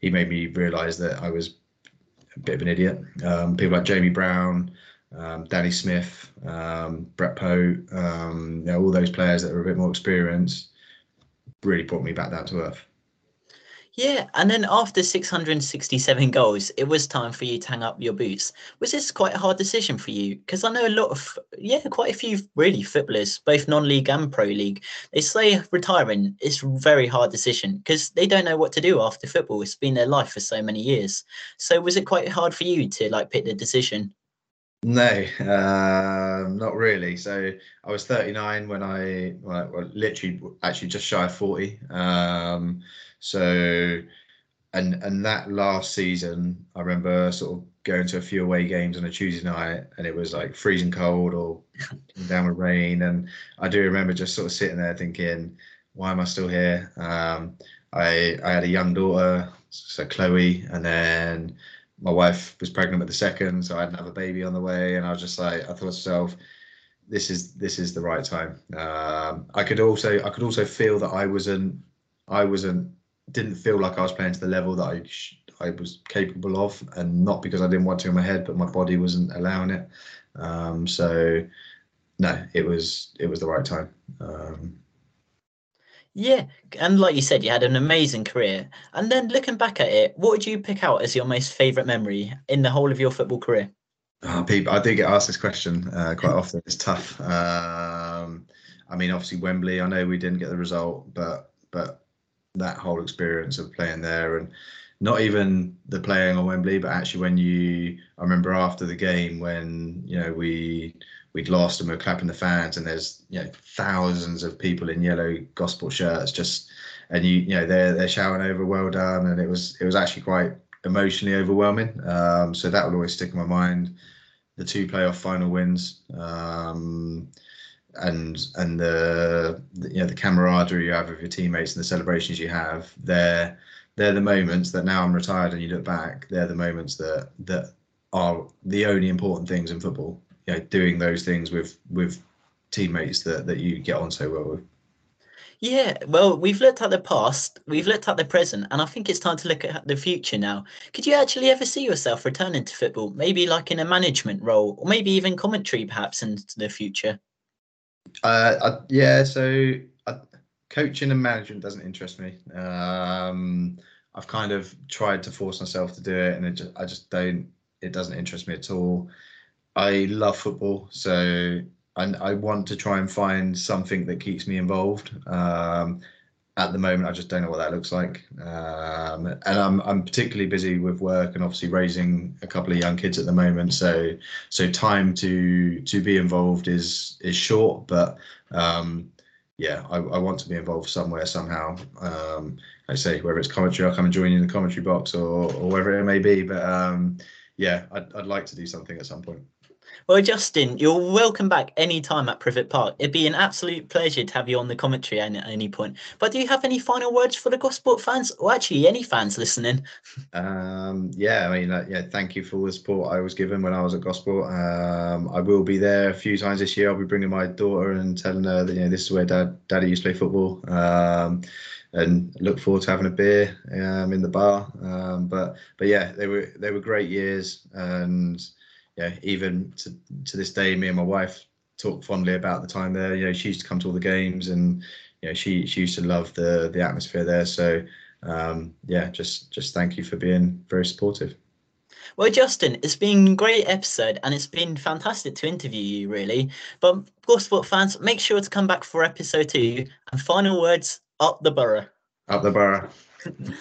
he 0.00 0.10
made 0.10 0.28
me 0.28 0.46
realise 0.48 0.96
that 0.98 1.22
I 1.22 1.30
was 1.30 1.54
a 2.36 2.40
bit 2.40 2.56
of 2.56 2.62
an 2.62 2.68
idiot. 2.68 3.00
Um, 3.24 3.56
people 3.56 3.76
like 3.76 3.86
Jamie 3.86 4.08
Brown, 4.08 4.72
um, 5.16 5.44
Danny 5.44 5.70
Smith, 5.70 6.30
um, 6.46 7.06
Brett 7.16 7.36
Pote, 7.36 7.78
um, 7.92 8.62
you 8.64 8.72
know, 8.72 8.80
all 8.80 8.90
those 8.90 9.10
players 9.10 9.42
that 9.42 9.52
are 9.52 9.60
a 9.60 9.64
bit 9.64 9.76
more 9.76 9.90
experienced, 9.90 10.68
really 11.62 11.84
brought 11.84 12.02
me 12.02 12.12
back 12.12 12.30
down 12.30 12.46
to 12.46 12.60
earth. 12.60 12.84
Yeah, 13.94 14.28
and 14.34 14.50
then 14.50 14.64
after 14.70 15.02
667 15.02 16.30
goals, 16.30 16.70
it 16.78 16.84
was 16.84 17.06
time 17.06 17.30
for 17.30 17.44
you 17.44 17.58
to 17.58 17.68
hang 17.68 17.82
up 17.82 18.00
your 18.00 18.14
boots. 18.14 18.54
Was 18.80 18.92
this 18.92 19.10
quite 19.10 19.34
a 19.34 19.38
hard 19.38 19.58
decision 19.58 19.98
for 19.98 20.12
you? 20.12 20.36
Because 20.36 20.64
I 20.64 20.72
know 20.72 20.86
a 20.86 20.88
lot 20.88 21.10
of, 21.10 21.38
yeah, 21.58 21.80
quite 21.90 22.14
a 22.14 22.16
few 22.16 22.38
really 22.56 22.82
footballers, 22.82 23.40
both 23.40 23.68
non-league 23.68 24.08
and 24.08 24.32
pro 24.32 24.46
league, 24.46 24.82
they 25.12 25.20
say 25.20 25.60
retiring 25.72 26.34
is 26.40 26.62
a 26.62 26.68
very 26.68 27.06
hard 27.06 27.30
decision 27.30 27.78
because 27.78 28.08
they 28.10 28.26
don't 28.26 28.46
know 28.46 28.56
what 28.56 28.72
to 28.72 28.80
do 28.80 29.02
after 29.02 29.26
football. 29.26 29.60
It's 29.60 29.74
been 29.74 29.92
their 29.92 30.06
life 30.06 30.32
for 30.32 30.40
so 30.40 30.62
many 30.62 30.80
years. 30.80 31.24
So 31.58 31.78
was 31.78 31.96
it 31.98 32.06
quite 32.06 32.30
hard 32.30 32.54
for 32.54 32.64
you 32.64 32.88
to 32.88 33.10
like 33.10 33.30
pick 33.30 33.44
the 33.44 33.52
decision? 33.52 34.14
No, 34.84 35.24
uh, 35.40 36.48
not 36.48 36.74
really. 36.74 37.16
So 37.16 37.52
I 37.84 37.90
was 37.90 38.04
39 38.06 38.66
when 38.68 38.82
I, 38.82 39.34
well, 39.40 39.70
literally, 39.94 40.40
actually 40.62 40.88
just 40.88 41.06
shy 41.06 41.24
of 41.24 41.34
40. 41.34 41.78
Um, 41.90 42.82
so, 43.20 44.02
and 44.74 44.94
and 45.02 45.24
that 45.26 45.52
last 45.52 45.94
season, 45.94 46.66
I 46.76 46.80
remember 46.80 47.32
sort 47.32 47.60
of 47.60 47.64
going 47.84 48.06
to 48.08 48.18
a 48.18 48.22
few 48.22 48.44
away 48.44 48.66
games 48.68 48.98
on 48.98 49.04
a 49.04 49.10
Tuesday 49.10 49.44
night, 49.48 49.84
and 49.98 50.06
it 50.06 50.14
was 50.16 50.32
like 50.34 50.54
freezing 50.56 50.90
cold 50.92 51.34
or 51.34 51.62
down 52.28 52.46
with 52.48 52.58
rain, 52.58 53.02
and 53.02 53.28
I 53.58 53.68
do 53.68 53.82
remember 53.82 54.12
just 54.12 54.34
sort 54.34 54.46
of 54.46 54.52
sitting 54.52 54.76
there 54.78 54.96
thinking, 54.96 55.56
why 55.94 56.10
am 56.12 56.20
I 56.20 56.24
still 56.24 56.48
here? 56.48 56.92
Um, 56.96 57.56
I 57.92 58.38
I 58.44 58.52
had 58.52 58.64
a 58.64 58.68
young 58.68 58.94
daughter, 58.94 59.52
so 59.70 60.06
Chloe, 60.06 60.64
and 60.72 60.84
then 60.84 61.56
my 62.02 62.10
wife 62.10 62.56
was 62.60 62.70
pregnant 62.70 62.98
with 62.98 63.08
the 63.08 63.14
second, 63.14 63.64
so 63.64 63.76
I 63.78 63.82
had 63.82 63.90
another 63.90 64.10
baby 64.10 64.42
on 64.42 64.52
the 64.52 64.60
way, 64.60 64.96
and 64.96 65.06
I 65.06 65.10
was 65.10 65.20
just 65.20 65.38
like, 65.38 65.62
I 65.62 65.66
thought 65.66 65.78
to 65.78 65.84
myself, 65.86 66.36
this 67.08 67.30
is 67.30 67.54
this 67.54 67.78
is 67.78 67.94
the 67.94 68.00
right 68.00 68.24
time. 68.24 68.60
Um, 68.76 69.46
I 69.54 69.64
could 69.64 69.80
also 69.80 70.22
I 70.24 70.30
could 70.30 70.42
also 70.42 70.64
feel 70.64 70.98
that 70.98 71.10
I 71.12 71.26
wasn't 71.26 71.76
I 72.28 72.44
wasn't 72.44 72.90
didn't 73.30 73.54
feel 73.56 73.78
like 73.78 73.98
I 73.98 74.02
was 74.02 74.12
playing 74.12 74.32
to 74.34 74.40
the 74.40 74.46
level 74.46 74.74
that 74.76 74.84
I 74.84 75.02
I 75.64 75.70
was 75.70 76.00
capable 76.08 76.64
of, 76.64 76.82
and 76.96 77.24
not 77.24 77.42
because 77.42 77.62
I 77.62 77.68
didn't 77.68 77.84
want 77.84 78.00
to 78.00 78.08
in 78.08 78.14
my 78.14 78.22
head, 78.22 78.44
but 78.46 78.56
my 78.56 78.70
body 78.70 78.96
wasn't 78.96 79.32
allowing 79.36 79.70
it. 79.70 79.88
Um, 80.36 80.86
so 80.86 81.46
no, 82.18 82.44
it 82.54 82.64
was 82.64 83.14
it 83.20 83.26
was 83.26 83.40
the 83.40 83.46
right 83.46 83.64
time. 83.64 83.94
Um, 84.20 84.78
yeah, 86.14 86.46
and 86.78 87.00
like 87.00 87.14
you 87.14 87.22
said, 87.22 87.42
you 87.42 87.50
had 87.50 87.62
an 87.62 87.76
amazing 87.76 88.24
career. 88.24 88.68
And 88.92 89.10
then 89.10 89.28
looking 89.28 89.56
back 89.56 89.80
at 89.80 89.88
it, 89.88 90.14
what 90.16 90.30
would 90.30 90.46
you 90.46 90.58
pick 90.58 90.84
out 90.84 91.02
as 91.02 91.16
your 91.16 91.24
most 91.24 91.54
favourite 91.54 91.86
memory 91.86 92.32
in 92.48 92.62
the 92.62 92.70
whole 92.70 92.92
of 92.92 93.00
your 93.00 93.10
football 93.10 93.38
career? 93.38 93.70
Oh, 94.24 94.44
people, 94.46 94.72
I 94.72 94.80
do 94.80 94.94
get 94.94 95.10
asked 95.10 95.26
this 95.26 95.36
question 95.36 95.88
uh, 95.88 96.14
quite 96.16 96.32
often. 96.32 96.62
It's 96.66 96.76
tough. 96.76 97.20
Um, 97.20 98.46
I 98.88 98.96
mean, 98.96 99.10
obviously 99.10 99.38
Wembley. 99.38 99.80
I 99.80 99.88
know 99.88 100.06
we 100.06 100.18
didn't 100.18 100.38
get 100.38 100.50
the 100.50 100.56
result, 100.56 101.12
but 101.14 101.50
but 101.70 102.04
that 102.54 102.76
whole 102.76 103.02
experience 103.02 103.58
of 103.58 103.72
playing 103.72 104.02
there 104.02 104.36
and 104.36 104.50
not 105.00 105.20
even 105.20 105.76
the 105.88 105.98
playing 105.98 106.36
on 106.36 106.46
Wembley, 106.46 106.78
but 106.78 106.92
actually 106.92 107.22
when 107.22 107.36
you, 107.36 107.98
I 108.18 108.22
remember 108.22 108.52
after 108.52 108.86
the 108.86 108.94
game 108.94 109.40
when 109.40 110.02
you 110.06 110.20
know 110.20 110.32
we 110.32 110.94
we'd 111.34 111.48
lost 111.48 111.80
and 111.80 111.88
we 111.88 111.94
are 111.94 111.98
clapping 111.98 112.26
the 112.26 112.34
fans 112.34 112.76
and 112.76 112.86
there's 112.86 113.22
you 113.30 113.42
know 113.42 113.50
thousands 113.76 114.42
of 114.42 114.58
people 114.58 114.88
in 114.88 115.02
yellow 115.02 115.36
Gosport 115.54 115.92
shirts 115.92 116.32
just 116.32 116.70
and 117.10 117.24
you 117.24 117.40
you 117.40 117.54
know 117.54 117.66
they're 117.66 117.94
they're 117.94 118.08
shouting 118.08 118.46
over 118.46 118.64
well 118.64 118.90
done 118.90 119.26
and 119.26 119.40
it 119.40 119.48
was 119.48 119.76
it 119.80 119.84
was 119.84 119.94
actually 119.96 120.22
quite 120.22 120.52
emotionally 120.84 121.34
overwhelming. 121.36 122.00
Um, 122.08 122.54
so 122.54 122.70
that 122.70 122.84
will 122.84 122.94
always 122.94 123.14
stick 123.14 123.30
in 123.32 123.38
my 123.38 123.44
mind. 123.44 123.94
The 124.56 124.64
two 124.64 124.86
playoff 124.86 125.16
final 125.16 125.50
wins. 125.50 126.00
Um, 126.18 127.28
and 127.96 128.46
and 128.56 128.80
the, 128.80 129.62
the, 129.74 129.90
you 129.90 130.00
know 130.00 130.06
the 130.06 130.14
camaraderie 130.14 130.86
you 130.86 130.92
have 130.92 131.10
with 131.10 131.20
your 131.20 131.28
teammates 131.28 131.76
and 131.76 131.80
the 131.80 131.86
celebrations 131.86 132.38
you 132.38 132.48
have 132.48 132.90
they're 133.04 133.58
they're 133.96 134.14
the 134.14 134.20
moments 134.20 134.70
that 134.70 134.86
now 134.86 135.04
I'm 135.04 135.12
retired 135.12 135.52
and 135.52 135.60
you 135.60 135.68
look 135.68 135.84
back 135.84 136.26
they're 136.30 136.46
the 136.46 136.54
moments 136.54 136.96
that 136.96 137.32
that 137.40 137.74
are 138.14 138.46
the 138.64 138.86
only 138.86 139.10
important 139.10 139.46
things 139.46 139.70
in 139.70 139.78
football 139.78 140.22
you 140.46 140.54
know 140.54 140.60
doing 140.60 140.98
those 140.98 141.24
things 141.24 141.50
with 141.50 141.78
with 141.90 142.22
teammates 142.70 143.22
that 143.22 143.46
that 143.46 143.58
you 143.58 143.78
get 143.78 143.96
on 143.96 144.10
so 144.10 144.30
well 144.30 144.44
with 144.44 144.64
yeah, 145.62 145.96
well, 146.08 146.36
we've 146.36 146.60
looked 146.60 146.82
at 146.82 146.90
the 146.90 146.98
past, 146.98 147.60
we've 147.68 147.86
looked 147.86 148.08
at 148.08 148.16
the 148.16 148.24
present, 148.24 148.66
and 148.72 148.82
I 148.82 148.84
think 148.84 149.08
it's 149.08 149.20
time 149.20 149.36
to 149.36 149.46
look 149.46 149.64
at 149.64 149.86
the 149.86 149.94
future 149.94 150.36
now. 150.36 150.64
Could 150.92 151.06
you 151.06 151.14
actually 151.14 151.50
ever 151.50 151.64
see 151.64 151.84
yourself 151.84 152.24
returning 152.24 152.64
to 152.64 152.74
football, 152.74 153.10
maybe 153.10 153.46
like 153.46 153.70
in 153.70 153.78
a 153.78 153.84
management 153.84 154.42
role, 154.42 154.74
or 154.76 154.88
maybe 154.88 155.12
even 155.12 155.36
commentary 155.36 155.86
perhaps 155.86 156.24
in 156.24 156.36
the 156.56 156.68
future? 156.68 157.20
Uh, 158.24 158.56
I, 158.60 158.78
yeah, 158.88 159.22
so 159.22 159.74
I, 160.08 160.16
coaching 160.68 161.12
and 161.12 161.22
management 161.22 161.62
doesn't 161.62 161.86
interest 161.86 162.18
me. 162.18 162.38
Um, 162.56 163.78
I've 164.16 164.26
kind 164.26 164.50
of 164.50 164.74
tried 164.88 165.22
to 165.22 165.30
force 165.30 165.60
myself 165.60 165.94
to 165.94 166.00
do 166.00 166.16
it, 166.16 166.34
and 166.36 166.44
it 166.44 166.54
just, 166.54 166.72
I 166.74 166.84
just 166.86 167.08
don't. 167.08 167.46
It 167.82 167.92
doesn't 167.92 168.18
interest 168.18 168.48
me 168.48 168.54
at 168.54 168.68
all. 168.72 169.08
I 169.74 170.04
love 170.10 170.36
football, 170.36 170.88
so 170.90 171.60
I, 171.96 172.04
I 172.14 172.34
want 172.34 172.66
to 172.68 172.76
try 172.76 172.98
and 172.98 173.10
find 173.10 173.58
something 173.58 174.04
that 174.06 174.20
keeps 174.20 174.46
me 174.46 174.58
involved. 174.58 175.12
Um, 175.26 176.00
at 176.58 176.72
the 176.72 176.78
moment, 176.78 177.08
I 177.08 177.12
just 177.12 177.28
don't 177.28 177.42
know 177.42 177.50
what 177.50 177.58
that 177.58 177.72
looks 177.72 177.92
like. 177.92 178.22
Um, 178.40 179.26
and 179.26 179.40
I'm 179.46 179.80
I'm 179.82 180.04
particularly 180.04 180.48
busy 180.48 180.78
with 180.78 181.00
work 181.00 181.34
and 181.34 181.44
obviously 181.44 181.68
raising 181.70 182.38
a 182.42 182.46
couple 182.46 182.72
of 182.72 182.78
young 182.78 182.96
kids 182.96 183.18
at 183.18 183.26
the 183.26 183.32
moment. 183.32 183.74
So 183.74 184.12
so 184.50 184.70
time 184.70 185.14
to 185.16 185.80
to 185.82 186.02
be 186.02 186.18
involved 186.18 186.68
is 186.68 187.18
is 187.22 187.36
short, 187.36 187.86
but 187.88 188.18
um, 188.52 189.12
yeah, 189.58 189.84
I, 189.90 189.96
I 189.98 190.18
want 190.18 190.38
to 190.40 190.48
be 190.48 190.56
involved 190.56 190.90
somewhere 190.90 191.26
somehow. 191.26 191.76
Um, 192.00 192.58
I 192.88 192.94
say 192.96 193.20
whether 193.22 193.38
it's 193.38 193.48
commentary, 193.48 193.88
I'll 193.88 193.96
come 193.96 194.04
and 194.06 194.14
join 194.14 194.32
you 194.32 194.38
in 194.38 194.46
the 194.46 194.52
commentary 194.52 194.82
box 194.84 195.14
or 195.14 195.52
or 195.54 195.70
wherever 195.70 195.98
it 195.98 196.04
may 196.04 196.18
be. 196.18 196.42
But 196.42 196.62
um, 196.64 197.18
yeah, 197.56 197.86
I'd 197.92 198.12
I'd 198.14 198.26
like 198.26 198.46
to 198.46 198.56
do 198.56 198.66
something 198.66 198.98
at 198.98 199.06
some 199.06 199.22
point. 199.22 199.42
Well, 200.08 200.20
Justin, 200.20 200.78
you're 200.78 201.12
welcome 201.12 201.48
back 201.48 201.72
anytime 201.76 202.28
at 202.28 202.40
Privett 202.40 202.68
Park. 202.68 202.96
It'd 202.98 203.12
be 203.12 203.28
an 203.28 203.34
absolute 203.34 203.88
pleasure 203.88 204.24
to 204.24 204.34
have 204.34 204.48
you 204.48 204.58
on 204.58 204.66
the 204.66 204.74
commentary 204.74 205.20
at 205.20 205.34
any 205.46 205.68
point. 205.68 205.96
But 206.18 206.32
do 206.32 206.40
you 206.40 206.48
have 206.48 206.64
any 206.64 206.80
final 206.80 207.14
words 207.14 207.36
for 207.36 207.50
the 207.50 207.56
Gosport 207.56 208.00
fans, 208.00 208.32
or 208.32 208.52
actually 208.52 208.88
any 208.88 209.04
fans 209.04 209.38
listening? 209.38 209.84
Um, 210.32 211.12
yeah, 211.14 211.48
I 211.48 211.60
mean, 211.60 211.70
uh, 211.70 211.84
yeah, 211.88 212.02
thank 212.02 212.34
you 212.34 212.42
for 212.42 212.66
the 212.66 212.72
support 212.72 213.12
I 213.12 213.20
was 213.20 213.34
given 213.34 213.62
when 213.62 213.74
I 213.74 213.82
was 213.82 213.94
at 213.94 214.00
Gosport. 214.00 214.50
Um, 214.50 215.28
I 215.28 215.40
will 215.40 215.62
be 215.62 215.78
there 215.78 216.10
a 216.10 216.14
few 216.14 216.36
times 216.36 216.58
this 216.58 216.76
year. 216.76 216.90
I'll 216.90 216.98
be 216.98 217.04
bringing 217.04 217.30
my 217.30 217.46
daughter 217.46 217.92
and 217.92 218.18
telling 218.18 218.44
her 218.44 218.64
that 218.64 218.74
you 218.74 218.80
know 218.80 218.88
this 218.88 219.02
is 219.02 219.12
where 219.12 219.24
Dad, 219.24 219.56
Daddy 219.68 219.88
used 219.88 220.02
to 220.02 220.08
play 220.08 220.18
football. 220.18 220.64
Um, 220.68 221.42
and 221.94 222.34
look 222.40 222.58
forward 222.58 222.82
to 222.82 222.90
having 222.90 223.04
a 223.04 223.10
beer 223.10 223.54
um, 223.70 224.14
in 224.14 224.22
the 224.22 224.28
bar. 224.28 224.66
Um, 224.82 225.28
but 225.28 225.56
but 225.76 225.88
yeah, 225.88 226.12
they 226.12 226.26
were 226.26 226.50
they 226.58 226.70
were 226.70 226.80
great 226.80 227.10
years 227.10 227.68
and 227.74 228.42
yeah, 228.96 229.14
even 229.22 229.72
to 229.76 229.90
to 230.24 230.36
this 230.36 230.52
day, 230.52 230.74
me 230.74 230.88
and 230.88 230.96
my 230.96 231.02
wife 231.02 231.44
talk 231.78 232.04
fondly 232.04 232.34
about 232.34 232.62
the 232.62 232.68
time 232.68 232.92
there. 232.92 233.14
You 233.14 233.26
know, 233.26 233.32
she 233.32 233.48
used 233.48 233.60
to 233.60 233.66
come 233.66 233.78
to 233.80 233.88
all 233.88 233.94
the 233.94 234.00
games, 234.00 234.48
and 234.48 234.82
you 235.22 235.28
know, 235.30 235.34
she 235.34 235.66
she 235.66 235.80
used 235.80 235.94
to 235.96 236.04
love 236.04 236.34
the 236.34 236.70
the 236.72 236.82
atmosphere 236.82 237.24
there. 237.24 237.46
So 237.46 237.82
um, 238.22 238.74
yeah, 238.86 239.10
just 239.10 239.50
just 239.50 239.74
thank 239.74 239.96
you 239.96 240.04
for 240.04 240.16
being 240.16 240.64
very 240.68 240.86
supportive. 240.86 241.34
Well, 242.16 242.30
Justin, 242.30 242.76
it's 242.82 242.96
been 242.96 243.28
a 243.28 243.34
great 243.34 243.64
episode 243.68 244.18
and 244.22 244.34
it's 244.34 244.46
been 244.46 244.76
fantastic 244.76 245.34
to 245.36 245.48
interview 245.48 245.80
you, 245.80 246.08
really. 246.08 246.50
But 246.80 246.96
of 246.96 247.26
course, 247.26 247.50
what 247.50 247.66
fans, 247.66 247.98
make 248.00 248.20
sure 248.20 248.40
to 248.40 248.50
come 248.50 248.66
back 248.66 248.84
for 248.84 249.04
episode 249.04 249.48
two. 249.48 249.86
And 250.10 250.20
final 250.20 250.60
words 250.60 251.00
up 251.20 251.42
the 251.42 251.50
borough. 251.50 251.86
Up 252.28 252.42
the 252.42 252.50
borough. 252.50 252.90